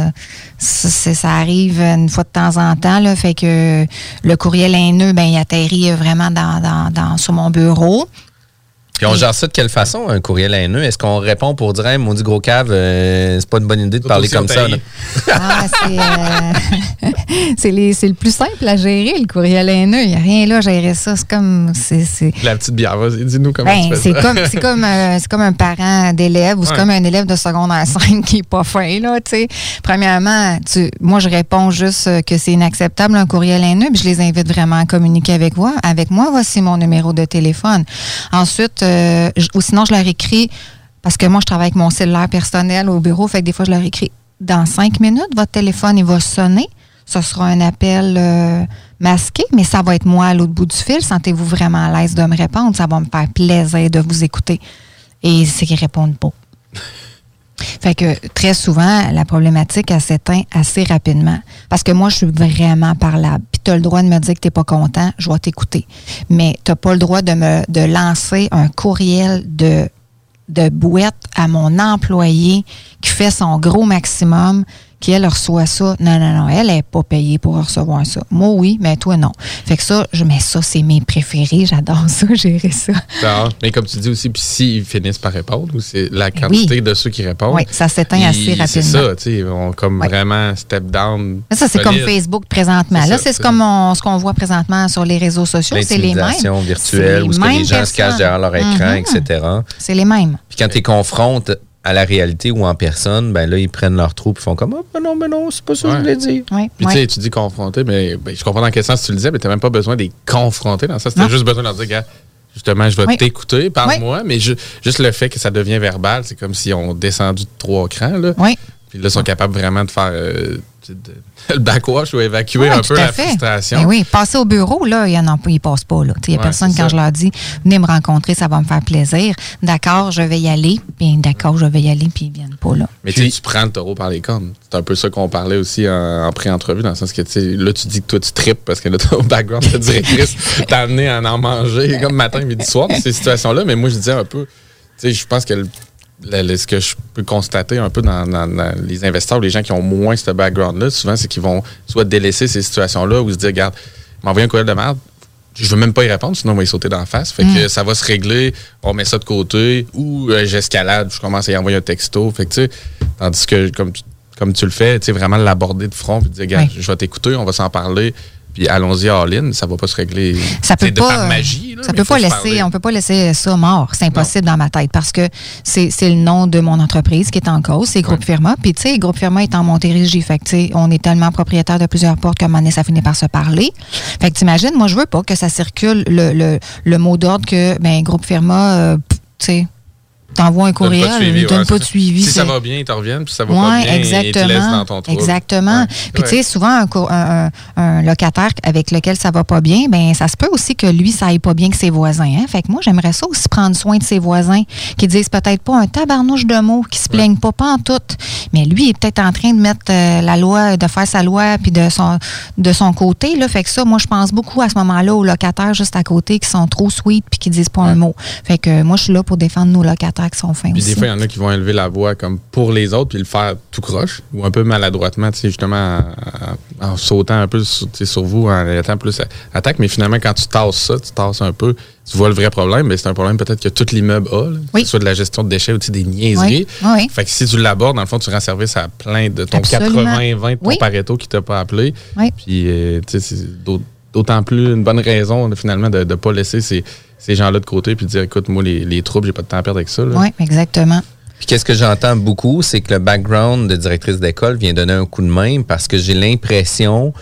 euh, 0.06 0.10
ça, 0.58 1.14
ça 1.14 1.30
arrive 1.36 1.80
une 1.80 2.08
fois 2.08 2.24
de 2.24 2.28
temps 2.28 2.56
en 2.56 2.76
temps. 2.76 3.00
Là, 3.00 3.14
fait 3.16 3.34
que 3.34 3.84
le 4.22 4.36
courriel 4.36 4.74
haineux, 4.74 5.12
ben, 5.12 5.24
il 5.24 5.36
atterrit 5.38 5.90
vraiment 5.92 6.30
dans, 6.30 6.60
dans, 6.60 6.90
dans- 6.92 7.16
sur 7.16 7.32
mon 7.32 7.50
bureau. 7.50 8.08
Puis 8.98 9.06
on 9.06 9.14
gère 9.14 9.32
ça 9.34 9.46
de 9.46 9.52
quelle 9.52 9.68
façon, 9.68 10.08
un 10.08 10.20
courriel 10.20 10.52
haineux? 10.54 10.82
Est-ce 10.82 10.98
qu'on 10.98 11.18
répond 11.18 11.54
pour 11.54 11.72
dire, 11.72 11.86
hey, 11.86 11.98
maudit 11.98 12.22
gros 12.22 12.40
cave, 12.40 12.68
euh, 12.70 13.38
c'est 13.40 13.48
pas 13.48 13.58
une 13.58 13.66
bonne 13.66 13.80
idée 13.80 14.00
de 14.00 14.06
parler 14.06 14.28
comme 14.28 14.48
ça? 14.48 14.66
Ah, 15.32 15.64
c'est, 15.84 15.98
euh, 15.98 17.10
c'est, 17.58 17.70
les- 17.70 17.92
c'est 17.92 18.08
le 18.08 18.14
plus 18.14 18.34
simple 18.34 18.66
à 18.66 18.76
gérer, 18.76 19.14
le 19.20 19.26
courriel 19.26 19.68
haineux. 19.68 20.02
Il 20.02 20.08
n'y 20.08 20.14
a 20.16 20.18
rien 20.18 20.46
là 20.46 20.56
à 20.58 20.60
gérer 20.60 20.94
ça. 20.94 21.16
C'est 21.16 21.28
comme. 21.28 21.72
C'est, 21.74 22.04
c'est- 22.04 22.32
La 22.42 22.56
petite 22.56 22.74
bière, 22.74 22.96
vas-y, 22.96 23.24
dis-nous 23.24 23.52
comment 23.52 23.70
Ben, 23.72 23.88
tu 23.90 23.96
fais 23.96 24.12
ça. 24.12 24.20
comme 24.22 24.38
c'est 24.50 24.60
comme 24.60 24.84
euh, 24.84 25.16
c'est 25.20 25.28
comme 25.28 25.40
un 25.42 25.52
parent 25.52 26.12
d'élève 26.12 26.58
ou 26.58 26.64
c'est 26.64 26.72
Ouais. 26.72 26.76
comme 26.78 26.90
un 26.90 27.04
élève 27.04 27.24
de 27.26 27.36
secondaire 27.36 27.84
5 27.86 28.24
qui 28.24 28.38
est 28.38 28.48
pas 28.48 28.64
fin 28.64 28.98
là, 29.00 29.18
tu 29.20 29.30
sais. 29.30 29.48
Premièrement, 29.82 30.58
tu, 30.70 30.90
moi 31.00 31.20
je 31.20 31.28
réponds 31.28 31.70
juste 31.70 32.06
euh, 32.08 32.20
que 32.22 32.36
c'est 32.36 32.52
inacceptable 32.52 33.14
un 33.16 33.26
courriel 33.26 33.62
haineux, 33.62 33.88
puis 33.92 34.02
je 34.02 34.08
les 34.08 34.20
invite 34.20 34.48
vraiment 34.48 34.76
à 34.80 34.84
communiquer 34.86 35.32
avec 35.34 35.56
moi. 35.56 35.74
Avec 35.82 36.10
moi, 36.10 36.28
voici 36.30 36.60
mon 36.62 36.76
numéro 36.76 37.12
de 37.12 37.24
téléphone. 37.24 37.84
Ensuite, 38.32 38.82
euh, 38.88 39.30
ou 39.54 39.60
sinon 39.60 39.84
je 39.84 39.92
leur 39.94 40.06
écris 40.06 40.50
parce 41.02 41.16
que 41.16 41.26
moi 41.26 41.40
je 41.40 41.46
travaille 41.46 41.66
avec 41.66 41.76
mon 41.76 41.90
cellulaire 41.90 42.28
personnel 42.28 42.88
au 42.88 43.00
bureau, 43.00 43.28
fait 43.28 43.40
que 43.40 43.44
des 43.44 43.52
fois 43.52 43.64
je 43.64 43.70
leur 43.70 43.82
écris 43.82 44.10
dans 44.40 44.66
cinq 44.66 45.00
minutes 45.00 45.28
votre 45.36 45.52
téléphone 45.52 45.98
il 45.98 46.04
va 46.04 46.20
sonner. 46.20 46.68
Ce 47.06 47.22
sera 47.22 47.46
un 47.46 47.62
appel 47.62 48.16
euh, 48.18 48.64
masqué, 49.00 49.42
mais 49.54 49.64
ça 49.64 49.80
va 49.80 49.94
être 49.94 50.04
moi 50.04 50.26
à 50.26 50.34
l'autre 50.34 50.52
bout 50.52 50.66
du 50.66 50.76
fil. 50.76 51.00
Sentez-vous 51.00 51.46
vraiment 51.46 51.86
à 51.86 51.90
l'aise 52.02 52.14
de 52.14 52.22
me 52.24 52.36
répondre. 52.36 52.76
Ça 52.76 52.86
va 52.86 53.00
me 53.00 53.06
faire 53.10 53.28
plaisir 53.28 53.88
de 53.88 54.00
vous 54.00 54.24
écouter. 54.24 54.60
Et 55.22 55.46
c'est 55.46 55.64
qu'ils 55.64 55.78
répondent 55.78 56.18
pas. 56.18 56.32
Fait 57.80 57.94
que 57.94 58.28
très 58.34 58.52
souvent, 58.54 59.10
la 59.10 59.24
problématique, 59.24 59.90
elle 59.90 60.02
s'éteint 60.02 60.42
assez 60.52 60.84
rapidement. 60.84 61.38
Parce 61.70 61.82
que 61.82 61.92
moi, 61.92 62.08
je 62.10 62.16
suis 62.16 62.26
vraiment 62.26 62.94
parlable. 62.94 63.44
Tu 63.64 63.70
as 63.70 63.76
le 63.76 63.82
droit 63.82 64.02
de 64.02 64.08
me 64.08 64.18
dire 64.18 64.34
que 64.34 64.40
tu 64.40 64.50
pas 64.50 64.64
content, 64.64 65.10
je 65.18 65.30
vais 65.30 65.38
t'écouter. 65.38 65.86
Mais 66.28 66.56
tu 66.64 66.74
pas 66.74 66.92
le 66.92 66.98
droit 66.98 67.22
de 67.22 67.32
me 67.32 67.62
de 67.68 67.80
lancer 67.80 68.48
un 68.50 68.68
courriel 68.68 69.44
de, 69.46 69.88
de 70.48 70.68
bouette 70.68 71.14
à 71.36 71.48
mon 71.48 71.78
employé 71.78 72.64
qui 73.00 73.10
fait 73.10 73.30
son 73.30 73.58
gros 73.58 73.84
maximum, 73.84 74.64
qui 75.00 75.12
elle 75.12 75.26
reçoit 75.26 75.66
ça. 75.66 75.94
Non, 76.00 76.18
non, 76.18 76.32
non, 76.32 76.48
elle 76.48 76.66
n'est 76.68 76.82
pas 76.82 77.02
payée 77.02 77.38
pour 77.38 77.56
recevoir 77.56 78.04
ça. 78.04 78.20
Moi, 78.30 78.48
oui, 78.50 78.78
mais 78.80 78.96
toi, 78.96 79.16
non. 79.16 79.32
Fait 79.64 79.76
que 79.76 79.82
ça, 79.82 80.06
je 80.12 80.24
mets 80.24 80.40
ça, 80.40 80.60
c'est 80.62 80.82
mes 80.82 81.00
préférés. 81.00 81.66
J'adore 81.66 82.04
ça, 82.08 82.26
gérer 82.34 82.70
ça. 82.70 82.92
Ah, 83.24 83.48
Mais 83.62 83.70
comme 83.70 83.86
tu 83.86 83.98
dis 83.98 84.08
aussi, 84.08 84.28
puis 84.28 84.42
s'ils 84.42 84.84
finissent 84.84 85.18
par 85.18 85.32
répondre, 85.32 85.72
ou 85.74 85.80
c'est 85.80 86.08
la 86.10 86.30
quantité 86.30 86.80
de 86.80 86.94
ceux 86.94 87.10
qui 87.10 87.22
répondent. 87.24 87.54
Oui, 87.54 87.62
ça 87.70 87.88
s'éteint 87.88 88.22
assez 88.22 88.38
ils- 88.40 88.66
C'est 88.66 88.80
rapidement. 88.80 89.08
ça, 89.10 89.16
tu 89.16 89.22
sais, 89.22 89.44
on 89.44 89.72
comme 89.72 89.98
vraiment 90.02 90.54
step 90.56 90.84
down. 90.90 91.42
Mais 91.50 91.56
ça, 91.56 91.68
c'est 91.68 91.82
comme. 91.82 91.94
Facebook 91.98 92.44
présentement. 92.48 93.04
Là, 93.06 93.18
c'est 93.18 93.38
comme 93.40 93.60
on- 93.62 93.94
ce 93.94 94.02
qu'on 94.02 94.16
voit 94.16 94.34
présentement 94.34 94.88
sur 94.88 95.04
les 95.04 95.18
réseaux 95.18 95.46
sociaux. 95.46 95.76
C'est 95.82 95.98
les 95.98 96.14
mêmes. 96.14 96.26
Virtuelle, 96.62 97.22
où 97.22 97.32
C'est 97.32 97.38
ce 97.38 97.40
que 97.40 97.46
les 97.48 97.54
mêmes 97.58 97.64
gens 97.64 97.84
se 97.84 97.92
cachent 97.94 98.16
derrière 98.16 98.38
leur 98.38 98.54
écran, 98.56 98.92
Mhm. 98.92 98.96
etc. 99.16 99.40
C'est 99.78 99.94
les 99.94 100.04
mêmes. 100.04 100.38
Puis 100.48 100.56
quand 100.58 100.68
tu 100.68 100.74
les 100.76 100.82
confrontes 100.82 101.50
à 101.88 101.92
la 101.94 102.04
réalité 102.04 102.50
ou 102.50 102.64
en 102.66 102.74
personne, 102.74 103.32
ben 103.32 103.48
là, 103.48 103.56
ils 103.58 103.68
prennent 103.68 103.96
leur 103.96 104.14
trou 104.14 104.34
et 104.36 104.40
font 104.40 104.54
comme 104.54 104.74
Ah, 104.78 104.82
ben 104.92 105.00
non, 105.00 105.16
ben 105.16 105.28
non, 105.28 105.50
c'est 105.50 105.64
pas 105.64 105.74
ça 105.74 105.88
que 105.88 105.94
je 105.94 105.98
voulais 106.00 106.16
dire. 106.16 106.42
Puis 106.76 106.86
tu 106.92 106.98
sais, 107.00 107.06
tu 107.06 107.18
dis 107.20 107.30
confronter, 107.30 107.82
mais 107.84 108.16
ben, 108.16 108.36
je 108.36 108.44
comprends 108.44 108.60
dans 108.60 108.70
quel 108.70 108.84
sens 108.84 109.02
tu 109.02 109.12
le 109.12 109.16
disais, 109.16 109.30
mais 109.30 109.38
tu 109.38 109.46
n'as 109.46 109.52
même 109.54 109.60
pas 109.60 109.70
besoin 109.70 109.96
de 109.96 110.02
les 110.02 110.12
confronter 110.26 110.86
dans 110.86 110.98
ça. 110.98 111.08
C'était 111.10 111.22
juste 111.30 111.44
besoin 111.44 111.62
de 111.62 111.68
leur 111.68 111.74
dire, 111.76 111.86
gars, 111.86 112.04
justement, 112.54 112.90
je 112.90 112.96
vais 112.96 113.06
t'écouter, 113.16 113.70
parle-moi, 113.70 114.22
mais 114.24 114.38
ju- 114.38 114.56
juste 114.82 114.98
le 114.98 115.12
fait 115.12 115.28
que 115.28 115.38
ça 115.38 115.50
devient 115.50 115.78
verbal, 115.78 116.24
c'est 116.24 116.38
comme 116.38 116.54
si 116.54 116.72
on 116.74 116.92
descendu 116.94 117.44
de 117.44 117.48
trois 117.58 117.88
crans. 117.88 118.18
Là. 118.18 118.32
Puis 118.90 118.98
là, 118.98 119.08
ils 119.08 119.10
sont 119.10 119.22
capables 119.22 119.52
vraiment 119.52 119.84
de 119.84 119.90
faire 119.90 120.10
euh, 120.12 120.56
le 121.50 121.58
backwash 121.58 122.14
ou 122.14 122.20
évacuer 122.20 122.58
Ouais, 122.60 122.70
un 122.70 122.80
peu 122.80 122.94
la 122.96 123.12
fait. 123.12 123.22
frustration. 123.24 123.84
Oui, 123.84 124.04
passer 124.10 124.38
au 124.38 124.44
bureau, 124.46 124.84
là, 124.86 125.06
il 125.06 125.12
y 125.12 125.18
en 125.18 125.26
a 125.26 125.36
pas, 125.36 125.50
ils 125.50 125.60
passent 125.60 125.84
pas. 125.84 126.00
Il 126.02 126.06
n'y 126.28 126.34
a 126.34 126.38
Ouais, 126.38 126.42
personne 126.42 126.70
quand 126.74 126.84
ça. 126.84 126.88
je 126.88 126.96
leur 126.96 127.12
dis 127.12 127.30
venez 127.64 127.78
me 127.78 127.86
rencontrer, 127.86 128.34
ça 128.34 128.48
va 128.48 128.60
me 128.60 128.64
faire 128.64 128.80
plaisir. 128.82 129.34
D'accord, 129.62 130.10
je 130.10 130.22
vais 130.22 130.40
y 130.40 130.48
aller. 130.48 130.80
Bien, 130.98 131.16
d'accord, 131.18 131.58
je 131.58 131.66
vais 131.66 131.80
y 131.82 131.90
aller, 131.90 132.08
puis 132.14 132.26
ils 132.26 132.32
viennent 132.32 132.56
pas 132.58 132.74
là. 132.76 132.88
Mais 133.04 133.12
tu 133.12 133.22
sais, 133.24 133.30
tu 133.30 133.42
prends 133.42 133.64
le 133.64 133.70
taureau 133.70 133.94
par 133.94 134.08
les 134.08 134.20
cornes. 134.22 134.52
C'est 134.70 134.76
un 134.78 134.82
peu 134.82 134.94
ça 134.94 135.10
qu'on 135.10 135.28
parlait 135.28 135.56
aussi 135.56 135.86
en, 135.88 136.24
en 136.26 136.32
pré-entrevue, 136.32 136.82
dans 136.82 136.90
le 136.90 136.94
sens 136.94 137.12
que 137.12 137.20
là, 137.22 137.72
tu 137.74 137.88
dis 137.88 138.00
que 138.00 138.06
toi, 138.06 138.20
tu 138.20 138.32
tripes 138.32 138.64
parce 138.64 138.80
que 138.80 138.88
là, 138.88 138.96
ton 138.98 139.22
background 139.24 139.70
de 139.70 139.78
directrice 139.78 140.34
t'a 140.66 140.78
amené 140.80 141.08
à 141.08 141.20
en 141.20 141.38
manger 141.38 141.98
comme 142.00 142.14
matin, 142.14 142.40
midi, 142.40 142.64
soir, 142.64 142.88
ces 143.02 143.12
situations-là. 143.12 143.64
Mais 143.66 143.76
moi, 143.76 143.90
je 143.90 143.96
disais 143.96 144.12
un 144.12 144.24
peu, 144.24 144.44
tu 144.46 144.48
sais, 144.96 145.12
je 145.12 145.26
pense 145.26 145.44
que 145.44 145.52
le- 145.54 145.68
le- 146.24 146.42
le- 146.42 146.56
ce 146.56 146.66
que 146.66 146.80
je 146.80 146.94
peux 147.14 147.22
constater 147.22 147.78
un 147.78 147.90
peu 147.90 148.02
dans, 148.02 148.26
dans- 148.26 148.46
dans 148.46 148.72
les 148.82 149.04
investisseurs 149.04 149.38
ou 149.38 149.42
les 149.42 149.50
gens 149.50 149.62
qui 149.62 149.72
ont 149.72 149.82
moins 149.82 150.16
ce 150.16 150.30
background-là, 150.30 150.90
souvent, 150.90 151.16
c'est 151.16 151.28
qu'ils 151.28 151.42
vont 151.42 151.62
soit 151.86 152.04
délaisser 152.04 152.48
ces 152.48 152.62
situations-là 152.62 153.22
ou 153.22 153.30
se 153.30 153.36
dire, 153.36 153.48
regarde, 153.48 153.74
m'envoyer 154.22 154.46
un 154.46 154.48
courriel 154.48 154.66
de 154.66 154.72
merde, 154.72 154.98
je 155.54 155.66
veux 155.68 155.76
même 155.76 155.92
pas 155.92 156.04
y 156.04 156.08
répondre, 156.08 156.36
sinon 156.36 156.52
on 156.52 156.56
va 156.56 156.62
y 156.62 156.66
sauter 156.66 156.88
d'en 156.88 157.04
face. 157.06 157.32
Fait 157.32 157.42
que 157.42 157.66
Mm. 157.66 157.68
ça 157.68 157.82
va 157.82 157.94
se 157.94 158.04
régler, 158.04 158.54
on 158.82 158.94
met 158.94 159.04
ça 159.04 159.18
de 159.18 159.24
côté, 159.24 159.86
ou 159.94 160.30
euh, 160.30 160.44
j'escalade, 160.44 161.10
je 161.12 161.20
commence 161.20 161.48
à 161.48 161.52
y 161.52 161.56
envoyer 161.56 161.76
un 161.76 161.80
texto. 161.80 162.30
Fait 162.30 162.46
que 162.46 162.68
tandis 163.18 163.46
que 163.46 163.68
comme 163.70 163.92
tu, 163.92 164.02
comme 164.38 164.52
tu 164.52 164.64
le 164.64 164.70
fais, 164.70 165.00
tu 165.00 165.06
sais, 165.06 165.12
vraiment 165.12 165.36
l'aborder 165.36 165.88
de 165.88 165.94
front, 165.94 166.20
puis 166.20 166.30
dire, 166.30 166.42
regarde, 166.42 166.68
Oui. 166.72 166.76
je 166.80 166.86
vais 166.86 166.96
t'écouter, 166.96 167.34
on 167.34 167.44
va 167.44 167.52
s'en 167.52 167.70
parler, 167.70 168.14
puis 168.58 168.66
allons-y 168.66 169.08
all-in, 169.08 169.52
ça 169.52 169.66
va 169.66 169.76
pas 169.76 169.86
se 169.86 169.94
régler. 169.94 170.36
Ça 170.62 170.76
peut 170.76 170.90
de 170.90 170.98
pas. 170.98 171.08
par 171.08 171.28
magie. 171.28 171.76
là, 171.76 171.84
ça 171.84 171.92
peut 171.92 172.02
pas 172.02 172.16
se 172.16 172.22
laisser. 172.22 172.34
parler. 172.34 172.62
On 172.64 172.70
peut 172.72 172.80
pas 172.80 172.90
laisser 172.90 173.32
ça 173.32 173.56
mort. 173.56 173.92
C'est 173.94 174.06
impossible 174.06 174.46
dans 174.46 174.56
ma 174.56 174.68
tête 174.68 174.90
parce 174.92 175.12
que 175.12 175.28
c'est 175.62 175.92
le 176.02 176.16
nom 176.16 176.48
de 176.48 176.58
mon 176.58 176.80
entreprise 176.80 177.30
qui 177.30 177.38
est 177.38 177.48
en 177.48 177.62
cause. 177.62 177.90
C'est 177.90 178.02
Groupe 178.02 178.24
Firma. 178.24 178.56
Puis 178.60 178.74
tu 178.74 178.82
sais, 178.82 178.98
Groupe 178.98 179.16
Firma 179.16 179.44
est 179.44 179.54
en 179.54 179.62
Montérégie. 179.62 180.22
Fait 180.22 180.40
que 180.40 180.44
tu 180.44 180.50
sais, 180.50 180.70
on 180.74 180.90
est 180.90 181.00
tellement 181.00 181.30
propriétaire 181.30 181.78
de 181.78 181.86
plusieurs 181.86 182.16
portes 182.16 182.36
qu'à 182.36 182.46
un 182.46 182.48
moment 182.48 182.58
donné, 182.58 182.72
ça 182.72 182.82
finit 182.82 183.00
par 183.00 183.14
se 183.14 183.26
parler. 183.26 183.70
Fait 184.20 184.32
que 184.32 184.36
t'imagines, 184.36 184.74
moi 184.74 184.88
je 184.88 184.96
veux 184.96 185.06
pas 185.06 185.22
que 185.22 185.36
ça 185.36 185.48
circule 185.48 186.02
le, 186.08 186.32
le, 186.32 186.58
le 186.84 186.98
mot 186.98 187.16
d'ordre 187.16 187.46
que 187.46 187.78
ben 187.78 188.02
Groupe 188.02 188.26
Firma, 188.26 188.72
euh, 188.72 188.96
tu 189.38 189.46
sais. 189.46 189.66
T'envoies 190.34 190.68
un 190.68 190.72
Donne 190.72 190.74
pas 190.74 190.84
de 190.84 190.88
courriel, 191.02 191.12
suivi, 191.22 191.40
ils 191.40 191.46
donnent 191.46 191.58
ouais, 191.58 191.64
pas 191.64 191.78
de 191.78 191.84
suivi. 191.84 192.22
Si 192.22 192.30
ça 192.30 192.44
va 192.44 192.60
bien, 192.60 192.78
ils 192.78 192.84
te 192.84 192.92
reviennent. 192.92 193.24
Puis 193.24 193.34
ça 193.34 193.44
va 193.44 193.54
Ouais, 193.54 193.60
pas 193.60 193.82
bien, 193.82 193.96
ils 193.96 194.00
te 194.02 194.06
exactement. 194.38 194.46
laissent 194.46 194.70
dans 194.70 194.84
ton 194.84 195.02
trouble. 195.02 195.18
Exactement. 195.20 195.86
Puis 196.12 196.22
tu 196.22 196.28
sais, 196.28 196.42
souvent, 196.42 196.68
un, 196.80 196.86
co- 196.86 197.08
un- 197.10 197.46
un- 197.46 197.50
un 197.76 198.02
locataire 198.02 198.50
avec 198.62 198.90
lequel 198.90 199.16
ça 199.16 199.30
va 199.30 199.44
pas 199.44 199.60
bien, 199.60 199.86
ben 199.88 200.14
ça 200.14 200.28
se 200.28 200.36
peut 200.36 200.48
aussi 200.52 200.76
que 200.76 200.86
lui, 200.86 201.10
ça 201.12 201.26
aille 201.26 201.38
pas 201.38 201.54
bien 201.54 201.70
que 201.70 201.76
ses 201.76 201.90
voisins. 201.90 202.24
Hein? 202.38 202.46
Fait 202.48 202.62
que 202.62 202.70
moi, 202.70 202.80
j'aimerais 202.84 203.12
ça 203.12 203.26
aussi 203.28 203.48
prendre 203.48 203.74
soin 203.76 203.96
de 203.98 204.02
ses 204.04 204.18
voisins, 204.18 204.62
qui 204.96 205.08
disent 205.08 205.28
peut-être 205.28 205.62
pas 205.62 205.78
un 205.80 205.86
tabarnouche 205.86 206.46
de 206.46 206.60
mots, 206.60 206.82
qui 206.90 206.98
se 206.98 207.08
plaignent 207.08 207.36
pas, 207.38 207.52
pas 207.52 207.72
en 207.72 207.78
tout. 207.78 207.98
Mais 208.52 208.64
lui, 208.64 208.84
il 208.84 208.88
est 208.90 208.98
peut-être 208.98 209.18
en 209.20 209.32
train 209.32 209.52
de 209.52 209.60
mettre 209.60 209.80
euh, 209.90 210.20
la 210.20 210.36
loi, 210.36 210.76
de 210.76 210.86
faire 210.86 211.06
sa 211.06 211.22
loi, 211.22 211.56
puis 211.60 211.70
de 211.72 211.88
son, 211.88 212.18
de 212.56 212.72
son 212.72 212.92
côté. 212.92 213.36
Là. 213.36 213.48
Fait 213.48 213.64
que 213.64 213.70
ça, 213.70 213.84
moi, 213.84 213.98
je 213.98 214.06
pense 214.06 214.32
beaucoup 214.32 214.60
à 214.62 214.68
ce 214.68 214.74
moment-là 214.78 215.14
aux 215.14 215.24
locataires 215.24 215.74
juste 215.74 215.96
à 215.96 216.02
côté 216.02 216.38
qui 216.38 216.48
sont 216.48 216.66
trop 216.66 216.90
sweet 216.90 217.24
puis 217.30 217.38
qui 217.38 217.50
disent 217.50 217.68
pas 217.68 217.82
un 217.82 217.94
mot. 217.94 218.14
Fait 218.44 218.58
que 218.58 218.70
euh, 218.70 218.84
moi, 218.84 218.96
je 218.96 219.04
suis 219.04 219.12
là 219.12 219.22
pour 219.22 219.36
défendre 219.36 219.72
nos 219.72 219.82
locataires 219.82 220.17
qui 220.28 220.38
sont 220.38 220.52
fins 220.54 220.70
Puis 220.72 220.80
aussi. 220.82 220.90
des 220.94 220.96
fois, 220.98 221.06
il 221.06 221.10
y 221.10 221.12
en 221.12 221.20
a 221.20 221.26
qui 221.26 221.38
vont 221.38 221.50
élever 221.52 221.72
la 221.72 221.88
voix 221.88 222.14
comme 222.14 222.38
pour 222.38 222.72
les 222.72 222.92
autres, 222.94 223.10
puis 223.10 223.18
le 223.18 223.24
faire 223.24 223.54
tout 223.70 223.80
croche, 223.80 224.22
ou 224.34 224.44
un 224.44 224.50
peu 224.50 224.64
maladroitement, 224.64 225.30
tu 225.30 225.38
sais, 225.38 225.48
justement, 225.48 226.00
en, 226.80 226.86
en 226.92 226.96
sautant 226.96 227.40
un 227.40 227.46
peu 227.48 227.62
sur, 227.64 227.86
sur 228.04 228.24
vous, 228.24 228.48
en 228.48 228.66
étant 228.70 228.96
plus 228.96 229.20
à- 229.20 229.26
attaque. 229.54 229.78
Mais 229.78 229.88
finalement, 229.88 230.16
quand 230.20 230.34
tu 230.34 230.46
tasses 230.46 230.76
ça, 230.76 230.98
tu 230.98 231.12
tasses 231.12 231.42
un 231.42 231.52
peu, 231.52 231.74
tu 232.10 232.16
vois 232.16 232.28
le 232.28 232.34
vrai 232.34 232.50
problème, 232.50 232.86
mais 232.86 232.96
c'est 232.96 233.08
un 233.08 233.14
problème 233.14 233.36
peut-être 233.36 233.60
que 233.62 233.68
tout 233.68 233.86
l'immeuble 233.92 234.28
a, 234.32 234.50
là, 234.50 234.56
que 234.74 234.80
ce 234.80 234.86
soit 234.86 234.98
de 234.98 235.04
la 235.04 235.14
gestion 235.14 235.44
de 235.44 235.48
déchets 235.48 235.72
ou 235.72 235.78
des 235.78 236.04
niaiseries. 236.04 236.66
Oui, 236.82 236.88
oui. 236.96 237.08
Fait 237.12 237.24
que 237.24 237.30
si 237.30 237.44
tu 237.46 237.58
l'abordes, 237.58 237.96
dans 237.96 238.02
le 238.02 238.08
fond, 238.08 238.18
tu 238.18 238.30
rends 238.30 238.40
service 238.40 238.76
à 238.76 238.88
plein 238.88 239.28
de 239.30 239.44
ton 239.44 239.58
Absolument. 239.58 240.02
80-20 240.18 240.50
de 240.50 240.54
ton 240.56 240.68
Oui. 240.68 240.76
Pareto 240.80 241.16
qui 241.16 241.28
t'a 241.28 241.42
pas 241.42 241.60
appelé. 241.60 241.92
Oui. 242.16 242.30
Puis, 242.36 242.64
euh, 242.66 243.00
tu 243.06 243.20
sais, 243.20 243.36
c'est 243.36 243.62
d'autant 244.18 244.42
plus 244.42 244.72
une 244.72 244.82
bonne 244.82 244.98
raison, 245.00 245.48
finalement, 245.54 245.90
de 245.90 246.02
ne 246.02 246.14
pas 246.16 246.32
laisser 246.32 246.60
ces, 246.60 246.82
ces 247.18 247.36
gens-là 247.36 247.60
de 247.60 247.64
côté 247.64 247.94
puis 247.94 248.04
de 248.06 248.10
dire, 248.10 248.22
écoute, 248.22 248.48
moi, 248.48 248.62
les, 248.62 248.84
les 248.84 249.02
troubles, 249.02 249.26
j'ai 249.26 249.32
pas 249.32 249.42
de 249.42 249.46
temps 249.46 249.58
à 249.58 249.62
perdre 249.62 249.78
avec 249.78 249.88
ça. 249.88 250.02
Oui, 250.02 250.28
exactement. 250.40 251.00
Puis 251.38 251.46
qu'est-ce 251.46 251.64
que 251.64 251.74
j'entends 251.74 252.16
beaucoup, 252.16 252.62
c'est 252.62 252.80
que 252.80 252.94
le 252.94 252.98
background 252.98 253.70
de 253.70 253.76
directrice 253.76 254.18
d'école 254.18 254.56
vient 254.56 254.72
donner 254.72 254.94
un 254.94 255.06
coup 255.06 255.22
de 255.22 255.28
main 255.28 255.62
parce 255.62 255.86
que 255.86 255.96
j'ai 255.96 256.14
l'impression 256.14 257.12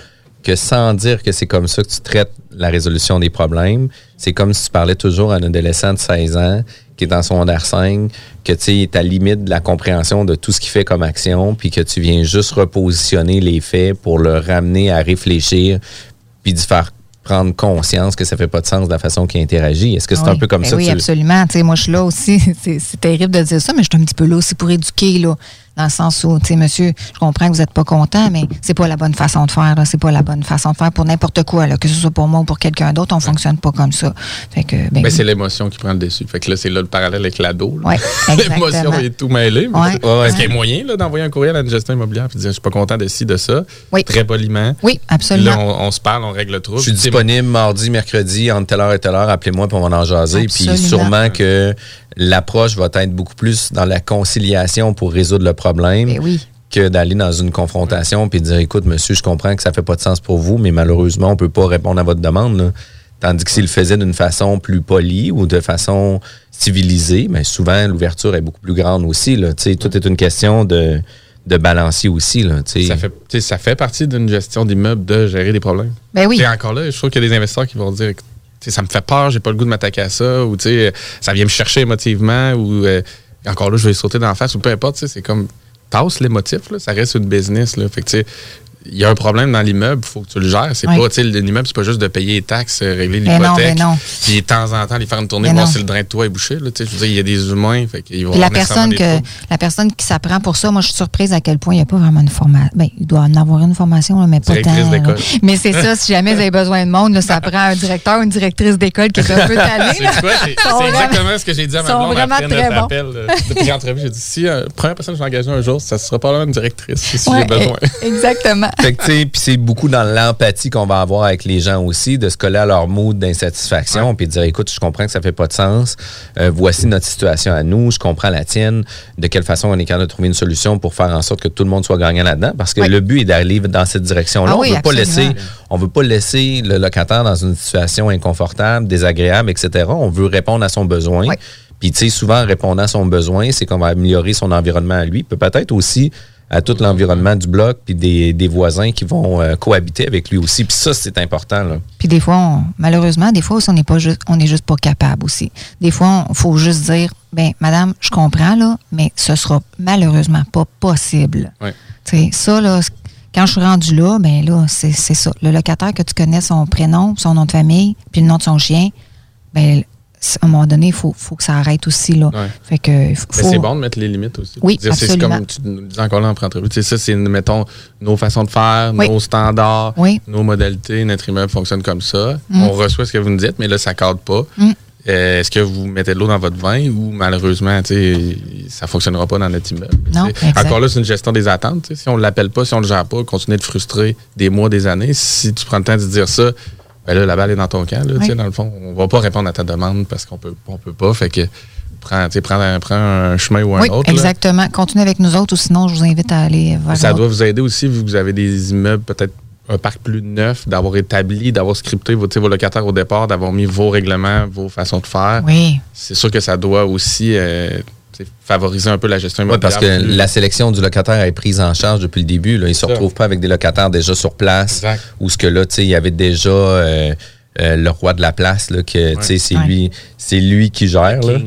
que 0.43 0.57
sans 0.57 0.95
dire 0.95 1.23
que 1.23 1.33
c'est 1.33 1.47
comme 1.47 1.67
ça 1.67 1.83
que 1.83 1.89
tu 1.89 2.01
traites 2.01 2.33
la 2.53 2.71
résolution 2.71 3.19
des 3.19 3.29
problèmes, 3.29 3.89
c'est 4.17 4.33
comme 4.33 4.55
si 4.55 4.65
tu 4.65 4.71
parlais 4.71 4.95
toujours 4.95 5.33
à 5.33 5.37
un 5.37 5.43
adolescent 5.43 5.93
de 5.93 5.99
16 5.99 6.37
ans 6.37 6.63
qui 6.97 7.05
est 7.05 7.09
dans 7.09 7.23
son 7.23 7.35
secondaire 7.35 7.67
5, 7.67 8.11
que 8.43 8.53
tu 8.53 8.81
sais, 8.81 8.89
ta 8.91 9.03
limite 9.03 9.45
de 9.45 9.51
la 9.51 9.61
compréhension 9.61 10.25
de 10.25 10.35
tout 10.35 10.53
ce 10.53 10.61
qu'il 10.61 10.71
fait 10.71 10.85
comme 10.85 11.03
action, 11.03 11.55
puis 11.55 11.71
que 11.71 11.83
tu 11.83 12.01
viens 12.01 12.23
juste 12.23 12.53
repositionner 12.53 13.41
les 13.41 13.61
faits 13.61 14.01
pour 14.01 14.19
le 14.19 14.39
ramener 14.39 14.91
à 14.91 15.03
réfléchir, 15.03 15.79
puis 16.47 16.55
de 16.55 16.61
faire 16.61 16.93
prendre 17.25 17.53
conscience 17.57 18.15
que 18.15 18.25
ça 18.25 18.37
fait 18.37 18.47
pas 18.47 18.61
de 18.61 18.67
sens 18.67 18.87
de 18.87 18.93
la 18.93 19.01
façon 19.01 19.27
qu'il 19.27 19.41
interagit. 19.41 19.97
Est-ce 19.97 20.07
que 20.07 20.15
c'est 20.15 20.23
Oui. 20.23 20.29
un 20.31 20.37
peu 20.37 20.47
comme 20.47 20.63
Ben 20.63 20.69
ça? 20.71 20.77
que 20.77 20.81
Oui, 20.81 20.87
tu 20.87 20.93
absolument. 20.93 21.45
Moi, 21.65 21.75
je 21.75 21.83
suis 21.83 21.91
là 21.91 22.05
aussi. 22.05 22.39
C'est 22.63 22.79
c'est 22.79 23.01
terrible 23.01 23.35
de 23.35 23.43
dire 23.43 23.61
ça, 23.61 23.73
mais 23.73 23.83
je 23.83 23.89
suis 23.93 24.01
un 24.01 24.05
petit 24.05 24.15
peu 24.15 24.27
là 24.27 24.37
aussi 24.37 24.55
pour 24.55 24.71
éduquer, 24.71 25.19
là, 25.19 25.35
dans 25.77 25.85
le 25.85 25.91
sens 25.91 26.25
où, 26.25 26.39
tu 26.39 26.47
sais, 26.47 26.57
monsieur, 26.57 26.93
je 27.15 27.19
comprends 27.19 27.49
que 27.49 27.53
vous 27.53 27.59
n'êtes 27.61 27.71
pas 27.73 27.85
content, 27.85 28.31
mais 28.31 28.43
c'est 28.63 28.73
pas 28.75 28.89
la 28.89 28.97
bonne 28.97 29.15
façon 29.15 29.45
de 29.45 29.51
faire. 29.51 29.75
C'est 29.85 30.01
pas 30.01 30.11
la 30.11 30.23
bonne 30.23 30.43
façon 30.43 30.73
de 30.73 30.77
faire 30.77 30.91
pour 30.91 31.05
n'importe 31.05 31.43
quoi, 31.45 31.67
là, 31.67 31.77
que 31.77 31.87
ce 31.87 31.95
soit 31.95 32.11
pour 32.11 32.29
moi 32.29 32.41
ou 32.41 32.45
pour 32.45 32.59
quelqu'un 32.59 32.93
d'autre. 32.95 33.15
On 33.15 33.21
fonctionne 33.21 33.59
pas 33.59 33.73
comme 33.73 33.93
ça. 33.93 34.15
Fait 34.51 34.65
que, 34.65 34.77
ben, 34.91 35.03
Ben, 35.03 35.11
c'est 35.11 35.25
l'émotion 35.25 35.69
qui 35.69 35.79
prend 35.79 35.93
le 35.93 35.99
dessus. 35.99 36.25
Fait 36.27 36.41
que 36.41 36.51
là, 36.51 36.57
c'est 36.57 36.71
là 36.71 36.81
le 36.81 36.87
parallèle 36.87 37.21
avec 37.21 37.39
l'ado. 37.39 37.79
Ouais, 37.85 37.97
L'émotion 38.37 38.93
est 38.95 39.11
tout 39.17 39.29
mêlée. 39.29 39.69
mais 39.73 39.79
Ouais. 39.79 39.93
c'est- 39.93 40.07
Ouais. 40.07 40.29
Est-ce 40.29 40.37
qu'il 40.37 40.49
y 40.49 40.53
a 40.53 40.55
moyen 40.55 40.85
d'envoyer 40.97 41.25
un 41.25 41.31
courriel 41.31 41.57
à 41.57 41.61
une 41.61 41.69
gestion 41.71 41.93
immobilière 41.95 42.25
et 42.25 42.35
de 42.35 42.39
dire 42.39 42.49
je 42.49 42.53
suis 42.55 42.61
pas 42.61 42.71
content 42.71 42.97
de 42.97 43.07
ci, 43.09 43.27
de 43.27 43.37
ça? 43.37 43.63
Oui. 43.93 44.03
Très 44.05 44.25
poliment. 44.25 44.75
Oui, 44.83 44.99
absolument. 45.09 45.51
Là, 45.57 45.59
on, 45.59 45.87
on 45.87 45.91
se 45.91 46.01
parle, 46.01 46.25
on 46.25 46.33
règle 46.33 46.53
le 46.53 46.61
trouble. 46.61 46.79
Je 46.79 46.85
suis 46.85 46.93
disponible 46.93 47.47
mardi, 47.49 47.91
mercredi, 47.91 48.51
entre 48.51 48.67
telle 48.69 48.81
heure 48.81 48.93
et 48.95 48.99
telle 48.99 49.15
heure. 49.15 49.29
Appelez-moi 49.29 49.69
pour 49.69 49.83
on 49.83 49.89
va 49.89 49.99
en 49.99 50.05
jaser. 50.05 50.47
Puis 50.47 50.77
sûrement 50.79 51.29
que 51.31 51.75
l'approche 52.17 52.77
va 52.77 52.89
être 52.95 53.15
beaucoup 53.15 53.35
plus 53.35 53.73
dans 53.73 53.85
la 53.85 54.01
conciliation 54.01 54.95
pour 54.95 55.13
résoudre 55.13 55.45
le 55.45 55.53
problème 55.53 56.09
Ben 56.09 56.21
oui. 56.23 56.41
que 56.71 56.89
d'aller 56.89 57.15
dans 57.15 57.33
une 57.33 57.51
confrontation 57.51 58.29
puis 58.29 58.41
de 58.41 58.47
dire 58.47 58.57
écoute, 58.59 58.85
monsieur, 58.87 59.15
je 59.15 59.23
comprends 59.23 59.55
que 59.55 59.63
ça 59.63 59.73
fait 59.73 59.83
pas 59.83 59.97
de 59.97 60.01
sens 60.01 60.21
pour 60.21 60.39
vous, 60.39 60.57
mais 60.59 60.71
malheureusement, 60.73 61.31
on 61.31 61.37
peut 61.37 61.49
pas 61.51 61.67
répondre 61.67 62.01
à 62.01 62.03
votre 62.03 62.21
demande. 62.21 62.57
là. 62.59 62.73
Tandis 63.21 63.45
que 63.45 63.51
s'il 63.51 63.63
le 63.63 63.69
faisait 63.69 63.97
d'une 63.97 64.13
façon 64.13 64.59
plus 64.59 64.83
polie 64.83 65.31
ou 65.31 65.47
de 65.47 65.61
façon 65.61 66.21
civilisée, 66.51 67.29
mais 67.31 67.45
souvent 67.45 67.87
l'ouverture 67.87 68.35
est 68.35 68.41
beaucoup 68.43 68.61
plus 68.61 68.75
grande 68.75 69.05
aussi. 69.05 69.37
Là. 69.37 69.55
Tu 69.55 69.63
sais, 69.65 69.77
Tout 69.77 69.95
est 69.97 70.05
une 70.05 70.17
question 70.17 70.65
de, 70.67 71.01
de 71.47 71.57
balancier 71.57 72.09
aussi. 72.11 72.43
Là. 72.43 72.57
Ça 72.67 72.97
fait, 72.97 73.41
ça 73.41 73.57
fait 73.59 73.75
partie 73.75 74.07
d'une 74.07 74.29
gestion 74.29 74.65
d'immeuble 74.65 75.05
de 75.05 75.27
gérer 75.27 75.53
des 75.53 75.61
problèmes. 75.61 75.93
Ben 76.15 76.27
oui. 76.27 76.41
Et 76.41 76.47
encore 76.47 76.73
là, 76.75 76.91
je 76.91 76.97
trouve 76.97 77.11
qu'il 77.11 77.23
y 77.23 77.27
a 77.27 77.29
des 77.29 77.35
investisseurs 77.37 77.67
qui 77.67 77.79
vont 77.79 77.91
dire 77.93 78.13
tu 78.61 78.71
sais, 78.71 78.71
ça 78.71 78.83
me 78.83 78.89
fait 78.89 79.05
peur, 79.05 79.31
j'ai 79.31 79.41
pas 79.41 79.51
le 79.51 79.57
goût 79.57 79.65
de 79.65 79.71
m'attaquer 79.71 80.03
à 80.03 80.09
ça, 80.09 80.45
ou 80.45 80.57
ça 80.59 81.33
vient 81.33 81.45
me 81.45 81.51
chercher 81.51 81.81
émotivement, 81.81 82.53
ou 82.53 82.85
euh, 82.85 83.03
encore 83.47 83.71
là, 83.71 83.77
je 83.77 83.89
vais 83.89 83.95
sauter 83.95 84.19
la 84.19 84.35
face, 84.35 84.55
ou 84.55 84.59
peu 84.59 84.71
importe, 84.71 85.07
c'est 85.07 85.23
comme 85.23 85.49
tasse 85.91 86.21
l'émotif, 86.21 86.71
là, 86.71 86.79
ça 86.79 86.93
reste 86.93 87.15
une 87.15 87.27
business. 87.27 87.77
Là, 87.77 87.89
fait 87.89 88.03
que, 88.03 88.25
il 88.91 88.99
y 88.99 89.05
a 89.05 89.11
un 89.11 89.15
problème 89.15 89.53
dans 89.53 89.63
l'immeuble, 89.63 90.03
il 90.05 90.09
faut 90.09 90.21
que 90.21 90.29
tu 90.29 90.41
le 90.41 90.49
gères. 90.49 90.71
C'est 90.75 90.89
Oui. 90.89 90.99
pas, 90.99 91.09
tu 91.09 91.15
sais, 91.17 91.23
l'immeuble, 91.25 91.67
c'est 91.67 91.77
pas 91.77 91.83
juste 91.83 92.01
de 92.01 92.07
payer 92.09 92.35
les 92.35 92.43
taxes, 92.43 92.81
euh, 92.83 92.95
régler 92.97 93.21
Ben 93.21 93.39
non, 93.41 93.51
l'hypothèque. 93.57 93.77
ben 93.79 93.85
non. 93.85 93.99
Puis 94.25 94.37
de 94.37 94.47
temps 94.47 94.73
en 94.73 94.87
temps, 94.87 94.95
aller 94.95 95.07
faire 95.07 95.19
une 95.21 95.29
tournée, 95.29 95.49
Ben 95.49 95.55
voir 95.55 95.67
non. 95.67 95.73
si 95.73 95.79
le 95.79 95.85
drain 95.85 96.01
de 96.03 96.07
toit 96.07 96.27
est 96.27 96.29
bouché. 96.31 96.57
Là, 96.57 96.71
je 96.79 96.85
veux 96.85 96.99
dire, 96.99 97.07
il 97.07 97.15
y 97.15 97.19
a 97.19 97.23
des 97.23 97.49
humains. 97.51 97.87
Fait 97.87 98.03
qu'ils 98.03 98.27
vont 98.27 98.39
la 98.39 98.51
personne, 98.51 98.91
des 98.91 98.97
que, 98.97 99.19
la 99.51 99.59
personne 99.59 99.93
qui 99.93 100.05
s'apprend 100.07 100.41
pour 100.41 100.57
ça, 100.57 100.71
moi, 100.71 100.81
je 100.81 100.87
suis 100.89 100.97
surprise 100.97 101.33
à 101.33 101.41
quel 101.41 101.59
point 101.59 101.75
il 101.75 101.79
n'y 101.79 101.83
a 101.83 101.87
pas 101.87 101.97
vraiment 101.97 102.21
une 102.21 102.29
formation. 102.29 102.71
Ben, 102.75 102.89
il 102.99 103.07
doit 103.07 103.21
en 103.21 103.35
avoir 103.35 103.61
une 103.63 103.75
formation, 103.75 104.21
là, 104.21 104.27
mais 104.27 104.41
pas 104.41 104.57
tant. 104.57 104.71
Mais 105.43 105.57
c'est 105.57 105.73
ça, 105.73 105.97
si 105.97 106.13
jamais 106.13 106.35
vous 106.35 106.41
avez 106.41 106.51
besoin 106.51 106.85
de 106.87 106.91
monde, 106.91 107.15
là, 107.15 107.21
ça 107.23 107.41
prend 107.41 107.59
un 107.59 107.75
directeur 107.77 108.19
ou 108.19 108.23
une 108.23 108.31
directrice 108.31 108.79
d'école 108.79 109.11
qui 109.13 109.21
est 109.21 109.31
un 109.31 109.47
peu. 109.47 109.57
C'est 109.97 110.03
Ils 110.03 110.89
exactement 110.89 111.39
ce 111.39 111.45
que 111.45 111.55
j'ai 111.55 111.67
dit 111.67 111.77
à 111.77 111.83
ma 111.83 111.89
blonde 111.95 112.19
après 112.19 112.49
notre 112.49 112.69
bons. 112.75 112.85
appel 112.85 113.07
euh, 113.15 113.27
depuis 113.49 113.67
l'entrevue. 113.69 114.01
J'ai 114.03 114.11
dit, 114.11 114.21
si 114.21 114.47
euh, 114.47 114.67
première 114.75 114.95
personne 114.95 115.15
que 115.15 115.19
je 115.19 115.25
vais 115.25 115.29
engager 115.31 115.51
un 115.51 115.61
jour, 115.61 115.81
ça 115.81 115.99
sera 115.99 116.19
pas 116.19 116.33
la 116.33 116.39
même 116.41 116.51
directrice 116.53 117.01
si 117.01 117.29
Ouais, 117.31 117.41
j'ai 117.41 117.45
besoin. 117.47 117.77
Exactement. 118.03 118.71
Fait 118.79 118.93
que, 118.93 119.03
tu 119.05 119.11
sais, 119.11 119.27
puis 119.27 119.41
c'est 119.43 119.57
beaucoup 119.57 119.89
dans 119.89 120.05
l'empathie 120.05 120.69
qu'on 120.71 120.87
va 120.87 121.01
avoir 121.01 121.25
avec 121.25 121.45
les 121.45 121.61
gens 121.61 121.83
aussi, 121.83 122.19
de 122.19 122.29
se 122.29 122.37
coller 122.37 122.59
à 122.59 122.67
leur 122.67 122.89
mood 122.89 123.19
d'insatisfaction, 123.19 124.15
puis 124.15 124.27
de 124.27 124.33
dire, 124.33 124.43
écoute, 124.43 124.71
je 124.71 124.79
comprends 124.79 125.07
que 125.07 125.11
ça 125.11 125.21
fait 125.21 125.33
pas 125.33 125.47
de 125.47 125.53
sens. 125.53 125.97
Euh, 126.39 126.51
voici 126.55 126.87
notre 126.87 127.07
situation 127.07 127.53
à 127.55 127.63
nous, 127.63 127.91
je 127.91 127.99
comprends 127.99 128.29
la 128.31 128.45
tienne. 128.45 128.85
De 129.19 129.27
quelle 129.29 129.45
façon 129.45 129.69
on 129.69 129.79
est 129.79 129.85
capable 129.87 130.05
de 130.07 130.11
trouver 130.11 130.29
une 130.29 130.35
solution 130.35 130.79
pour 130.79 130.95
faire 130.95 131.09
en 131.11 131.23
sorte 131.23 131.41
que 131.41 131.49
tout 131.49 131.65
le 131.65 131.71
monde 131.71 131.85
soit 131.85 131.97
gagnant 131.97 132.23
là-dedans? 132.25 132.53
Parce 132.57 132.75
que 132.75 132.83
Oui. 132.83 132.89
le 132.89 133.01
but 133.01 133.21
est 133.23 133.25
d'aller 133.25 133.61
dans 133.61 133.87
cette 133.87 134.03
direction-là. 134.03 134.53
Ah 134.55 134.57
on 134.59 134.61
oui, 134.61 134.73
veut 134.75 134.83
pas 134.83 134.93
laisser, 134.93 135.31
on 135.71 135.79
veut 135.79 135.89
pas 135.89 136.03
laisser 136.03 136.61
le 136.65 136.77
locataire 136.79 137.25
dans 137.25 137.35
une 137.35 137.57
situation 137.57 138.11
inconfortable, 138.11 138.87
désagréable, 138.87 139.51
etc. 139.51 139.87
On 139.89 140.11
veut 140.11 140.27
répondre 140.27 140.65
à 140.65 140.69
son 140.69 140.85
besoin. 140.85 141.27
Puis, 141.81 141.93
tu 141.93 141.99
sais, 141.99 142.09
souvent, 142.11 142.43
en 142.43 142.47
répondant 142.47 142.83
à 142.85 142.89
son 142.89 143.05
besoin, 143.07 143.53
c'est 143.53 143.67
qu'on 143.67 143.79
va 143.79 143.89
améliorer 143.89 144.33
son 144.33 144.51
environnement 144.53 144.95
à 144.95 145.05
lui. 145.05 145.23
Peut 145.23 145.37
peut-être 145.37 145.73
aussi 145.73 146.11
à 146.49 146.63
tout 146.63 146.77
l'environnement 146.79 147.35
du 147.35 147.49
bloc, 147.49 147.79
puis 147.85 147.95
des, 147.95 148.33
des 148.33 148.47
voisins 148.49 148.93
qui 148.93 149.05
vont 149.05 149.41
euh, 149.41 149.57
cohabiter 149.57 150.07
avec 150.07 150.31
lui 150.31 150.39
aussi. 150.39 150.65
Puis 150.65 150.77
ça, 150.77 150.95
c'est 150.95 151.19
important. 151.19 151.65
Là. 151.65 151.79
Puis 151.99 152.07
des 152.09 152.21
fois, 152.21 152.37
on- 152.37 152.65
malheureusement, 152.79 153.33
des 153.33 153.43
fois 153.43 153.57
aussi, 153.57 153.69
on 153.71 153.73
n'est 153.73 153.83
pas 153.83 153.99
juste, 153.99 154.21
on 154.29 154.37
n'est 154.37 154.47
juste 154.47 154.65
pas 154.65 154.77
capable 154.77 155.25
aussi. 155.25 155.51
Des 155.81 155.91
fois, 155.91 156.25
il 156.29 156.35
faut 156.37 156.57
juste 156.57 156.85
dire, 156.85 157.13
ben, 157.33 157.51
madame, 157.61 157.95
je 158.01 158.11
comprends, 158.11 158.55
là, 158.55 158.79
mais 158.93 159.11
ce 159.17 159.35
sera 159.35 159.61
malheureusement 159.79 160.45
pas 160.53 160.65
possible. 160.81 161.53
Sais, 162.05 162.31
ça, 162.33 162.61
là, 162.61 162.81
quand 163.35 163.45
je 163.47 163.53
suis 163.53 163.61
rendu 163.61 163.95
là, 163.95 164.19
ben 164.21 164.45
là, 164.45 164.65
c'est 164.69 164.93
c'est 164.93 165.15
ça. 165.15 165.33
Le 165.43 165.51
locataire 165.51 165.93
que 165.93 166.03
tu 166.03 166.15
connais 166.15 166.41
son 166.41 166.65
prénom, 166.67 167.15
son 167.19 167.35
nom 167.35 167.45
de 167.45 167.51
famille, 167.53 167.97
puis 168.13 168.21
le 168.21 168.29
nom 168.29 168.37
de 168.39 168.43
son 168.43 168.57
chien, 168.59 168.89
ben, 169.53 169.83
à 170.41 170.47
un 170.47 170.49
moment 170.49 170.67
donné, 170.67 170.89
il 170.89 170.93
faut, 170.93 171.15
faut 171.17 171.37
que 171.37 171.43
ça 171.45 171.55
arrête 171.55 171.87
aussi, 171.87 172.15
là. 172.15 172.27
Ouais. 172.27 172.49
Fait 172.63 172.79
que, 172.79 172.91
Mais 172.91 173.15
faut... 173.15 173.27
c'est 173.31 173.59
bon 173.59 173.75
de 173.75 173.81
mettre 173.81 173.99
les 173.99 174.09
limites 174.09 174.39
aussi. 174.39 174.59
Oui, 174.63 174.79
c'est 174.81 175.19
comme 175.19 175.47
tu 175.47 175.57
nous 175.65 175.83
disais 175.83 176.01
encore 176.01 176.21
là 176.21 176.29
en 176.29 176.35
pré-entrevue. 176.35 176.69
Tu 176.69 176.75
sais, 176.75 176.83
ça, 176.83 176.99
c'est, 176.99 177.15
mettons, 177.15 177.65
nos 178.01 178.17
façons 178.17 178.45
de 178.45 178.51
faire, 178.51 178.93
Oui. 178.95 179.09
nos 179.09 179.21
standards, 179.21 179.95
Oui. 179.97 180.21
nos 180.27 180.43
modalités. 180.43 181.05
Notre 181.05 181.29
immeuble 181.29 181.51
fonctionne 181.51 181.83
comme 181.83 182.01
ça. 182.01 182.39
Mm. 182.49 182.63
On 182.63 182.73
reçoit 182.73 183.07
ce 183.07 183.13
que 183.13 183.19
vous 183.19 183.31
nous 183.31 183.37
dites, 183.39 183.59
mais 183.59 183.69
là, 183.69 183.79
ça 183.79 183.91
ne 183.91 183.97
cadre 183.97 184.19
pas. 184.19 184.43
Mm. 184.59 184.73
Euh, 185.09 185.41
est-ce 185.41 185.53
que 185.53 185.61
vous 185.61 185.87
mettez 185.87 186.15
de 186.15 186.19
l'eau 186.19 186.27
dans 186.27 186.39
votre 186.39 186.57
vin 186.57 186.89
ou 186.89 187.13
malheureusement, 187.13 187.81
ça 187.85 187.95
ne 187.95 188.89
fonctionnera 188.89 189.27
pas 189.29 189.39
dans 189.39 189.49
notre 189.49 189.71
immeuble? 189.71 189.97
Non. 190.13 190.29
Encore 190.57 190.81
là, 190.81 190.89
c'est 190.89 190.99
une 190.99 191.05
gestion 191.05 191.31
des 191.31 191.47
attentes. 191.47 191.93
Si 191.95 192.09
on 192.09 192.17
ne 192.17 192.23
l'appelle 192.23 192.51
pas, 192.51 192.65
si 192.65 192.75
on 192.75 192.79
ne 192.79 192.83
le 192.83 192.89
gère 192.89 193.05
pas, 193.05 193.23
continuer 193.23 193.57
de 193.57 193.63
frustrer 193.63 194.17
des 194.37 194.51
mois, 194.51 194.69
des 194.69 194.89
années. 194.89 195.13
Si 195.15 195.55
tu 195.55 195.65
prends 195.65 195.79
le 195.79 195.85
temps 195.85 195.97
de 195.97 196.05
dire 196.05 196.29
ça, 196.29 196.51
ben 197.07 197.15
là, 197.19 197.27
la 197.27 197.37
balle 197.37 197.51
est 197.53 197.57
dans 197.57 197.69
ton 197.69 197.85
camp. 197.87 198.05
Là, 198.07 198.15
tu 198.19 198.25
sais, 198.27 198.31
Oui. 198.33 198.37
Dans 198.37 198.45
le 198.45 198.51
fond, 198.51 198.73
on 198.83 198.95
va 198.95 199.09
pas 199.09 199.21
répondre 199.21 199.49
à 199.49 199.53
ta 199.53 199.63
demande 199.65 200.07
parce 200.09 200.25
qu'on 200.27 200.39
peut, 200.39 200.55
on 200.67 200.77
peut 200.79 200.93
pas. 200.93 201.13
Fait 201.15 201.29
que 201.29 201.43
prends, 202.01 202.29
un, 202.61 202.81
prends 202.81 202.95
un 202.95 203.37
chemin 203.37 203.63
ou 203.63 203.75
un 203.77 203.81
Oui, 203.83 203.89
autre. 203.91 204.09
là. 204.09 204.13
exactement. 204.13 204.69
Continuez 204.69 205.03
avec 205.03 205.19
nous 205.19 205.37
autres 205.37 205.55
ou 205.55 205.57
sinon, 205.57 205.89
je 205.89 205.95
vous 205.95 206.05
invite 206.05 206.31
à 206.33 206.41
aller 206.41 206.79
vers 206.85 206.97
Ça 206.97 207.13
doit 207.13 207.27
vous 207.29 207.43
aider 207.43 207.61
aussi, 207.63 207.89
vu 207.89 208.03
que 208.03 208.09
vous 208.09 208.15
avez 208.17 208.33
des 208.33 208.71
immeubles, 208.71 209.03
peut-être 209.03 209.33
un 209.69 209.79
parc 209.79 209.99
plus 209.99 210.23
neuf, 210.23 210.69
d'avoir 210.69 210.95
établi, 210.97 211.51
d'avoir 211.51 211.75
scripté 211.75 212.15
vos, 212.15 212.29
vos 212.37 212.49
locataires 212.49 212.87
au 212.87 212.93
départ, 212.93 213.27
d'avoir 213.27 213.53
mis 213.53 213.65
vos 213.65 213.91
règlements, 213.91 214.47
vos 214.49 214.69
façons 214.69 215.01
de 215.01 215.07
faire. 215.07 215.43
Oui. 215.45 215.81
C'est 215.93 216.15
sûr 216.15 216.31
que 216.31 216.39
ça 216.39 216.57
doit 216.57 216.85
aussi 216.87 217.33
euh, 217.37 217.71
favoriser 218.45 218.91
un 218.91 218.99
peu 218.99 219.07
la 219.09 219.19
gestion 219.19 219.43
Ouais, 219.45 219.51
immobilière. 219.51 219.71
parce 219.79 219.85
que 219.85 220.03
plus- 220.05 220.15
la 220.17 220.27
sélection 220.29 220.71
du 220.73 220.81
locataire 220.81 221.21
est 221.23 221.33
prise 221.33 221.61
en 221.61 221.75
charge 221.75 222.01
depuis 222.01 222.21
le 222.23 222.27
début. 222.27 222.59
Là. 222.59 222.67
Ils 222.67 222.71
ne 222.71 222.75
se 222.75 222.87
retrouvent 222.87 223.15
pas 223.15 223.25
avec 223.25 223.41
des 223.41 223.49
locataires 223.49 223.91
déjà 223.91 224.15
sur 224.15 224.35
place. 224.35 224.77
Exact. 224.77 225.01
Ou 225.21 225.29
ce 225.31 225.37
que 225.39 225.47
là, 225.47 225.67
tu 225.67 225.75
sais, 225.77 225.85
il 225.85 225.89
y 225.89 225.95
avait 225.95 226.11
déjà 226.11 226.51
euh, 226.51 227.15
euh, 227.61 227.77
le 227.77 227.91
roi 227.91 228.13
de 228.13 228.21
la 228.21 228.33
place, 228.33 228.71
là, 228.71 228.83
que 228.83 229.15
tu 229.17 229.23
sais, 229.23 229.39
c'est 229.39 229.57
Ouais. 229.57 229.67
lui, 229.67 229.91
c'est 230.19 230.41
lui 230.41 230.71
qui 230.71 230.89
gère. 230.89 231.21
Là. 231.23 231.39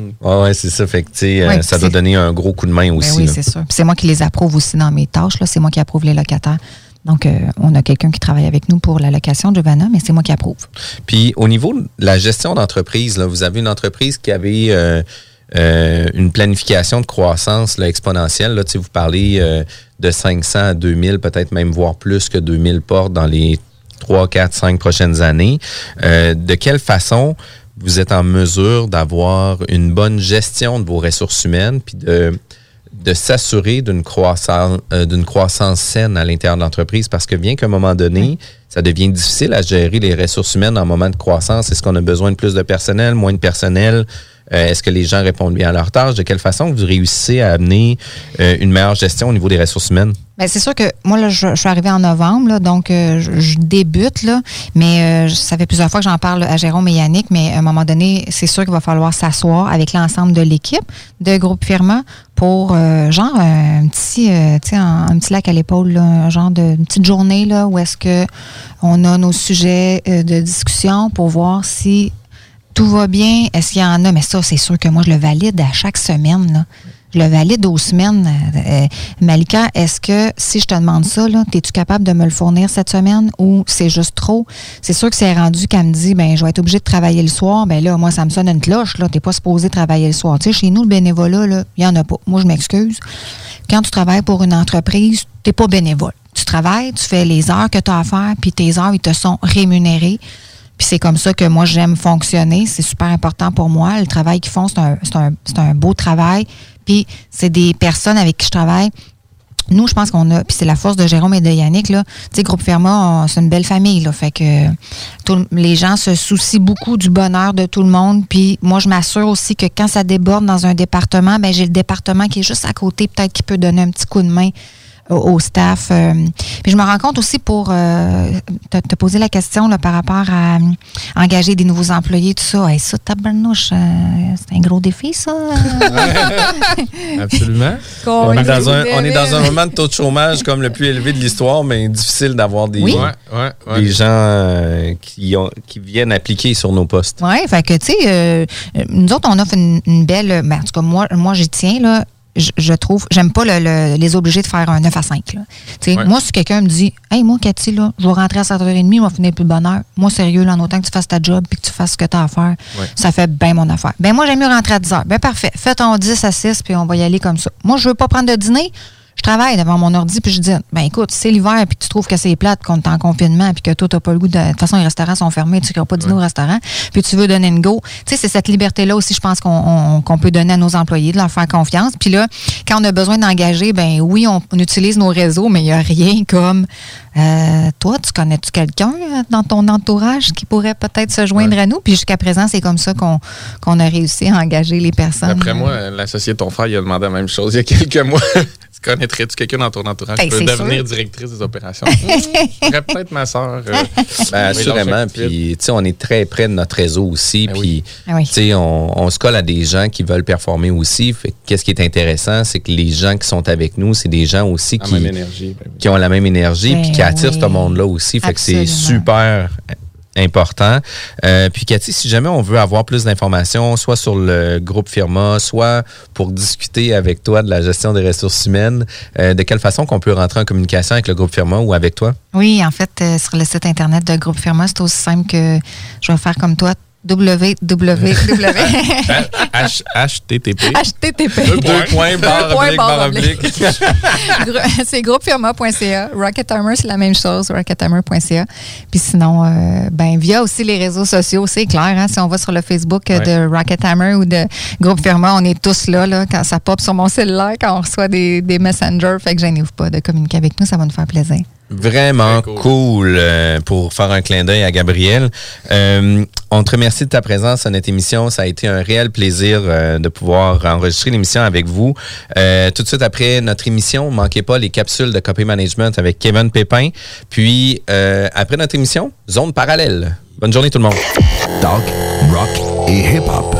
Ouais, 0.42 0.54
c'est 0.54 0.70
ça. 0.70 0.86
Fait 0.86 1.02
que, 1.02 1.10
tu 1.10 1.18
sais, 1.18 1.42
euh, 1.42 1.62
ça 1.62 1.78
doit 1.78 1.88
donner 1.90 2.16
un 2.16 2.32
gros 2.32 2.52
coup 2.52 2.66
de 2.66 2.72
main 2.72 2.88
Ben 2.90 2.96
aussi. 2.98 3.16
oui, 3.18 3.28
c'est 3.28 3.48
sûr. 3.48 3.62
C'est 3.68 3.84
moi 3.84 3.94
qui 3.94 4.06
les 4.08 4.22
approuve 4.22 4.56
aussi 4.56 4.76
dans 4.76 4.90
mes 4.90 5.06
tâches. 5.06 5.38
là. 5.40 5.46
C'est 5.46 5.60
moi 5.60 5.70
qui 5.70 5.78
approuve 5.80 6.04
les 6.04 6.14
locataires. 6.14 6.58
Donc, 7.04 7.24
euh, 7.24 7.30
on 7.58 7.74
a 7.74 7.82
quelqu'un 7.82 8.10
qui 8.10 8.20
travaille 8.20 8.44
avec 8.44 8.68
nous 8.68 8.78
pour 8.78 8.98
la 9.00 9.10
location, 9.10 9.54
Giovanna, 9.54 9.86
mais 9.90 10.00
c'est 10.04 10.12
moi 10.12 10.22
qui 10.22 10.32
approuve. 10.32 10.56
Puis 11.06 11.32
au 11.36 11.48
niveau 11.48 11.72
de 11.72 11.86
la 11.98 12.18
gestion 12.18 12.54
d'entreprise, 12.54 13.16
là, 13.16 13.26
vous 13.26 13.42
avez 13.42 13.60
une 13.60 13.68
entreprise 13.68 14.18
qui 14.18 14.30
avait 14.32 14.66
euh, 15.56 16.06
une 16.14 16.30
planification 16.30 17.00
de 17.00 17.06
croissance 17.06 17.78
là, 17.78 17.88
exponentielle. 17.88 18.54
Là, 18.54 18.62
vous 18.74 18.88
parlez 18.92 19.38
euh, 19.40 19.64
de 19.98 20.10
500 20.10 20.58
à 20.58 20.74
2000, 20.74 21.18
peut-être 21.18 21.52
même 21.52 21.72
voire 21.72 21.96
plus 21.96 22.28
que 22.28 22.38
2000 22.38 22.82
portes 22.82 23.12
dans 23.12 23.26
les 23.26 23.58
3, 24.00 24.28
4, 24.28 24.54
5 24.54 24.78
prochaines 24.78 25.22
années. 25.22 25.58
Euh, 26.02 26.34
de 26.34 26.54
quelle 26.54 26.78
façon 26.78 27.36
vous 27.76 27.98
êtes 27.98 28.12
en 28.12 28.22
mesure 28.22 28.88
d'avoir 28.88 29.58
une 29.68 29.92
bonne 29.92 30.18
gestion 30.18 30.80
de 30.80 30.86
vos 30.86 30.98
ressources 30.98 31.44
humaines 31.44 31.80
puis 31.80 31.96
de 31.96 32.32
de 32.92 33.14
s'assurer 33.14 33.82
d'une 33.82 34.02
croissance, 34.02 34.78
euh, 34.92 35.06
d'une 35.06 35.24
croissance 35.24 35.80
saine 35.80 36.16
à 36.16 36.24
l'intérieur 36.24 36.56
de 36.56 36.62
l'entreprise? 36.62 37.08
Parce 37.08 37.26
que 37.26 37.36
bien 37.36 37.54
qu'à 37.54 37.66
un 37.66 37.70
moment 37.70 37.94
donné, 37.94 38.38
ça 38.68 38.82
devient 38.82 39.08
difficile 39.08 39.54
à 39.54 39.62
gérer 39.62 40.00
les 40.00 40.14
ressources 40.14 40.54
humaines 40.54 40.76
en 40.76 40.84
moment 40.84 41.08
de 41.08 41.16
croissance. 41.16 41.70
Est-ce 41.70 41.82
qu'on 41.82 41.96
a 41.96 42.00
besoin 42.00 42.32
de 42.32 42.36
plus 42.36 42.54
de 42.54 42.62
personnel, 42.62 43.14
moins 43.14 43.32
de 43.32 43.38
personnel? 43.38 44.06
Euh, 44.52 44.68
Est-ce 44.68 44.82
que 44.82 44.90
les 44.90 45.04
gens 45.04 45.22
répondent 45.22 45.54
bien 45.54 45.68
à 45.68 45.72
leurs 45.72 45.90
tâches? 45.90 46.14
De 46.14 46.22
quelle 46.22 46.38
façon 46.38 46.72
vous 46.72 46.84
réussissez 46.84 47.40
à 47.40 47.52
amener 47.52 47.98
euh, 48.40 48.56
une 48.60 48.72
meilleure 48.72 48.94
gestion 48.94 49.28
au 49.28 49.32
niveau 49.32 49.48
des 49.48 49.58
ressources 49.58 49.90
humaines? 49.90 50.12
Ben, 50.38 50.48
c'est 50.48 50.58
sûr 50.58 50.74
que 50.74 50.84
moi, 51.04 51.20
là, 51.20 51.28
je, 51.28 51.54
suis 51.54 51.68
arrivée 51.68 51.90
en 51.90 51.98
novembre, 51.98 52.48
là, 52.48 52.58
donc 52.58 52.90
euh, 52.90 53.20
je, 53.20 53.58
débute, 53.58 54.22
là, 54.22 54.40
mais 54.74 55.28
ça 55.28 55.58
fait 55.58 55.66
plusieurs 55.66 55.90
fois 55.90 56.00
que 56.00 56.04
j'en 56.04 56.16
parle 56.16 56.42
à 56.44 56.56
Jérôme 56.56 56.88
et 56.88 56.92
Yannick, 56.92 57.26
mais 57.30 57.52
à 57.52 57.58
un 57.58 57.62
moment 57.62 57.84
donné, 57.84 58.24
c'est 58.30 58.46
sûr 58.46 58.64
qu'il 58.64 58.72
va 58.72 58.80
falloir 58.80 59.12
s'asseoir 59.12 59.70
avec 59.70 59.92
l'ensemble 59.92 60.32
de 60.32 60.40
l'équipe 60.40 60.80
de 61.20 61.36
Groupe 61.36 61.62
Firma 61.62 62.02
pour, 62.34 62.74
genre, 63.10 63.36
un 63.36 63.86
petit, 63.88 64.30
un, 64.30 64.56
un 65.10 65.18
petit 65.18 65.32
lac 65.32 65.46
à 65.46 65.52
l'épaule, 65.52 65.94
un 65.98 66.30
genre 66.30 66.50
de 66.50 66.62
une 66.62 66.86
petite 66.86 67.04
journée 67.04 67.44
là, 67.44 67.66
où 67.66 67.78
est-ce 67.78 67.98
que 67.98 68.24
on 68.80 69.04
a 69.04 69.18
nos 69.18 69.32
sujets 69.32 70.02
de 70.06 70.40
discussion 70.40 71.10
pour 71.10 71.28
voir 71.28 71.66
si 71.66 72.12
tout 72.80 72.86
va 72.86 73.08
bien, 73.08 73.46
est-ce 73.52 73.72
qu'il 73.72 73.82
y 73.82 73.84
en 73.84 74.06
a? 74.06 74.10
Mais 74.10 74.22
ça, 74.22 74.40
c'est 74.40 74.56
sûr 74.56 74.78
que 74.78 74.88
moi, 74.88 75.02
je 75.04 75.10
le 75.10 75.18
valide 75.18 75.60
à 75.60 75.70
chaque 75.70 75.98
semaine. 75.98 76.64
Je 77.12 77.18
le 77.18 77.26
valide 77.26 77.66
aux 77.66 77.76
semaines. 77.76 78.26
Euh, 78.56 78.86
Malika, 79.20 79.68
est-ce 79.74 80.00
que 80.00 80.32
si 80.38 80.60
je 80.60 80.64
te 80.64 80.74
demande 80.74 81.04
ça, 81.04 81.26
es-tu 81.52 81.72
capable 81.72 82.04
de 82.04 82.14
me 82.14 82.24
le 82.24 82.30
fournir 82.30 82.70
cette 82.70 82.88
semaine 82.88 83.30
ou 83.38 83.64
c'est 83.66 83.90
juste 83.90 84.14
trop? 84.14 84.46
C'est 84.80 84.94
sûr 84.94 85.10
que 85.10 85.16
c'est 85.16 85.34
rendu 85.34 85.66
qu'elle 85.68 85.88
me 85.88 85.92
dit, 85.92 86.14
ben, 86.14 86.38
je 86.38 86.42
vais 86.42 86.48
être 86.48 86.58
obligée 86.60 86.78
de 86.78 86.84
travailler 86.84 87.20
le 87.20 87.28
soir. 87.28 87.66
Ben 87.66 87.84
là, 87.84 87.98
moi, 87.98 88.10
ça 88.10 88.24
me 88.24 88.30
sonne 88.30 88.48
une 88.48 88.62
cloche. 88.62 88.94
Tu 88.94 89.02
n'es 89.02 89.20
pas 89.20 89.32
supposé 89.32 89.68
travailler 89.68 90.06
le 90.06 90.14
soir. 90.14 90.38
Tu 90.38 90.50
chez 90.50 90.70
nous, 90.70 90.80
le 90.80 90.88
bénévolat, 90.88 91.44
il 91.46 91.64
n'y 91.80 91.86
en 91.86 91.94
a 91.96 92.02
pas. 92.02 92.16
Moi, 92.26 92.40
je 92.40 92.46
m'excuse. 92.46 92.98
Quand 93.68 93.82
tu 93.82 93.90
travailles 93.90 94.22
pour 94.22 94.42
une 94.42 94.54
entreprise, 94.54 95.24
tu 95.44 95.50
n'es 95.50 95.52
pas 95.52 95.66
bénévole. 95.66 96.14
Tu 96.32 96.46
travailles, 96.46 96.94
tu 96.94 97.04
fais 97.04 97.26
les 97.26 97.50
heures 97.50 97.68
que 97.68 97.78
tu 97.78 97.90
as 97.90 97.98
à 97.98 98.04
faire, 98.04 98.32
puis 98.40 98.52
tes 98.52 98.78
heures, 98.78 98.94
ils 98.94 99.00
te 99.00 99.12
sont 99.12 99.38
rémunérés. 99.42 100.18
Puis 100.80 100.86
c'est 100.88 100.98
comme 100.98 101.18
ça 101.18 101.34
que 101.34 101.44
moi, 101.44 101.66
j'aime 101.66 101.94
fonctionner. 101.94 102.64
C'est 102.64 102.80
super 102.80 103.08
important 103.08 103.52
pour 103.52 103.68
moi. 103.68 104.00
Le 104.00 104.06
travail 104.06 104.40
qu'ils 104.40 104.50
font, 104.50 104.66
c'est 104.66 104.78
un, 104.78 104.96
un, 105.14 105.30
un 105.58 105.74
beau 105.74 105.92
travail. 105.92 106.46
Puis 106.86 107.06
c'est 107.30 107.50
des 107.50 107.74
personnes 107.74 108.16
avec 108.16 108.38
qui 108.38 108.46
je 108.46 108.50
travaille. 108.50 108.88
Nous, 109.68 109.86
je 109.86 109.92
pense 109.92 110.10
qu'on 110.10 110.30
a, 110.30 110.42
puis 110.42 110.56
c'est 110.58 110.64
la 110.64 110.76
force 110.76 110.96
de 110.96 111.06
Jérôme 111.06 111.34
et 111.34 111.42
de 111.42 111.50
Yannick, 111.50 111.90
là. 111.90 112.02
Tu 112.04 112.36
sais, 112.36 112.42
Groupe 112.44 112.62
Firma, 112.62 113.24
on- 113.24 113.28
c'est 113.28 113.40
une 113.40 113.50
belle 113.50 113.66
famille, 113.66 114.00
là. 114.00 114.10
Fait 114.10 114.30
que 114.30 114.68
tout 115.26 115.34
le- 115.36 115.46
les 115.52 115.76
gens 115.76 115.96
se 115.98 116.14
soucient 116.14 116.60
beaucoup 116.60 116.96
du 116.96 117.10
bonheur 117.10 117.52
de 117.52 117.66
tout 117.66 117.82
le 117.82 117.90
monde. 117.90 118.24
Puis 118.26 118.58
moi, 118.62 118.78
je 118.80 118.88
m'assure 118.88 119.28
aussi 119.28 119.54
que 119.56 119.66
quand 119.66 119.86
ça 119.86 120.02
déborde 120.02 120.46
dans 120.46 120.64
un 120.64 120.72
département, 120.72 121.38
ben 121.38 121.52
j'ai 121.52 121.64
le 121.64 121.70
département 121.72 122.26
qui 122.26 122.40
est 122.40 122.42
juste 122.42 122.64
à 122.64 122.72
côté, 122.72 123.06
peut-être 123.06 123.34
qui 123.34 123.42
peut 123.42 123.58
donner 123.58 123.82
un 123.82 123.90
petit 123.90 124.06
coup 124.06 124.22
de 124.22 124.28
main 124.28 124.48
au, 125.10 125.32
au 125.32 125.38
staff. 125.40 125.88
euh. 125.90 126.12
Puis 126.62 126.72
je 126.72 126.76
me 126.76 126.82
rends 126.82 126.98
compte 126.98 127.18
aussi 127.18 127.38
pour 127.38 127.68
euh, 127.70 128.30
te, 128.70 128.78
te 128.78 128.94
poser 128.94 129.18
la 129.18 129.28
question 129.28 129.68
là, 129.68 129.78
par 129.78 129.92
rapport 129.92 130.24
à 130.32 130.56
euh, 130.56 130.58
engager 131.16 131.54
des 131.54 131.64
nouveaux 131.64 131.90
employés, 131.90 132.34
tout 132.34 132.44
ça. 132.44 132.70
Hey, 132.70 132.78
ça, 132.78 132.96
tabarnouche, 132.98 133.70
euh, 133.72 133.76
c'est 134.36 134.56
un 134.56 134.60
gros 134.60 134.80
défi, 134.80 135.12
ça. 135.12 135.32
Absolument. 137.20 137.74
On 138.06 138.32
est, 138.32 138.42
dans 138.44 138.68
un, 138.70 138.84
on 138.94 139.04
est 139.04 139.12
dans 139.12 139.34
un 139.34 139.40
moment 139.40 139.66
de 139.66 139.72
taux 139.72 139.86
de 139.88 139.92
chômage 139.92 140.42
comme 140.42 140.62
le 140.62 140.70
plus 140.70 140.86
élevé 140.86 141.12
de 141.12 141.18
l'histoire, 141.18 141.64
mais 141.64 141.88
difficile 141.88 142.34
d'avoir 142.34 142.68
des, 142.68 142.80
Oui. 142.80 142.94
Ouais, 142.94 143.12
ouais, 143.38 143.50
ouais. 143.72 143.80
des 143.82 143.88
gens 143.90 144.04
euh, 144.08 144.94
qui, 145.00 145.36
ont, 145.36 145.50
qui 145.66 145.78
viennent 145.80 146.12
appliquer 146.12 146.54
sur 146.54 146.72
nos 146.72 146.86
postes. 146.86 147.18
Oui, 147.22 147.36
fait 147.48 147.62
que, 147.62 147.74
tu 147.76 147.86
sais, 147.86 147.96
euh, 148.06 148.46
euh, 148.76 148.84
nous 148.88 149.12
autres, 149.12 149.28
on 149.32 149.38
offre 149.38 149.54
une, 149.54 149.80
une 149.86 150.06
belle. 150.06 150.42
Ben, 150.44 150.58
en 150.60 150.64
tout 150.64 150.72
cas, 150.74 150.80
moi, 150.82 151.06
moi 151.12 151.34
j'y 151.34 151.48
tiens, 151.48 151.78
là. 151.80 152.04
Je, 152.40 152.50
je 152.56 152.72
trouve, 152.74 153.06
j'aime 153.10 153.32
pas 153.32 153.44
le- 153.44 153.58
le- 153.62 153.96
les 153.96 154.16
obliger 154.16 154.42
de 154.42 154.46
faire 154.46 154.68
un 154.70 154.80
9 154.80 154.96
à 154.96 155.02
5. 155.02 155.34
Là. 155.34 155.40
Tu 155.80 155.92
sais, 155.92 155.96
Ouais. 155.96 156.04
Moi, 156.06 156.20
si 156.20 156.32
quelqu'un 156.32 156.60
me 156.60 156.66
dit, 156.68 156.92
hey, 157.10 157.22
moi, 157.22 157.38
Cathy, 157.40 157.72
là, 157.72 157.92
je 157.98 158.06
vais 158.06 158.12
rentrer 158.12 158.40
à 158.40 158.42
7h30, 158.44 158.96
je 158.96 159.02
vais 159.08 159.14
finir 159.14 159.32
plus 159.32 159.44
de 159.44 159.48
bonne 159.48 159.66
heure. 159.66 159.80
Moi, 159.96 160.10
sérieux, 160.10 160.44
là, 160.44 160.54
en 160.54 160.60
autant 160.60 160.80
que 160.80 160.86
tu 160.86 160.90
fasses 160.92 161.08
ta 161.08 161.18
job 161.22 161.44
puis 161.48 161.60
que 161.60 161.66
tu 161.66 161.72
fasses 161.72 161.92
ce 161.92 161.96
que 161.96 162.04
tu 162.04 162.16
as 162.16 162.22
à 162.24 162.28
faire, 162.28 162.56
Ouais. 162.78 162.86
ça 162.94 163.12
fait 163.12 163.26
bien 163.30 163.54
mon 163.54 163.68
affaire. 163.68 163.92
Ben, 164.00 164.12
moi, 164.14 164.26
j'aime 164.26 164.40
mieux 164.40 164.46
rentrer 164.46 164.74
à 164.74 164.78
10h. 164.78 165.02
Ben, 165.06 165.18
parfait. 165.18 165.50
Fais 165.56 165.74
ton 165.74 165.96
10 165.96 166.24
à 166.24 166.32
6 166.32 166.62
puis 166.62 166.74
on 166.76 166.86
va 166.86 166.96
y 166.96 167.02
aller 167.02 167.18
comme 167.20 167.36
ça. 167.38 167.50
Moi, 167.64 167.76
je 167.76 167.88
veux 167.88 167.94
pas 167.94 168.08
prendre 168.08 168.30
de 168.30 168.36
dîner. 168.36 168.72
Je 169.20 169.22
travaille 169.22 169.58
devant 169.58 169.76
mon 169.76 169.92
ordi 169.92 170.18
puis 170.22 170.32
je 170.32 170.40
dis 170.40 170.50
ben 170.72 170.80
écoute, 170.80 171.10
c'est 171.12 171.30
l'hiver 171.30 171.62
puis 171.68 171.76
tu 171.78 171.88
trouves 171.90 172.06
que 172.06 172.16
c'est 172.16 172.34
plate 172.36 172.62
qu'on 172.64 172.78
est 172.78 172.88
en 172.88 172.96
confinement 172.96 173.52
puis 173.52 173.60
que 173.60 173.72
toi 173.74 173.86
t'as 173.86 174.00
pas 174.00 174.12
le 174.14 174.18
goût 174.18 174.28
de 174.28 174.38
de 174.38 174.48
toute 174.52 174.60
façon 174.60 174.78
les 174.78 174.84
restaurants 174.84 175.14
sont 175.14 175.30
fermés, 175.30 175.60
tu 175.60 175.74
n'iras 175.74 175.84
pas 175.84 175.98
dîner 175.98 176.14
au 176.14 176.18
restaurant, 176.18 176.58
puis 176.94 177.02
tu 177.02 177.16
veux 177.16 177.28
donner 177.28 177.48
une 177.48 177.60
go. 177.60 177.82
Tu 178.06 178.14
sais 178.14 178.16
c'est 178.16 178.28
cette 178.28 178.48
liberté 178.48 178.86
là 178.86 178.96
aussi 178.96 179.12
je 179.12 179.20
pense 179.20 179.40
qu'on 179.40 179.50
on- 179.50 180.00
qu'on 180.00 180.16
peut 180.16 180.30
donner 180.30 180.54
à 180.54 180.56
nos 180.56 180.74
employés 180.74 181.12
de 181.12 181.18
leur 181.18 181.30
faire 181.30 181.46
confiance. 181.46 181.92
Puis 182.00 182.08
là 182.08 182.26
quand 182.66 182.80
on 182.80 182.84
a 182.84 182.92
besoin 182.92 183.18
d'engager 183.18 183.74
ben 183.74 184.00
oui, 184.00 184.26
on, 184.26 184.40
on 184.52 184.58
utilise 184.58 184.96
nos 184.96 185.08
réseaux 185.08 185.50
mais 185.50 185.60
il 185.60 185.66
y 185.66 185.72
a 185.72 185.80
rien 185.82 186.24
comme 186.26 186.64
euh, 187.16 187.70
toi, 187.80 187.98
tu 187.98 188.12
connais-tu 188.12 188.50
quelqu'un 188.52 188.92
euh, 188.94 189.22
dans 189.30 189.42
ton 189.42 189.66
entourage 189.68 190.32
qui 190.32 190.46
pourrait 190.46 190.74
peut-être 190.76 191.10
se 191.10 191.26
joindre 191.26 191.58
à 191.58 191.66
nous? 191.66 191.80
Puis 191.80 191.94
jusqu'à 191.94 192.16
présent, 192.16 192.46
c'est 192.48 192.60
comme 192.60 192.78
ça 192.78 192.94
qu'on 192.94 193.18
qu'on 193.60 193.80
a 193.80 193.88
réussi 193.88 194.28
à 194.28 194.36
engager 194.36 194.78
les 194.78 194.92
personnes. 194.92 195.30
D'après 195.34 195.52
moi, 195.52 195.90
l'associé 195.90 196.34
de 196.34 196.38
ton 196.38 196.50
frère, 196.50 196.68
il 196.68 196.76
a 196.76 196.80
demandé 196.80 197.06
la 197.06 197.10
même 197.10 197.26
chose 197.28 197.54
il 197.54 197.56
y 197.56 197.60
a 197.60 197.64
quelques 197.64 197.96
mois. 198.08 198.20
Tu 198.82 198.90
connaîtrais-tu 198.90 199.36
quelqu'un 199.36 199.58
dans 199.58 199.70
ton 199.70 199.82
entourage 199.82 200.16
Ben, 200.18 200.24
qui 200.24 200.30
peut 200.30 200.36
c'est 200.38 200.44
devenir 200.44 200.76
sûr. 200.78 200.84
directrice 200.84 201.30
des 201.30 201.42
opérations? 201.42 201.86
Je 201.90 202.66
serais 202.66 202.82
peut-être 202.82 203.10
ma 203.10 203.26
soeur. 203.26 203.62
euh, 203.66 203.72
Ben, 204.32 204.38
assurément. 204.46 205.04
Oui, 205.16 205.26
Puis, 205.28 205.56
tu 205.58 205.64
sais, 205.66 205.72
on 205.72 205.84
est 205.84 205.98
très 205.98 206.24
près 206.24 206.48
de 206.48 206.52
notre 206.54 206.76
réseau 206.76 207.04
aussi. 207.06 207.48
Puis, 207.52 207.84
oui. 208.08 208.24
tu 208.26 208.32
sais, 208.32 208.54
on, 208.54 208.98
on 209.00 209.10
se 209.10 209.18
colle 209.18 209.36
à 209.36 209.42
des 209.42 209.64
gens 209.64 209.88
qui 209.88 210.02
veulent 210.02 210.24
performer 210.24 210.70
aussi. 210.70 211.14
Qu'est-ce 211.46 211.64
qui 211.64 211.70
est 211.72 211.80
intéressant, 211.80 212.44
c'est 212.44 212.60
que 212.60 212.70
les 212.70 212.88
gens 212.88 213.16
qui 213.16 213.26
sont 213.28 213.46
avec 213.48 213.76
nous, 213.76 213.92
c'est 213.94 214.08
des 214.08 214.26
gens 214.26 214.46
aussi 214.48 214.78
qui, 214.78 214.94
même 214.94 215.06
énergie, 215.06 215.56
ben 215.58 215.66
oui. 215.66 215.78
qui 215.78 215.88
ont 215.88 215.96
la 215.96 216.08
même 216.08 216.24
énergie 216.26 216.74
Ben 216.74 216.82
puis 216.82 216.92
qui 216.92 217.02
attirent 217.02 217.32
oui. 217.32 217.40
ce 217.40 217.46
monde-là 217.46 217.86
aussi. 217.86 218.20
Fait 218.20 218.32
que 218.34 218.40
c'est 218.40 218.66
super 218.66 219.50
important. 220.16 220.78
Euh, 221.24 221.48
puis 221.50 221.64
Cathy, 221.64 221.92
si 221.92 222.08
jamais 222.08 222.28
on 222.28 222.42
veut 222.42 222.58
avoir 222.58 222.84
plus 222.84 223.04
d'informations, 223.04 223.76
soit 223.76 223.96
sur 223.96 224.16
le 224.16 224.58
groupe 224.58 224.88
Firma, 224.88 225.38
soit 225.38 225.84
pour 226.14 226.32
discuter 226.32 226.94
avec 226.94 227.22
toi 227.22 227.42
de 227.42 227.50
la 227.50 227.62
gestion 227.62 227.92
des 227.92 228.06
ressources 228.06 228.46
humaines, 228.46 228.84
euh, 229.18 229.34
de 229.34 229.42
quelle 229.42 229.60
façon 229.60 229.86
qu'on 229.86 230.00
peut 230.00 230.12
rentrer 230.12 230.40
en 230.40 230.44
communication 230.44 230.94
avec 230.94 231.08
le 231.08 231.14
groupe 231.14 231.34
Firma 231.34 231.58
ou 231.58 231.72
avec 231.72 231.94
toi? 231.94 232.14
Oui, 232.34 232.62
en 232.64 232.70
fait, 232.70 232.90
euh, 233.00 233.18
sur 233.18 233.36
le 233.36 233.44
site 233.44 233.66
internet 233.66 234.04
de 234.04 234.16
Groupe 234.16 234.38
Firma, 234.38 234.66
c'est 234.66 234.80
aussi 234.80 234.96
simple 234.96 235.28
que 235.28 235.58
je 236.00 236.12
vais 236.12 236.18
faire 236.18 236.34
comme 236.34 236.56
toi 236.56 236.74
www. 237.08 238.14
HTTP. 239.94 240.60
HTTP. 240.74 241.60
Deux 241.60 241.84
points, 241.90 242.16
barre 242.18 243.06
oblique, 243.08 243.40
c'est 244.86 245.00
groupefirma.ca. 245.02 246.10
Rocket 246.14 246.52
Armor, 246.52 246.72
c'est 246.76 246.86
la 246.86 246.96
même 246.96 247.14
chose, 247.14 247.50
rocketarmor.ca. 247.50 248.44
Puis 248.90 249.00
sinon, 249.00 249.44
euh, 249.44 249.88
ben, 249.90 250.18
via 250.18 250.42
aussi 250.42 250.62
les 250.64 250.78
réseaux 250.78 251.04
sociaux, 251.04 251.46
c'est 251.46 251.66
clair. 251.66 251.82
Hein, 251.96 252.06
si 252.08 252.18
on 252.20 252.28
va 252.28 252.36
sur 252.38 252.52
le 252.52 252.60
Facebook 252.60 253.10
euh, 253.10 253.18
Ouais. 253.18 253.26
de 253.26 253.46
Rocket 253.54 253.84
Hammer 253.84 254.14
ou 254.14 254.24
de 254.24 254.46
Groupe 254.80 255.00
Firma, 255.02 255.34
on 255.34 255.44
est 255.44 255.60
tous 255.60 255.86
là, 255.88 256.06
là 256.06 256.26
quand 256.30 256.44
ça 256.44 256.60
pop 256.60 256.80
sur 256.80 256.94
mon 256.94 257.08
cellulaire, 257.08 257.54
quand 257.60 257.76
on 257.76 257.80
reçoit 257.80 258.08
des, 258.08 258.40
des 258.42 258.58
messengers. 258.58 259.16
Fait 259.22 259.34
que 259.34 259.40
gênez-vous 259.40 259.72
pas 259.76 259.90
de 259.90 260.00
communiquer 260.00 260.36
avec 260.36 260.58
nous, 260.60 260.66
ça 260.66 260.76
va 260.76 260.84
nous 260.84 260.92
faire 260.92 261.06
plaisir. 261.06 261.40
Vraiment 261.70 262.42
Très 262.42 262.52
cool, 262.52 262.60
cool. 262.62 263.16
euh, 263.18 263.60
pour 263.60 263.92
faire 263.92 264.10
un 264.10 264.22
clin 264.22 264.44
d'œil 264.44 264.64
à 264.64 264.70
Gabriel. 264.72 265.30
Euh, 265.70 266.24
on 266.50 266.64
te 266.64 266.72
remercie 266.72 267.04
de 267.04 267.10
ta 267.10 267.22
présence 267.22 267.64
à 267.64 267.70
notre 267.70 267.88
émission. 267.88 268.28
Ça 268.28 268.42
a 268.42 268.46
été 268.46 268.66
un 268.66 268.82
réel 268.82 269.10
plaisir 269.10 269.60
euh, 269.64 269.98
de 270.00 270.08
pouvoir 270.08 270.64
enregistrer 270.66 271.10
l'émission 271.10 271.42
avec 271.42 271.66
vous. 271.66 271.94
Euh, 272.36 272.70
tout 272.72 272.82
de 272.82 272.88
suite 272.88 273.02
après 273.02 273.40
notre 273.40 273.68
émission, 273.68 274.10
manquez 274.10 274.42
pas 274.42 274.58
les 274.58 274.70
capsules 274.70 275.12
de 275.12 275.20
copy 275.20 275.44
management 275.44 275.96
avec 275.98 276.18
Kevin 276.18 276.50
Pépin. 276.50 276.88
Puis 277.28 277.82
euh, 277.88 278.28
après 278.34 278.56
notre 278.56 278.74
émission, 278.74 279.12
zone 279.28 279.52
parallèle. 279.52 280.16
Bonne 280.38 280.52
journée 280.52 280.70
tout 280.70 280.78
le 280.78 280.84
monde. 280.84 280.94
Talk, 281.60 281.82
rock 282.32 282.88
et 282.88 283.14
hip-hop. 283.16 283.59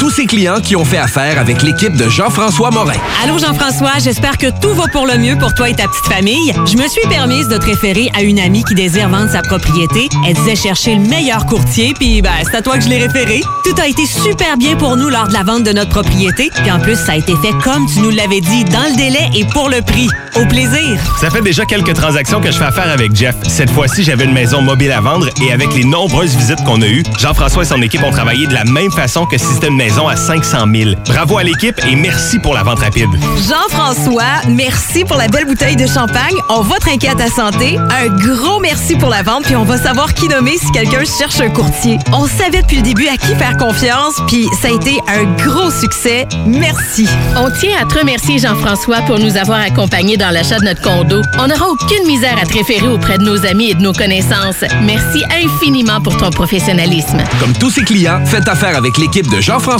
tous 0.00 0.08
ces 0.08 0.24
clients 0.24 0.60
qui 0.62 0.76
ont 0.76 0.84
fait 0.84 0.96
affaire 0.96 1.38
avec 1.38 1.60
l'équipe 1.62 1.94
de 1.94 2.08
Jean-François 2.08 2.70
Morin. 2.70 2.96
Allô 3.22 3.38
Jean-François, 3.38 3.98
j'espère 4.02 4.38
que 4.38 4.46
tout 4.46 4.72
va 4.72 4.88
pour 4.88 5.06
le 5.06 5.18
mieux 5.18 5.36
pour 5.36 5.52
toi 5.52 5.68
et 5.68 5.74
ta 5.74 5.86
petite 5.86 6.06
famille. 6.06 6.54
Je 6.64 6.78
me 6.78 6.88
suis 6.88 7.06
permise 7.10 7.48
de 7.48 7.58
te 7.58 7.66
référer 7.66 8.10
à 8.16 8.22
une 8.22 8.38
amie 8.38 8.64
qui 8.64 8.74
désire 8.74 9.10
vendre 9.10 9.30
sa 9.30 9.42
propriété. 9.42 10.08
Elle 10.26 10.32
disait 10.32 10.56
chercher 10.56 10.94
le 10.94 11.02
meilleur 11.02 11.44
courtier, 11.44 11.92
puis 11.92 12.22
ben, 12.22 12.30
c'est 12.44 12.56
à 12.56 12.62
toi 12.62 12.78
que 12.78 12.84
je 12.84 12.88
l'ai 12.88 12.96
référé. 12.96 13.42
Tout 13.62 13.74
a 13.78 13.86
été 13.86 14.06
super 14.06 14.56
bien 14.56 14.74
pour 14.74 14.96
nous 14.96 15.10
lors 15.10 15.28
de 15.28 15.34
la 15.34 15.42
vente 15.42 15.64
de 15.64 15.72
notre 15.72 15.90
propriété, 15.90 16.50
puis 16.54 16.72
en 16.72 16.80
plus, 16.80 16.96
ça 16.96 17.12
a 17.12 17.16
été 17.16 17.34
fait 17.42 17.52
comme 17.62 17.84
tu 17.86 18.00
nous 18.00 18.10
l'avais 18.10 18.40
dit, 18.40 18.64
dans 18.64 18.88
le 18.90 18.96
délai 18.96 19.28
et 19.36 19.44
pour 19.44 19.68
le 19.68 19.82
prix. 19.82 20.08
Au 20.34 20.46
plaisir! 20.46 20.98
Ça 21.20 21.28
fait 21.28 21.42
déjà 21.42 21.66
quelques 21.66 21.92
transactions 21.92 22.40
que 22.40 22.50
je 22.50 22.56
fais 22.56 22.64
affaire 22.64 22.90
avec 22.90 23.14
Jeff. 23.14 23.34
Cette 23.48 23.70
fois-ci, 23.70 24.02
j'avais 24.02 24.24
une 24.24 24.32
maison 24.32 24.62
mobile 24.62 24.92
à 24.92 25.02
vendre 25.02 25.28
et 25.42 25.52
avec 25.52 25.74
les 25.74 25.84
nombreuses 25.84 26.34
visites 26.36 26.64
qu'on 26.64 26.80
a 26.80 26.86
eues, 26.86 27.02
Jean-François 27.18 27.64
et 27.64 27.66
son 27.66 27.82
équipe 27.82 28.02
ont 28.02 28.12
travaillé 28.12 28.46
de 28.46 28.54
la 28.54 28.64
même 28.64 28.92
façon 28.92 29.26
que 29.26 29.36
si 29.36 29.44
c'était 29.44 29.68
une 29.68 29.76
maison 29.76 29.89
à 29.98 30.16
500 30.16 30.66
000. 30.72 30.90
Bravo 31.06 31.38
à 31.38 31.42
l'équipe 31.42 31.78
et 31.86 31.96
merci 31.96 32.38
pour 32.38 32.54
la 32.54 32.62
vente 32.62 32.78
rapide. 32.78 33.10
Jean-François, 33.48 34.40
merci 34.48 35.04
pour 35.04 35.16
la 35.16 35.26
belle 35.26 35.46
bouteille 35.46 35.76
de 35.76 35.86
champagne. 35.86 36.36
On 36.48 36.60
va 36.60 36.78
trinquer 36.78 37.08
à 37.08 37.14
ta 37.14 37.28
santé. 37.28 37.76
Un 37.76 38.08
gros 38.08 38.60
merci 38.60 38.94
pour 38.96 39.08
la 39.08 39.22
vente, 39.22 39.44
puis 39.44 39.56
on 39.56 39.64
va 39.64 39.76
savoir 39.78 40.14
qui 40.14 40.28
nommer 40.28 40.56
si 40.58 40.70
quelqu'un 40.70 41.02
cherche 41.04 41.40
un 41.40 41.50
courtier. 41.50 41.98
On 42.12 42.26
savait 42.26 42.62
depuis 42.62 42.76
le 42.76 42.82
début 42.82 43.08
à 43.08 43.16
qui 43.16 43.34
faire 43.34 43.56
confiance, 43.56 44.14
puis 44.28 44.46
ça 44.62 44.68
a 44.68 44.70
été 44.70 45.00
un 45.08 45.24
gros 45.44 45.70
succès. 45.70 46.26
Merci. 46.46 47.08
On 47.36 47.50
tient 47.50 47.76
à 47.80 47.84
te 47.84 47.98
remercier, 47.98 48.38
Jean-François, 48.38 49.02
pour 49.02 49.18
nous 49.18 49.36
avoir 49.36 49.60
accompagnés 49.60 50.16
dans 50.16 50.30
l'achat 50.30 50.58
de 50.60 50.64
notre 50.64 50.82
condo. 50.82 51.20
On 51.38 51.48
n'aura 51.48 51.68
aucune 51.68 52.06
misère 52.06 52.38
à 52.40 52.46
te 52.46 52.52
référer 52.54 52.88
auprès 52.88 53.18
de 53.18 53.24
nos 53.24 53.44
amis 53.44 53.70
et 53.70 53.74
de 53.74 53.82
nos 53.82 53.92
connaissances. 53.92 54.64
Merci 54.82 55.24
infiniment 55.44 56.00
pour 56.00 56.16
ton 56.16 56.30
professionnalisme. 56.30 57.18
Comme 57.40 57.52
tous 57.54 57.70
ses 57.70 57.82
clients, 57.82 58.24
faites 58.24 58.48
affaire 58.48 58.76
avec 58.76 58.96
l'équipe 58.96 59.28
de 59.28 59.40
Jean-François 59.40 59.79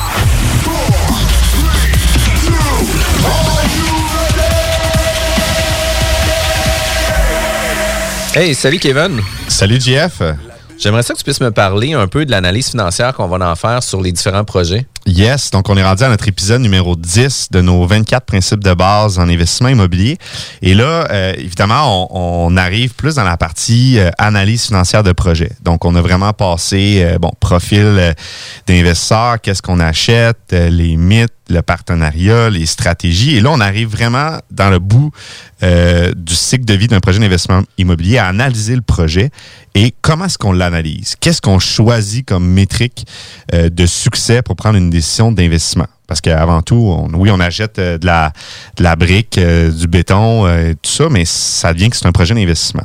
Hey, 8.33 8.55
salut 8.55 8.79
Kevin. 8.79 9.19
Salut 9.49 9.77
JF. 9.81 10.21
J'aimerais 10.79 11.03
ça 11.03 11.13
que 11.13 11.19
tu 11.19 11.25
puisses 11.25 11.41
me 11.41 11.51
parler 11.51 11.93
un 11.93 12.07
peu 12.07 12.25
de 12.25 12.31
l'analyse 12.31 12.69
financière 12.69 13.13
qu'on 13.13 13.27
va 13.27 13.51
en 13.51 13.55
faire 13.55 13.83
sur 13.83 14.01
les 14.01 14.13
différents 14.13 14.45
projets. 14.45 14.85
Yes, 15.05 15.51
donc 15.51 15.67
on 15.69 15.75
est 15.75 15.83
rendu 15.83 16.03
à 16.03 16.09
notre 16.09 16.27
épisode 16.27 16.61
numéro 16.61 16.95
10 16.95 17.49
de 17.51 17.61
nos 17.61 17.85
24 17.85 18.25
principes 18.25 18.63
de 18.63 18.73
base 18.73 19.19
en 19.19 19.27
investissement 19.27 19.67
immobilier. 19.69 20.17
Et 20.61 20.73
là, 20.73 21.07
euh, 21.11 21.33
évidemment, 21.37 22.07
on, 22.15 22.53
on 22.53 22.57
arrive 22.57 22.93
plus 22.95 23.15
dans 23.15 23.23
la 23.23 23.35
partie 23.35 23.99
euh, 23.99 24.09
analyse 24.17 24.67
financière 24.67 25.03
de 25.03 25.11
projet. 25.11 25.51
Donc, 25.61 25.83
on 25.85 25.93
a 25.95 26.01
vraiment 26.01 26.33
passé, 26.33 27.01
euh, 27.03 27.17
bon, 27.19 27.31
profil 27.39 27.83
euh, 27.83 28.13
d'investisseur, 28.65 29.41
qu'est-ce 29.41 29.61
qu'on 29.61 29.79
achète, 29.79 30.37
euh, 30.53 30.69
les 30.69 30.95
mythes, 30.95 31.33
le 31.51 31.61
partenariat, 31.61 32.49
les 32.49 32.65
stratégies. 32.65 33.35
Et 33.35 33.41
là, 33.41 33.51
on 33.51 33.59
arrive 33.59 33.89
vraiment 33.89 34.39
dans 34.49 34.69
le 34.69 34.79
bout 34.79 35.11
euh, 35.63 36.11
du 36.15 36.33
cycle 36.33 36.65
de 36.65 36.73
vie 36.73 36.87
d'un 36.87 36.99
projet 36.99 37.19
d'investissement 37.19 37.61
immobilier 37.77 38.17
à 38.17 38.27
analyser 38.27 38.75
le 38.75 38.81
projet 38.81 39.29
et 39.75 39.93
comment 40.01 40.25
est-ce 40.25 40.37
qu'on 40.37 40.53
l'analyse? 40.53 41.15
Qu'est-ce 41.19 41.41
qu'on 41.41 41.59
choisit 41.59 42.25
comme 42.25 42.47
métrique 42.47 43.05
euh, 43.53 43.69
de 43.69 43.85
succès 43.85 44.41
pour 44.41 44.55
prendre 44.55 44.77
une 44.77 44.89
décision 44.89 45.31
d'investissement? 45.31 45.87
Parce 46.07 46.19
qu'avant 46.19 46.61
tout, 46.61 47.07
oui, 47.13 47.29
on 47.31 47.39
achète 47.39 47.79
euh, 47.79 47.97
de, 47.97 48.05
la, 48.05 48.33
de 48.77 48.83
la 48.83 48.95
brique, 48.95 49.39
du 49.39 49.87
béton, 49.87 50.45
tout 50.81 50.91
ça, 50.91 51.09
mais 51.09 51.25
ça 51.25 51.73
devient 51.73 51.89
que 51.89 51.97
c'est 51.97 52.07
un 52.07 52.11
projet 52.11 52.33
d'investissement. 52.33 52.83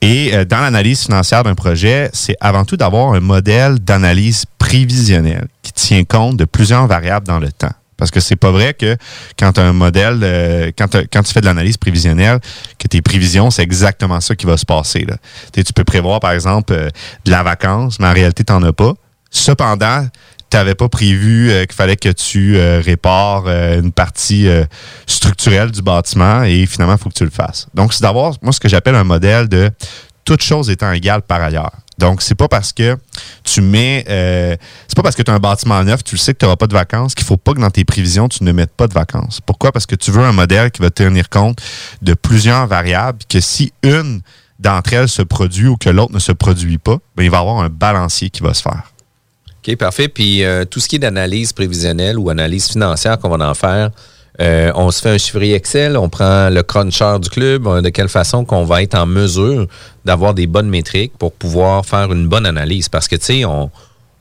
Et 0.00 0.34
euh, 0.34 0.44
dans 0.44 0.60
l'analyse 0.60 1.02
financière 1.04 1.42
d'un 1.44 1.54
projet, 1.54 2.10
c'est 2.12 2.36
avant 2.40 2.64
tout 2.64 2.76
d'avoir 2.76 3.12
un 3.14 3.20
modèle 3.20 3.78
d'analyse 3.78 4.44
prévisionnelle 4.58 5.46
qui 5.62 5.72
tient 5.72 6.04
compte 6.04 6.36
de 6.36 6.44
plusieurs 6.44 6.86
variables 6.86 7.26
dans 7.26 7.38
le 7.38 7.50
temps. 7.52 7.72
Parce 7.96 8.10
que 8.10 8.18
c'est 8.20 8.36
pas 8.36 8.50
vrai 8.50 8.74
que 8.74 8.96
quand 9.38 9.56
un 9.58 9.72
modèle, 9.72 10.18
euh, 10.22 10.72
quand, 10.76 10.88
t'as- 10.88 11.04
quand 11.04 11.22
tu 11.22 11.32
fais 11.32 11.40
de 11.40 11.46
l'analyse 11.46 11.76
prévisionnelle, 11.76 12.40
que 12.78 12.88
tes 12.88 13.00
prévisions, 13.00 13.50
c'est 13.50 13.62
exactement 13.62 14.20
ça 14.20 14.34
qui 14.34 14.46
va 14.46 14.56
se 14.56 14.66
passer. 14.66 15.06
Là. 15.08 15.16
Tu 15.52 15.72
peux 15.72 15.84
prévoir, 15.84 16.18
par 16.18 16.32
exemple, 16.32 16.72
euh, 16.72 16.88
de 17.24 17.30
la 17.30 17.42
vacance, 17.44 18.00
mais 18.00 18.08
en 18.08 18.12
réalité, 18.12 18.42
tu 18.42 18.52
n'en 18.52 18.62
as 18.64 18.72
pas. 18.72 18.94
Cependant, 19.30 20.06
tu 20.54 20.58
n'avais 20.58 20.76
pas 20.76 20.88
prévu 20.88 21.50
euh, 21.50 21.64
qu'il 21.64 21.74
fallait 21.74 21.96
que 21.96 22.10
tu 22.10 22.56
euh, 22.56 22.80
répares 22.80 23.42
euh, 23.48 23.80
une 23.80 23.90
partie 23.90 24.46
euh, 24.46 24.64
structurelle 25.04 25.72
du 25.72 25.82
bâtiment 25.82 26.44
et 26.44 26.64
finalement, 26.66 26.94
il 26.94 26.98
faut 27.00 27.08
que 27.08 27.14
tu 27.14 27.24
le 27.24 27.30
fasses. 27.30 27.66
Donc, 27.74 27.92
c'est 27.92 28.02
d'avoir, 28.02 28.34
moi, 28.40 28.52
ce 28.52 28.60
que 28.60 28.68
j'appelle 28.68 28.94
un 28.94 29.02
modèle 29.02 29.48
de 29.48 29.68
toutes 30.24 30.42
choses 30.44 30.70
étant 30.70 30.92
égales 30.92 31.22
par 31.22 31.42
ailleurs. 31.42 31.72
Donc, 31.98 32.22
c'est 32.22 32.36
pas 32.36 32.46
parce 32.46 32.72
que 32.72 32.96
tu 33.42 33.62
mets. 33.62 34.04
euh, 34.08 34.54
c'est 34.86 34.94
pas 34.94 35.02
parce 35.02 35.16
que 35.16 35.22
tu 35.22 35.30
as 35.32 35.34
un 35.34 35.40
bâtiment 35.40 35.82
neuf, 35.82 36.04
tu 36.04 36.14
le 36.14 36.20
sais 36.20 36.34
que 36.34 36.38
tu 36.38 36.44
n'auras 36.44 36.56
pas 36.56 36.68
de 36.68 36.74
vacances, 36.74 37.16
qu'il 37.16 37.26
faut 37.26 37.36
pas 37.36 37.52
que 37.52 37.60
dans 37.60 37.70
tes 37.70 37.84
prévisions, 37.84 38.28
tu 38.28 38.44
ne 38.44 38.52
mettes 38.52 38.76
pas 38.76 38.86
de 38.86 38.94
vacances. 38.94 39.40
Pourquoi? 39.44 39.72
Parce 39.72 39.86
que 39.86 39.96
tu 39.96 40.12
veux 40.12 40.22
un 40.22 40.30
modèle 40.30 40.70
qui 40.70 40.82
va 40.82 40.90
tenir 40.90 41.30
compte 41.30 41.58
de 42.00 42.14
plusieurs 42.14 42.68
variables, 42.68 43.18
que 43.28 43.40
si 43.40 43.72
une 43.82 44.20
d'entre 44.60 44.92
elles 44.92 45.08
se 45.08 45.22
produit 45.22 45.66
ou 45.66 45.76
que 45.76 45.90
l'autre 45.90 46.12
ne 46.12 46.20
se 46.20 46.30
produit 46.30 46.78
pas, 46.78 46.98
ben, 47.16 47.24
il 47.24 47.30
va 47.30 47.38
y 47.38 47.40
avoir 47.40 47.58
un 47.58 47.68
balancier 47.68 48.30
qui 48.30 48.40
va 48.40 48.54
se 48.54 48.62
faire. 48.62 48.93
OK, 49.66 49.76
parfait. 49.76 50.08
Puis 50.08 50.44
euh, 50.44 50.64
tout 50.64 50.80
ce 50.80 50.88
qui 50.88 50.96
est 50.96 50.98
d'analyse 50.98 51.52
prévisionnelle 51.52 52.18
ou 52.18 52.28
analyse 52.28 52.68
financière 52.68 53.18
qu'on 53.18 53.30
va 53.30 53.48
en 53.48 53.54
faire, 53.54 53.90
euh, 54.40 54.72
on 54.74 54.90
se 54.90 55.00
fait 55.00 55.10
un 55.10 55.18
chiffrier 55.18 55.54
Excel, 55.54 55.96
on 55.96 56.08
prend 56.08 56.50
le 56.50 56.62
cruncher 56.62 57.18
du 57.20 57.30
club, 57.30 57.66
euh, 57.66 57.80
de 57.80 57.88
quelle 57.88 58.08
façon 58.08 58.44
qu'on 58.44 58.64
va 58.64 58.82
être 58.82 58.96
en 58.96 59.06
mesure 59.06 59.66
d'avoir 60.04 60.34
des 60.34 60.46
bonnes 60.46 60.68
métriques 60.68 61.12
pour 61.18 61.32
pouvoir 61.32 61.86
faire 61.86 62.12
une 62.12 62.26
bonne 62.26 62.44
analyse. 62.44 62.88
Parce 62.88 63.08
que, 63.08 63.16
tu 63.16 63.24
sais, 63.24 63.44
on, 63.44 63.70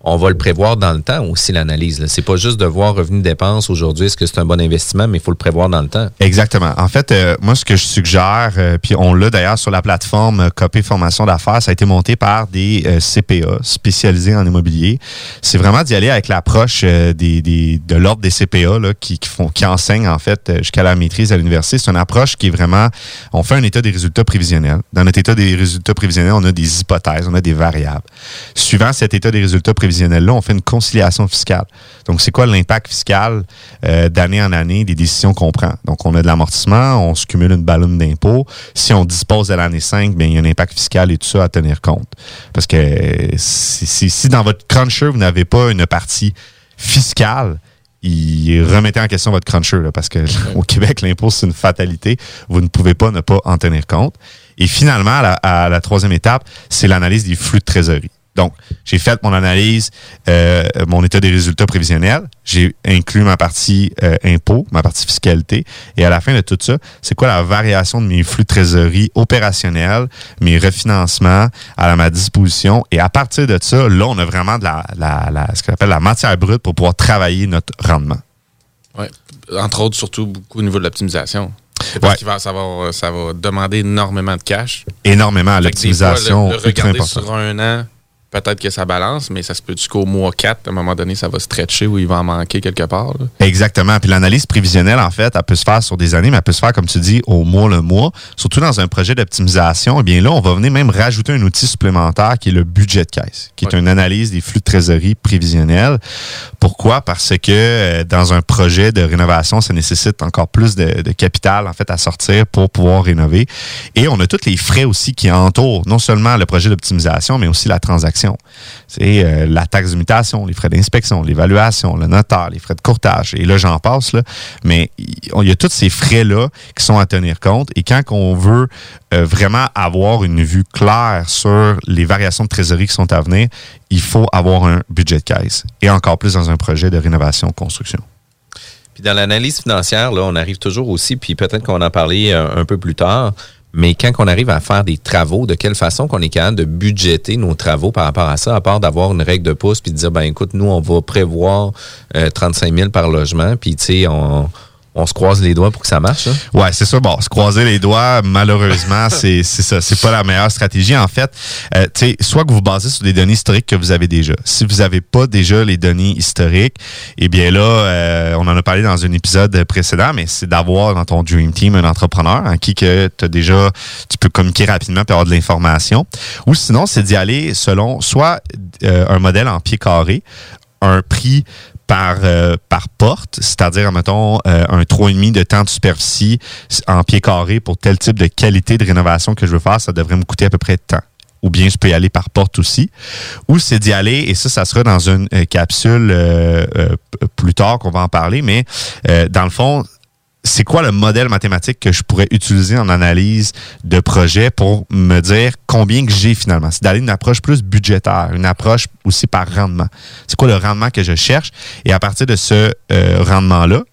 on 0.04 0.18
va 0.18 0.30
le 0.30 0.38
prévoir 0.38 0.76
dans 0.78 0.92
le 0.94 1.02
temps 1.02 1.26
aussi, 1.26 1.52
l'analyse. 1.54 2.04
C'est 2.08 2.22
pas 2.22 2.36
juste 2.36 2.60
de 2.60 2.66
voir 2.66 2.94
revenu-dépenses 2.96 3.70
aujourd'hui, 3.70 4.08
est-ce 4.08 4.18
que 4.18 4.26
c'est 4.26 4.40
un 4.40 4.46
bon 4.46 4.60
investissement, 4.60 5.08
mais 5.08 5.18
il 5.18 5.22
faut 5.22 5.32
le 5.32 5.38
prévoir 5.38 5.70
dans 5.70 5.82
le 5.82 5.88
temps. 5.88 6.10
Exactement. 6.20 6.74
En 6.78 6.90
fait, 6.90 7.12
euh, 7.12 7.36
moi, 7.42 7.56
ce 7.56 7.64
que 7.64 7.76
je 7.76 7.86
suggère, 7.86 8.52
euh, 8.58 8.78
puis 8.82 8.96
on 8.98 9.14
l'a 9.14 9.30
d'ailleurs 9.30 9.58
sur 9.58 9.72
la 9.72 9.82
plateforme 9.82 10.42
euh, 10.42 10.50
Copé 10.50 10.82
Formation 10.82 11.26
d'affaires, 11.26 11.62
ça 11.62 11.72
a 11.72 11.74
été 11.74 11.86
monté 11.86 12.16
par 12.18 12.48
des 12.48 12.84
euh, 12.86 13.00
CPA 13.00 13.60
spécialisés 13.62 14.36
en 14.36 14.46
immobilier. 14.46 15.00
C'est 15.42 15.58
vraiment 15.58 15.84
d'y 15.84 15.96
aller 15.96 16.10
avec 16.10 16.28
l'approche 16.28 16.82
euh, 16.84 17.14
des, 17.14 17.42
de 17.42 17.96
l'ordre 17.96 18.22
des 18.22 18.30
CPA 18.30 18.80
là, 18.80 18.94
qui, 19.00 19.18
qui 19.20 19.30
font, 19.30 19.48
qui 19.48 19.66
enseignent 19.66 20.10
en 20.10 20.20
fait 20.20 20.52
jusqu'à 20.58 20.84
la 20.84 20.96
maîtrise 20.96 21.32
à 21.32 21.38
l'université. 21.38 21.78
C'est 21.78 21.90
une 21.90 21.98
approche 21.98 22.36
qui 22.36 22.48
est 22.48 22.52
vraiment, 22.52 22.90
on 23.32 23.44
fait 23.44 23.56
un 23.56 23.64
état 23.64 23.82
des 23.82 23.92
résultats 23.92 24.26
prévisionnels. 24.26 24.80
Dans 24.92 25.04
notre 25.06 25.20
état 25.20 25.36
des 25.36 25.56
résultats 25.56 25.94
prévisionnels, 25.94 26.34
on 26.34 26.44
a 26.44 26.52
des 26.52 26.82
hypothèses, 26.82 27.28
on 27.30 27.34
a 27.36 27.42
des 27.42 27.54
variables. 27.54 28.04
Suivant 28.54 28.92
cet 28.92 29.14
état 29.14 29.32
des 29.32 29.40
résultats 29.40 29.74
on 30.30 30.42
fait 30.42 30.54
une 30.54 30.62
conciliation 30.62 31.28
fiscale. 31.28 31.66
Donc, 32.06 32.22
c'est 32.22 32.32
quoi 32.32 32.46
l'impact 32.46 32.88
fiscal 32.88 33.44
euh, 33.86 34.10
d'année 34.10 34.42
en 34.42 34.52
année 34.52 34.84
des 34.86 34.96
décisions 34.96 35.34
qu'on 35.34 35.52
prend? 35.52 35.74
Donc, 35.86 36.06
on 36.06 36.16
a 36.16 36.22
de 36.22 36.28
l'amortissement, 36.28 37.10
on 37.10 37.16
se 37.16 37.26
cumule 37.26 37.52
une 37.52 37.64
ballonne 37.64 37.98
d'impôts. 37.98 38.46
Si 38.74 38.94
on 38.94 39.06
dispose 39.06 39.48
de 39.48 39.56
l'année 39.56 39.80
5, 39.80 40.16
bien, 40.16 40.28
il 40.28 40.34
y 40.34 40.38
a 40.38 40.42
un 40.42 40.46
impact 40.46 40.74
fiscal 40.74 41.12
et 41.12 41.18
tout 41.18 41.28
ça 41.28 41.44
à 41.44 41.50
tenir 41.50 41.82
compte. 41.82 42.08
Parce 42.54 42.68
que 42.68 43.30
si, 43.38 44.30
dans 44.30 44.44
votre 44.44 44.66
cruncher, 44.68 45.08
vous 45.08 45.18
n'avez 45.18 45.46
pas 45.46 45.72
une 45.72 45.86
partie 45.86 46.34
fiscale, 46.78 47.60
il 48.02 48.64
remettez 48.64 49.00
en 49.00 49.08
question 49.08 49.32
votre 49.32 49.46
cruncher, 49.46 49.80
parce 49.94 50.10
que 50.10 50.20
au 50.56 50.62
Québec, 50.62 51.02
l'impôt, 51.02 51.30
c'est 51.30 51.46
une 51.46 51.54
fatalité. 51.54 52.18
Vous 52.50 52.62
ne 52.62 52.68
pouvez 52.68 52.94
pas 52.94 53.12
ne 53.12 53.22
pas 53.22 53.40
en 53.46 53.58
tenir 53.58 53.88
compte. 53.88 54.16
Et 54.58 54.68
finalement, 54.68 55.22
la, 55.22 55.40
la 55.44 55.82
troisième 55.82 56.12
étape, 56.12 56.44
c'est 56.70 56.88
l'analyse 56.88 57.26
des 57.26 57.36
flux 57.36 57.60
de 57.60 57.64
trésorerie. 57.64 58.12
Donc, 58.36 58.54
j'ai 58.84 58.98
fait 58.98 59.22
mon 59.22 59.32
analyse, 59.32 59.92
euh, 60.28 60.64
mon 60.88 61.04
état 61.04 61.20
des 61.20 61.30
résultats 61.30 61.68
prévisionnels. 61.68 62.24
J'ai 62.44 62.76
inclus 62.86 63.22
ma 63.22 63.38
partie 63.38 63.94
euh, 64.02 64.16
impôt, 64.24 64.66
ma 64.72 64.82
partie 64.82 65.06
fiscalité. 65.06 65.66
Et 65.98 66.04
à 66.06 66.10
la 66.10 66.20
fin 66.20 66.34
de 66.34 66.42
tout 66.42 66.58
ça, 66.60 66.78
c'est 67.02 67.14
quoi 67.14 67.28
la 67.28 67.44
variation 67.44 68.02
de 68.02 68.08
mes 68.08 68.24
flux 68.24 68.44
de 68.44 68.48
trésorerie 68.48 69.12
opérationnels, 69.14 70.08
mes 70.42 70.58
refinancements 70.58 71.48
à 71.78 71.96
ma 71.96 72.10
disposition? 72.10 72.84
Et 72.92 73.00
à 73.00 73.08
partir 73.10 73.46
de 73.46 73.58
ça, 73.62 73.88
là, 73.88 74.06
on 74.08 74.18
a 74.18 74.26
vraiment 74.26 74.58
de 74.58 74.64
la, 74.64 74.84
la- 74.98 75.30
la- 75.32 75.54
ce 75.54 75.62
qu'on 75.62 75.74
appelle 75.74 75.90
la 75.90 76.00
matière 76.00 76.36
brute 76.38 76.58
pour 76.64 76.74
pouvoir 76.74 76.96
travailler 76.96 77.46
notre 77.46 77.72
rendement. 77.88 78.20
Ouais. 78.98 79.10
Entre 79.60 79.82
autres, 79.82 79.96
surtout 79.98 80.26
beaucoup 80.26 80.60
au 80.60 80.62
niveau 80.64 80.80
de 80.80 80.84
l'optimisation. 80.86 81.52
Parce 82.02 82.16
qu'il 82.18 82.26
va, 82.26 82.40
ça, 82.40 82.52
va, 82.54 82.92
ça 82.92 83.12
va 83.12 83.34
demander 83.34 83.80
énormément 83.80 84.38
de 84.38 84.42
cash. 84.42 84.86
Énormément. 85.04 85.60
L'optimisation, 85.60 86.50
Le, 86.50 86.56
le 86.56 86.62
regarder 86.62 87.02
sur 87.02 87.34
un 87.34 87.60
an, 87.60 87.86
peut-être 88.42 88.60
que 88.60 88.70
ça 88.70 88.86
balance, 88.86 89.30
mais 89.30 89.44
ça 89.44 89.54
se 89.54 89.62
peut 89.62 89.74
jusqu'au 89.78 90.06
mois 90.06 90.32
4, 90.32 90.68
à 90.68 90.70
un 90.72 90.74
moment 90.74 90.96
donné, 90.96 91.16
ça 91.16 91.28
va 91.28 91.40
stretcher 91.40 91.88
ou 91.88 92.00
il 92.00 92.08
va 92.08 92.20
en 92.20 92.24
manquer 92.24 92.62
quelque 92.62 92.84
part. 92.84 93.14
là. 93.20 93.26
Exactement. 93.40 94.00
Puis 94.00 94.10
l'analyse 94.10 94.46
prévisionnelle, 94.46 95.00
en 95.00 95.12
fait, 95.12 95.34
elle 95.36 95.44
peut 95.44 95.56
se 95.56 95.64
faire 95.64 95.84
sur 95.84 95.98
des 95.98 96.16
années, 96.16 96.32
mais 96.32 96.38
elle 96.38 96.44
peut 96.44 96.52
se 96.52 96.60
faire, 96.60 96.74
comme 96.74 96.86
tu 96.86 97.00
dis, 97.00 97.22
au 97.28 97.44
mois 97.44 97.70
le 97.70 97.82
mois. 97.82 98.12
Surtout 98.36 98.60
dans 98.60 98.80
un 98.80 98.88
projet 98.88 99.16
d'optimisation, 99.16 100.00
eh 100.00 100.04
bien 100.04 100.22
là, 100.22 100.32
on 100.32 100.42
va 100.42 100.54
venir 100.56 100.72
même 100.72 100.90
rajouter 100.90 101.34
un 101.34 101.42
outil 101.42 101.68
supplémentaire 101.68 102.36
qui 102.40 102.50
est 102.50 102.54
le 102.54 102.64
budget 102.64 103.06
de 103.06 103.12
caisse, 103.12 103.52
qui 103.56 103.66
est 103.66 103.74
une 103.74 103.88
analyse 103.88 104.32
des 104.32 104.42
flux 104.42 104.60
de 104.60 104.64
trésorerie 104.64 105.16
prévisionnels. 105.16 106.00
Pourquoi? 106.60 107.02
Parce 107.02 107.34
que 107.42 107.52
euh, 107.52 108.04
dans 108.04 108.34
un 108.34 108.42
projet 108.42 108.92
de 108.92 109.02
rénovation, 109.02 109.62
ça 109.62 109.74
nécessite 109.74 110.22
encore 110.22 110.48
plus 110.48 110.76
de, 110.76 111.02
de 111.02 111.12
capital, 111.12 111.68
en 111.68 111.74
fait, 111.74 111.90
à 111.92 111.98
sortir 111.98 112.46
pour 112.48 112.70
pouvoir 112.70 113.04
rénover. 113.04 113.46
Et 113.96 114.08
on 114.08 114.20
a 114.20 114.28
tous 114.28 114.46
les 114.46 114.58
frais 114.58 114.86
aussi 114.86 115.14
qui 115.14 115.30
entourent 115.32 115.84
non 115.86 116.00
seulement 116.00 116.38
le 116.38 116.46
projet 116.46 116.70
d'optimisation, 116.70 117.38
mais 117.38 117.48
aussi 117.48 117.68
la 117.68 117.80
transaction. 117.80 118.23
C'est 118.88 119.24
euh, 119.24 119.46
la 119.46 119.66
taxe 119.66 119.92
de 119.92 119.96
mutation, 119.96 120.46
les 120.46 120.54
frais 120.54 120.70
d'inspection, 120.70 121.22
l'évaluation, 121.24 121.96
le 121.96 122.08
notaire, 122.08 122.50
les 122.52 122.60
frais 122.60 122.76
de 122.76 122.82
courtage. 122.82 123.34
Et 123.36 123.46
là, 123.46 123.58
j'en 123.58 123.80
passe, 123.80 124.14
là. 124.14 124.22
Mais 124.64 124.92
il 124.98 125.48
y 125.48 125.52
a 125.52 125.56
tous 125.56 125.72
ces 125.72 125.90
frais-là 125.90 126.50
qui 126.76 126.84
sont 126.84 127.00
à 127.00 127.06
tenir 127.06 127.40
compte. 127.40 127.70
Et 127.76 127.84
quand 127.84 128.02
on 128.12 128.34
veut 128.36 128.68
euh, 129.14 129.26
vraiment 129.26 129.66
avoir 129.76 130.24
une 130.24 130.44
vue 130.44 130.64
claire 130.64 131.24
sur 131.28 131.78
les 131.88 132.06
variations 132.06 132.44
de 132.44 132.50
trésorerie 132.50 132.88
qui 132.88 132.94
sont 132.94 133.12
à 133.12 133.22
venir, 133.22 133.48
il 133.90 134.02
faut 134.02 134.26
avoir 134.32 134.66
un 134.66 134.82
budget 134.90 135.18
de 135.18 135.24
caisse. 135.24 135.64
Et 135.82 135.90
encore 135.90 136.18
plus 136.18 136.34
dans 136.34 136.50
un 136.50 136.58
projet 136.58 136.90
de 136.90 136.98
rénovation-construction. 136.98 138.00
Puis 138.94 139.04
dans 139.04 139.14
l'analyse 139.14 139.62
financière, 139.62 140.12
là, 140.12 140.22
on 140.24 140.36
arrive 140.36 140.58
toujours 140.58 140.90
aussi, 140.90 141.16
puis 141.16 141.36
peut-être 141.36 141.64
qu'on 141.64 141.82
en 141.82 141.90
parlait 141.90 142.32
euh, 142.34 142.56
un 142.56 142.66
peu 142.66 142.78
plus 142.78 142.96
tard, 142.96 143.34
mais 143.74 143.96
quand 143.96 144.12
on 144.20 144.28
arrive 144.28 144.50
à 144.52 144.60
faire 144.60 144.84
des 144.84 144.98
travaux, 144.98 145.48
de 145.48 145.56
quelle 145.56 145.74
façon 145.74 146.08
qu'on 146.08 146.22
est 146.22 146.30
capable 146.30 146.58
de 146.58 146.66
budgéter 146.66 147.38
nos 147.38 147.56
travaux 147.56 147.92
par 147.92 148.06
rapport 148.06 148.30
à 148.30 148.38
ça, 148.38 148.56
à 148.56 148.62
part 148.62 148.80
d'avoir 148.80 149.12
une 149.12 149.22
règle 149.24 149.44
de 149.44 149.54
pouce, 149.54 149.82
puis 149.82 149.92
de 149.92 149.98
dire, 149.98 150.12
ben 150.12 150.22
écoute, 150.22 150.54
nous, 150.54 150.66
on 150.66 150.80
va 150.80 151.02
prévoir 151.02 151.72
euh, 152.16 152.30
35 152.30 152.76
000 152.76 152.90
par 152.92 153.10
logement, 153.10 153.56
puis 153.58 153.76
tu 153.76 153.86
sais, 153.86 154.08
on, 154.08 154.50
on 154.96 155.06
se 155.06 155.14
croise 155.14 155.42
les 155.42 155.54
doigts 155.54 155.72
pour 155.72 155.82
que 155.82 155.88
ça 155.88 156.00
marche. 156.00 156.28
hein? 156.28 156.36
Ouais, 156.54 156.70
c'est 156.72 156.86
ça. 156.86 157.00
Bon, 157.00 157.20
se 157.20 157.30
croiser 157.30 157.66
les 157.66 157.80
doigts, 157.80 158.22
malheureusement, 158.24 159.08
c'est 159.10 159.44
ça. 159.44 159.82
C'est 159.82 160.00
pas 160.00 160.12
la 160.12 160.24
meilleure 160.24 160.52
stratégie. 160.52 160.96
En 160.96 161.08
fait, 161.08 161.32
euh, 161.76 161.88
soit 162.22 162.46
que 162.46 162.54
vous 162.54 162.62
basez 162.62 162.90
sur 162.90 163.04
des 163.04 163.14
données 163.14 163.34
historiques 163.34 163.66
que 163.66 163.76
vous 163.76 163.92
avez 163.92 164.08
déjà. 164.08 164.34
Si 164.46 164.66
vous 164.66 164.78
n'avez 164.78 165.02
pas 165.02 165.28
déjà 165.28 165.64
les 165.64 165.78
données 165.78 166.12
historiques, 166.12 166.76
eh 167.18 167.28
bien 167.30 167.52
là, 167.52 167.62
euh, 167.62 168.36
on 168.38 168.48
en 168.48 168.56
a 168.56 168.62
parlé 168.64 168.84
dans 168.84 169.04
un 169.04 169.12
épisode 169.12 169.64
précédent, 169.66 170.12
mais 170.14 170.26
c'est 170.28 170.48
d'avoir 170.48 170.94
dans 170.94 171.06
ton 171.06 171.24
Dream 171.24 171.52
Team 171.54 171.76
un 171.76 171.84
entrepreneur 171.84 172.44
en 172.46 172.58
qui 172.58 172.76
que 172.76 173.10
tu 173.18 173.30
déjà, 173.30 173.72
tu 174.10 174.18
peux 174.18 174.30
communiquer 174.30 174.66
rapidement 174.66 175.02
et 175.08 175.12
avoir 175.12 175.26
de 175.26 175.32
l'information. 175.32 176.06
Ou 176.46 176.54
sinon, 176.56 176.86
c'est 176.86 177.04
d'y 177.04 177.16
aller 177.16 177.54
selon 177.54 178.02
soit 178.02 178.42
euh, 178.84 179.06
un 179.10 179.20
modèle 179.20 179.48
en 179.48 179.60
pied 179.60 179.78
carré, 179.78 180.24
un 180.82 181.02
prix 181.02 181.44
par, 181.94 182.18
euh, 182.24 182.58
par 182.70 182.90
porte, 182.90 183.38
c'est-à-dire, 183.40 183.92
mettons, 183.92 184.40
euh, 184.48 184.66
un 184.68 184.82
3,5 184.82 185.32
de 185.32 185.44
temps 185.44 185.64
de 185.64 185.70
superficie 185.70 186.40
en 186.88 187.04
pied 187.04 187.22
carré 187.22 187.60
pour 187.60 187.78
tel 187.78 188.00
type 188.00 188.18
de 188.18 188.26
qualité 188.26 188.80
de 188.80 188.84
rénovation 188.84 189.36
que 189.36 189.46
je 189.46 189.52
veux 189.52 189.60
faire, 189.60 189.80
ça 189.80 189.92
devrait 189.92 190.16
me 190.16 190.24
coûter 190.24 190.46
à 190.46 190.50
peu 190.50 190.58
près 190.58 190.78
de 190.78 190.82
temps. 190.82 191.04
Ou 191.44 191.52
bien 191.52 191.70
je 191.70 191.78
peux 191.78 191.90
y 191.90 191.94
aller 191.94 192.10
par 192.10 192.32
porte 192.32 192.58
aussi. 192.58 192.90
Ou 193.48 193.60
c'est 193.60 193.78
d'y 193.78 193.94
aller, 193.94 194.26
et 194.28 194.34
ça, 194.34 194.50
ça 194.50 194.66
sera 194.66 194.82
dans 194.82 195.08
une 195.08 195.28
euh, 195.36 195.46
capsule 195.46 196.10
euh, 196.10 196.66
plus 197.36 197.54
tard 197.54 197.78
qu'on 197.78 197.92
va 197.92 198.00
en 198.00 198.10
parler, 198.10 198.42
mais 198.42 198.66
dans 199.30 199.44
le 199.44 199.52
fond, 199.52 199.84
c'est 200.44 200.64
quoi 200.64 200.82
le 200.82 200.92
modèle 200.92 201.30
mathématique 201.30 201.80
que 201.80 201.92
je 201.92 202.04
pourrais 202.04 202.28
utiliser 202.32 202.78
en 202.78 202.90
analyse 202.90 203.54
de 203.84 204.00
projet 204.02 204.52
pour 204.52 204.86
me 204.90 205.22
dire 205.22 205.54
combien 205.68 206.06
que 206.06 206.12
j'ai 206.12 206.36
finalement? 206.36 206.70
C'est 206.70 206.84
d'aller 206.84 207.00
une 207.00 207.10
approche 207.10 207.42
plus 207.42 207.64
budgétaire, 207.64 208.32
une 208.34 208.46
approche 208.46 208.88
aussi 209.06 209.26
par 209.26 209.48
rendement. 209.54 209.88
C'est 210.28 210.36
quoi 210.36 210.50
le 210.50 210.58
rendement 210.58 210.90
que 210.90 211.02
je 211.02 211.16
cherche? 211.16 211.52
Et 211.86 211.94
à 211.94 212.00
partir 212.00 212.26
de 212.26 212.36
ce 212.36 212.72
euh, 212.92 213.24
rendement-là, 213.24 213.84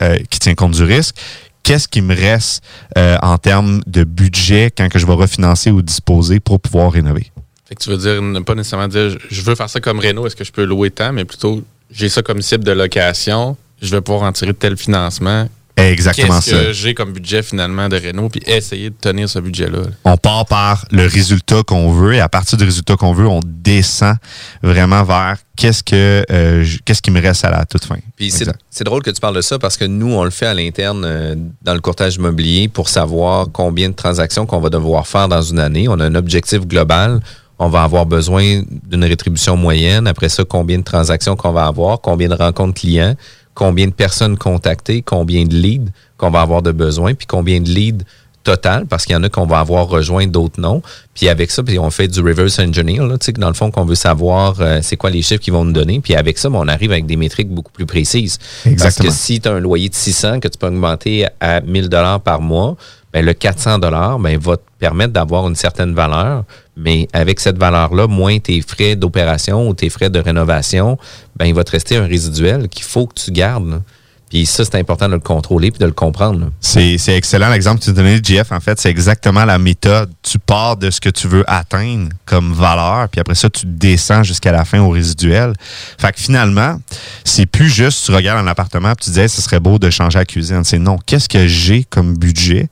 euh, 0.00 0.16
qui 0.30 0.38
tient 0.38 0.54
compte 0.54 0.72
du 0.72 0.82
risque, 0.84 1.16
qu'est-ce 1.62 1.88
qui 1.88 2.00
me 2.00 2.14
reste 2.14 2.62
euh, 2.96 3.18
en 3.20 3.36
termes 3.36 3.80
de 3.86 4.04
budget 4.04 4.70
quand 4.76 4.88
que 4.88 4.98
je 4.98 5.06
vais 5.06 5.12
refinancer 5.12 5.70
ou 5.70 5.82
disposer 5.82 6.40
pour 6.40 6.58
pouvoir 6.60 6.90
rénover? 6.92 7.30
Tu 7.78 7.90
veux 7.90 7.98
dire, 7.98 8.22
ne 8.22 8.40
pas 8.40 8.54
nécessairement 8.54 8.88
dire, 8.88 9.18
je- 9.28 9.42
veux 9.42 9.54
faire 9.54 9.68
ça 9.68 9.78
comme 9.80 9.98
Renault, 10.00 10.26
est-ce 10.26 10.36
que 10.36 10.44
je 10.44 10.52
peux 10.52 10.64
louer 10.64 10.90
tant, 10.90 11.12
mais 11.12 11.26
plutôt, 11.26 11.62
j'ai 11.90 12.08
ça 12.08 12.22
comme 12.22 12.40
cible 12.40 12.64
de 12.64 12.72
location, 12.72 13.58
je 13.82 13.90
vais 13.94 14.00
pouvoir 14.00 14.22
en 14.22 14.32
tirer 14.32 14.54
tel 14.54 14.78
financement. 14.78 15.46
Exactement 15.78 16.40
Qu'est-ce 16.40 16.50
que 16.50 16.72
j'ai 16.72 16.94
comme 16.94 17.12
budget 17.12 17.42
finalement 17.42 17.88
de 17.88 17.96
Renault, 17.96 18.28
puis 18.28 18.42
essayer 18.46 18.90
de 18.90 18.96
tenir 19.00 19.28
ce 19.28 19.38
budget-là? 19.38 19.82
On 20.04 20.16
part 20.16 20.46
par 20.46 20.84
le 20.90 21.06
résultat 21.06 21.62
qu'on 21.62 21.92
veut 21.92 22.14
et 22.14 22.20
à 22.20 22.28
partir 22.28 22.58
du 22.58 22.64
résultat 22.64 22.96
qu'on 22.96 23.12
veut, 23.12 23.26
on 23.26 23.40
descend 23.44 24.16
vraiment 24.62 25.04
vers 25.04 25.36
qu'est-ce 25.56 25.82
que 25.82 26.24
euh, 26.30 26.64
qu'est-ce 26.84 27.02
qui 27.02 27.10
me 27.10 27.20
reste 27.20 27.44
à 27.44 27.50
la 27.50 27.64
toute 27.64 27.84
fin. 27.84 27.98
Puis 28.16 28.32
c'est 28.70 28.84
drôle 28.84 29.02
que 29.02 29.10
tu 29.10 29.20
parles 29.20 29.36
de 29.36 29.40
ça 29.40 29.58
parce 29.58 29.76
que 29.76 29.84
nous, 29.84 30.12
on 30.12 30.24
le 30.24 30.30
fait 30.30 30.46
à 30.46 30.54
l'interne 30.54 31.04
euh, 31.04 31.34
dans 31.62 31.74
le 31.74 31.80
courtage 31.80 32.16
immobilier 32.16 32.68
pour 32.68 32.88
savoir 32.88 33.46
combien 33.52 33.88
de 33.88 33.94
transactions 33.94 34.46
qu'on 34.46 34.60
va 34.60 34.70
devoir 34.70 35.06
faire 35.06 35.28
dans 35.28 35.42
une 35.42 35.58
année. 35.58 35.88
On 35.88 35.98
a 36.00 36.04
un 36.04 36.14
objectif 36.14 36.66
global. 36.66 37.20
On 37.60 37.68
va 37.68 37.82
avoir 37.82 38.06
besoin 38.06 38.62
d'une 38.88 39.04
rétribution 39.04 39.56
moyenne. 39.56 40.06
Après 40.06 40.28
ça, 40.28 40.44
combien 40.44 40.78
de 40.78 40.84
transactions 40.84 41.34
qu'on 41.34 41.50
va 41.50 41.66
avoir, 41.66 42.00
combien 42.00 42.28
de 42.28 42.34
rencontres 42.34 42.80
clients, 42.80 43.16
combien 43.58 43.88
de 43.88 43.92
personnes 43.92 44.38
contactées, 44.38 45.02
combien 45.02 45.44
de 45.44 45.52
leads 45.52 45.90
qu'on 46.16 46.30
va 46.30 46.42
avoir 46.42 46.62
de 46.62 46.70
besoin, 46.70 47.14
puis 47.14 47.26
combien 47.26 47.60
de 47.60 47.68
leads 47.68 48.04
total, 48.44 48.86
parce 48.86 49.04
qu'il 49.04 49.14
y 49.14 49.16
en 49.16 49.24
a 49.24 49.28
qu'on 49.28 49.46
va 49.46 49.58
avoir 49.58 49.88
rejoint, 49.88 50.28
d'autres 50.28 50.60
non. 50.60 50.80
Puis 51.12 51.28
avec 51.28 51.50
ça, 51.50 51.64
puis 51.64 51.76
on 51.76 51.90
fait 51.90 52.06
du 52.06 52.20
reverse 52.20 52.60
engineer, 52.60 53.00
là, 53.00 53.18
tu 53.18 53.26
sais, 53.26 53.32
dans 53.32 53.48
le 53.48 53.54
fond, 53.54 53.72
qu'on 53.72 53.84
veut 53.84 53.96
savoir 53.96 54.54
euh, 54.60 54.78
c'est 54.80 54.96
quoi 54.96 55.10
les 55.10 55.22
chiffres 55.22 55.40
qu'ils 55.40 55.52
vont 55.52 55.64
nous 55.64 55.72
donner. 55.72 55.98
Puis 55.98 56.14
avec 56.14 56.38
ça, 56.38 56.48
ben, 56.48 56.60
on 56.62 56.68
arrive 56.68 56.92
avec 56.92 57.06
des 57.06 57.16
métriques 57.16 57.50
beaucoup 57.50 57.72
plus 57.72 57.84
précises. 57.84 58.38
Exactement. 58.64 58.84
Parce 58.84 58.96
que 58.96 59.10
si 59.10 59.40
tu 59.40 59.48
as 59.48 59.52
un 59.52 59.60
loyer 59.60 59.88
de 59.88 59.94
600 59.94 60.38
que 60.38 60.46
tu 60.46 60.56
peux 60.56 60.68
augmenter 60.68 61.26
à 61.40 61.60
1000 61.60 61.88
dollars 61.88 62.20
par 62.20 62.40
mois, 62.40 62.76
ben, 63.12 63.24
le 63.24 63.32
400 63.32 63.78
dollars 63.78 64.18
ben, 64.18 64.38
va 64.38 64.56
te 64.56 64.62
permettre 64.78 65.12
d'avoir 65.12 65.48
une 65.48 65.54
certaine 65.54 65.94
valeur. 65.94 66.44
Mais 66.76 67.08
avec 67.12 67.40
cette 67.40 67.58
valeur-là, 67.58 68.06
moins 68.06 68.38
tes 68.38 68.60
frais 68.60 68.96
d'opération 68.96 69.68
ou 69.68 69.74
tes 69.74 69.88
frais 69.88 70.10
de 70.10 70.18
rénovation, 70.18 70.98
ben, 71.36 71.46
il 71.46 71.54
va 71.54 71.64
te 71.64 71.72
rester 71.72 71.96
un 71.96 72.06
résiduel 72.06 72.68
qu'il 72.68 72.84
faut 72.84 73.06
que 73.06 73.14
tu 73.14 73.32
gardes. 73.32 73.82
Puis 74.30 74.46
ça, 74.46 74.64
c'est 74.64 74.76
important 74.76 75.08
de 75.08 75.14
le 75.14 75.20
contrôler 75.20 75.70
puis 75.70 75.78
de 75.78 75.86
le 75.86 75.92
comprendre. 75.92 76.50
C'est 76.60 76.98
excellent 77.08 77.48
l'exemple 77.48 77.80
que 77.80 77.84
tu 77.86 77.92
donné, 77.92 78.20
Jeff. 78.22 78.52
En 78.52 78.60
fait, 78.60 78.78
c'est 78.80 78.90
exactement 78.90 79.44
la 79.44 79.58
méthode. 79.58 80.10
Tu 80.22 80.38
pars 80.38 80.76
de 80.76 80.90
ce 80.90 81.00
que 81.00 81.08
tu 81.08 81.28
veux 81.28 81.44
atteindre 81.46 82.08
comme 82.26 82.52
valeur, 82.52 83.08
puis 83.08 83.20
après 83.20 83.34
ça, 83.34 83.48
tu 83.48 83.66
descends 83.66 84.22
jusqu'à 84.22 84.52
la 84.52 84.64
fin 84.64 84.80
au 84.80 84.90
résiduel. 84.90 85.54
Fait 85.98 86.12
que 86.12 86.20
finalement, 86.20 86.78
c'est 87.24 87.46
plus 87.46 87.68
juste 87.68 88.04
tu 88.06 88.12
regardes 88.12 88.44
un 88.44 88.48
appartement 88.48 88.94
puis 88.94 89.06
tu 89.06 89.10
dis, 89.10 89.20
Hey, 89.20 89.28
ce 89.28 89.42
serait 89.42 89.60
beau 89.60 89.78
de 89.78 89.90
changer 89.90 90.18
la 90.18 90.24
cuisine. 90.24 90.64
C'est 90.64 90.78
non. 90.78 90.98
Qu'est-ce 91.06 91.28
que 91.28 91.46
j'ai 91.46 91.84
comme 91.84 92.16
budget 92.16 92.68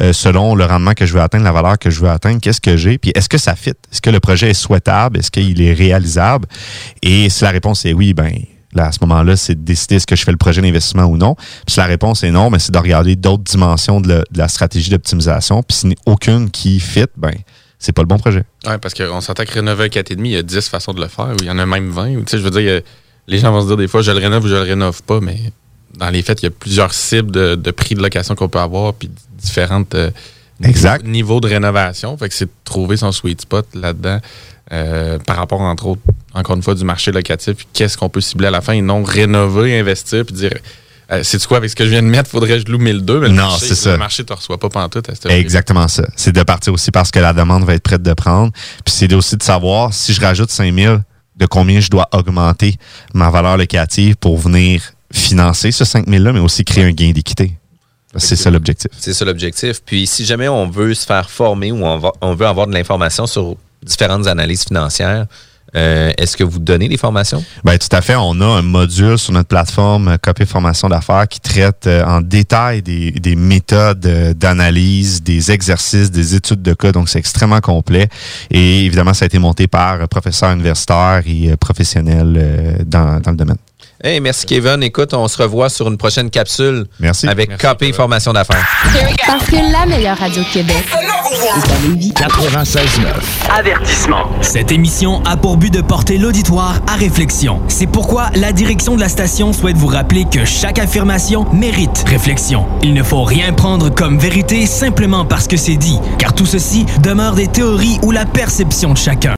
euh, 0.00 0.12
selon 0.12 0.54
le 0.54 0.64
rendement 0.64 0.94
que 0.94 1.06
je 1.06 1.12
veux 1.12 1.20
atteindre, 1.20 1.44
la 1.44 1.52
valeur 1.52 1.78
que 1.78 1.90
je 1.90 2.00
veux 2.00 2.10
atteindre? 2.10 2.40
Qu'est-ce 2.40 2.60
que 2.60 2.76
j'ai? 2.76 2.98
Puis 2.98 3.12
est-ce 3.14 3.28
que 3.28 3.38
ça 3.38 3.54
fit? 3.54 3.70
Est-ce 3.92 4.00
que 4.00 4.10
le 4.10 4.20
projet 4.20 4.50
est 4.50 4.54
souhaitable? 4.54 5.18
Est-ce 5.18 5.30
qu'il 5.30 5.60
est 5.60 5.74
réalisable? 5.74 6.46
Et 7.02 7.28
si 7.28 7.44
la 7.44 7.50
réponse 7.50 7.84
est 7.84 7.92
oui, 7.92 8.14
ben 8.14 8.30
Là, 8.74 8.86
à 8.88 8.92
ce 8.92 8.98
moment-là, 9.02 9.36
c'est 9.36 9.54
de 9.54 9.60
décider 9.64 9.96
est-ce 9.96 10.06
que 10.06 10.16
je 10.16 10.24
fais 10.24 10.32
le 10.32 10.36
projet 10.36 10.60
d'investissement 10.60 11.04
ou 11.04 11.16
non. 11.16 11.34
Puis 11.34 11.74
si 11.74 11.78
la 11.78 11.86
réponse 11.86 12.24
est 12.24 12.30
non, 12.30 12.50
ben, 12.50 12.58
c'est 12.58 12.72
de 12.72 12.78
regarder 12.78 13.14
d'autres 13.16 13.44
dimensions 13.44 14.00
de, 14.00 14.08
la- 14.08 14.18
de 14.30 14.38
la 14.38 14.48
stratégie 14.48 14.90
d'optimisation. 14.90 15.62
Puis 15.62 15.76
s'il 15.78 15.88
n'y 15.90 15.94
a 15.94 16.10
aucune 16.10 16.50
qui 16.50 16.80
fit, 16.80 17.04
ben 17.16 17.32
c'est 17.78 17.92
pas 17.92 18.02
le 18.02 18.08
bon 18.08 18.18
projet. 18.18 18.44
Ouais, 18.66 18.78
parce 18.78 18.94
qu'on 18.94 19.20
s'entend 19.20 19.44
que 19.44 19.52
rénover 19.52 19.84
un 19.84 19.88
4,5, 19.88 20.16
il 20.24 20.26
y 20.32 20.36
a 20.36 20.42
10 20.42 20.68
façons 20.68 20.92
de 20.92 21.00
le 21.00 21.08
faire, 21.08 21.26
ou 21.30 21.36
il 21.42 21.46
y 21.46 21.50
en 21.50 21.58
a 21.58 21.66
même 21.66 21.90
20. 21.90 22.16
ou, 22.16 22.20
Tu 22.22 22.30
sais, 22.30 22.38
je 22.38 22.42
veux 22.42 22.50
dire, 22.50 22.78
a- 22.78 22.80
les 23.28 23.38
gens 23.38 23.52
vont 23.52 23.60
se 23.62 23.66
dire 23.66 23.76
des 23.76 23.88
fois, 23.88 24.02
je 24.02 24.10
le 24.10 24.18
rénove 24.18 24.44
ou 24.44 24.48
je 24.48 24.54
le 24.54 24.62
rénove 24.62 25.02
pas, 25.02 25.20
mais 25.20 25.38
dans 25.96 26.10
les 26.10 26.22
faits, 26.22 26.42
il 26.42 26.46
y 26.46 26.48
a 26.48 26.50
plusieurs 26.50 26.92
cibles 26.92 27.30
de, 27.30 27.54
de 27.54 27.70
prix 27.70 27.94
de 27.94 28.02
location 28.02 28.34
qu'on 28.34 28.48
peut 28.48 28.58
avoir, 28.58 28.92
puis 28.94 29.08
différentes 29.38 29.94
euh, 29.94 30.10
Exact. 30.62 31.02
niveaux, 31.04 31.12
niveaux 31.12 31.40
de 31.40 31.48
rénovation. 31.48 32.16
Fait 32.16 32.28
que 32.28 32.34
c'est 32.34 32.46
de 32.46 32.50
trouver 32.64 32.96
son 32.96 33.12
sweet 33.12 33.40
spot 33.42 33.66
là-dedans. 33.74 34.18
Euh, 34.72 35.18
par 35.18 35.36
rapport, 35.36 35.60
entre 35.60 35.86
autres, 35.86 36.00
encore 36.32 36.56
une 36.56 36.62
fois, 36.62 36.74
du 36.74 36.84
marché 36.84 37.12
locatif, 37.12 37.54
puis 37.56 37.66
qu'est-ce 37.72 37.96
qu'on 37.98 38.08
peut 38.08 38.20
cibler 38.20 38.46
à 38.48 38.50
la 38.50 38.60
fin 38.60 38.72
et 38.72 38.80
non 38.82 39.02
rénover, 39.02 39.78
investir, 39.78 40.24
puis 40.24 40.34
dire, 40.34 40.52
euh, 41.12 41.20
c'est 41.22 41.44
quoi, 41.46 41.58
avec 41.58 41.68
ce 41.70 41.76
que 41.76 41.84
je 41.84 41.90
viens 41.90 42.02
de 42.02 42.06
mettre, 42.08 42.30
faudrait 42.30 42.48
que 42.48 42.58
je 42.66 42.72
loue 42.72 42.78
1002, 42.78 43.20
mais 43.20 43.28
le 43.28 43.34
Non, 43.34 43.42
marché, 43.42 43.66
c'est 43.66 43.74
ça. 43.74 43.92
Le 43.92 43.98
marché 43.98 44.22
ne 44.22 44.26
te 44.28 44.32
reçoit 44.32 44.58
pas 44.58 44.70
pantoute 44.70 45.06
à. 45.26 45.36
Exactement 45.36 45.86
ça. 45.88 46.04
C'est 46.16 46.32
de 46.32 46.42
partir 46.42 46.72
aussi 46.72 46.90
parce 46.90 47.10
que 47.10 47.18
la 47.18 47.32
demande 47.34 47.64
va 47.64 47.74
être 47.74 47.82
prête 47.82 48.02
de 48.02 48.12
prendre. 48.14 48.52
Puis 48.84 48.94
c'est 48.94 49.12
aussi 49.12 49.36
de 49.36 49.42
savoir 49.42 49.92
si 49.92 50.14
je 50.14 50.20
rajoute 50.20 50.50
5000, 50.50 51.00
de 51.36 51.46
combien 51.46 51.80
je 51.80 51.90
dois 51.90 52.08
augmenter 52.12 52.76
ma 53.12 53.28
valeur 53.28 53.56
locative 53.58 54.16
pour 54.16 54.38
venir 54.38 54.82
financer 55.12 55.72
ce 55.72 55.84
5000-là, 55.84 56.32
mais 56.32 56.40
aussi 56.40 56.64
créer 56.64 56.84
un 56.84 56.90
gain 56.92 57.10
d'équité. 57.10 57.52
C'est 58.16 58.36
ça 58.36 58.48
l'objectif. 58.50 58.90
C'est 58.96 59.12
ça 59.12 59.24
l'objectif. 59.24 59.82
Puis 59.84 60.06
si 60.06 60.24
jamais 60.24 60.48
on 60.48 60.68
veut 60.70 60.94
se 60.94 61.04
faire 61.04 61.28
former 61.28 61.72
ou 61.72 61.84
on, 61.84 61.98
va- 61.98 62.12
on 62.20 62.34
veut 62.34 62.46
avoir 62.46 62.66
de 62.68 62.72
l'information 62.72 63.26
sur 63.26 63.56
différentes 63.84 64.26
analyses 64.26 64.64
financières, 64.64 65.26
euh, 65.76 66.12
est-ce 66.18 66.36
que 66.36 66.44
vous 66.44 66.60
donnez 66.60 66.88
des 66.88 66.96
formations? 66.96 67.44
Ben, 67.64 67.76
tout 67.78 67.88
à 67.90 68.00
fait. 68.00 68.14
On 68.14 68.40
a 68.40 68.44
un 68.44 68.62
module 68.62 69.18
sur 69.18 69.32
notre 69.32 69.48
plateforme 69.48 70.08
euh, 70.08 70.16
Copie 70.22 70.46
Formation 70.46 70.88
d'affaires 70.88 71.26
qui 71.26 71.40
traite 71.40 71.86
euh, 71.86 72.04
en 72.04 72.20
détail 72.20 72.82
des, 72.82 73.10
des 73.10 73.34
méthodes 73.34 73.98
d'analyse, 74.38 75.22
des 75.22 75.50
exercices, 75.50 76.10
des 76.10 76.36
études 76.36 76.62
de 76.62 76.74
cas. 76.74 76.92
Donc, 76.92 77.08
c'est 77.08 77.18
extrêmement 77.18 77.60
complet. 77.60 78.08
Et 78.50 78.84
évidemment, 78.84 79.14
ça 79.14 79.24
a 79.24 79.26
été 79.26 79.38
monté 79.38 79.66
par 79.66 80.08
professeurs 80.08 80.52
universitaires 80.52 81.22
et 81.26 81.56
professionnels 81.56 82.84
dans 82.86 83.20
le 83.26 83.36
domaine. 83.36 83.58
Hey, 84.06 84.20
merci 84.20 84.44
Kevin. 84.44 84.82
Écoute, 84.82 85.14
on 85.14 85.26
se 85.28 85.40
revoit 85.40 85.70
sur 85.70 85.88
une 85.88 85.96
prochaine 85.96 86.28
capsule. 86.28 86.84
Merci. 87.00 87.26
Avec 87.26 87.56
KP 87.56 87.90
Formation 87.94 88.34
d'affaires. 88.34 88.62
Parce 89.26 89.46
que 89.46 89.56
la 89.72 89.86
meilleure 89.86 90.18
radio 90.18 90.42
de 90.42 90.48
Québec 90.52 90.76
est 90.92 91.72
à 91.72 91.88
Lévis. 91.88 92.12
96.9. 92.12 92.80
Avertissement. 93.50 94.28
Cette 94.42 94.72
émission 94.72 95.22
a 95.24 95.38
pour 95.38 95.56
but 95.56 95.72
de 95.72 95.80
porter 95.80 96.18
l'auditoire 96.18 96.82
à 96.86 96.96
réflexion. 96.96 97.62
C'est 97.68 97.86
pourquoi 97.86 98.28
la 98.34 98.52
direction 98.52 98.94
de 98.94 99.00
la 99.00 99.08
station 99.08 99.54
souhaite 99.54 99.78
vous 99.78 99.86
rappeler 99.86 100.26
que 100.30 100.44
chaque 100.44 100.78
affirmation 100.78 101.50
mérite 101.54 102.04
réflexion. 102.06 102.66
Il 102.82 102.92
ne 102.92 103.02
faut 103.02 103.24
rien 103.24 103.54
prendre 103.54 103.88
comme 103.88 104.18
vérité 104.18 104.66
simplement 104.66 105.24
parce 105.24 105.48
que 105.48 105.56
c'est 105.56 105.76
dit, 105.76 105.98
car 106.18 106.34
tout 106.34 106.44
ceci 106.44 106.84
demeure 107.02 107.36
des 107.36 107.48
théories 107.48 107.98
ou 108.02 108.10
la 108.10 108.26
perception 108.26 108.92
de 108.92 108.98
chacun. 108.98 109.32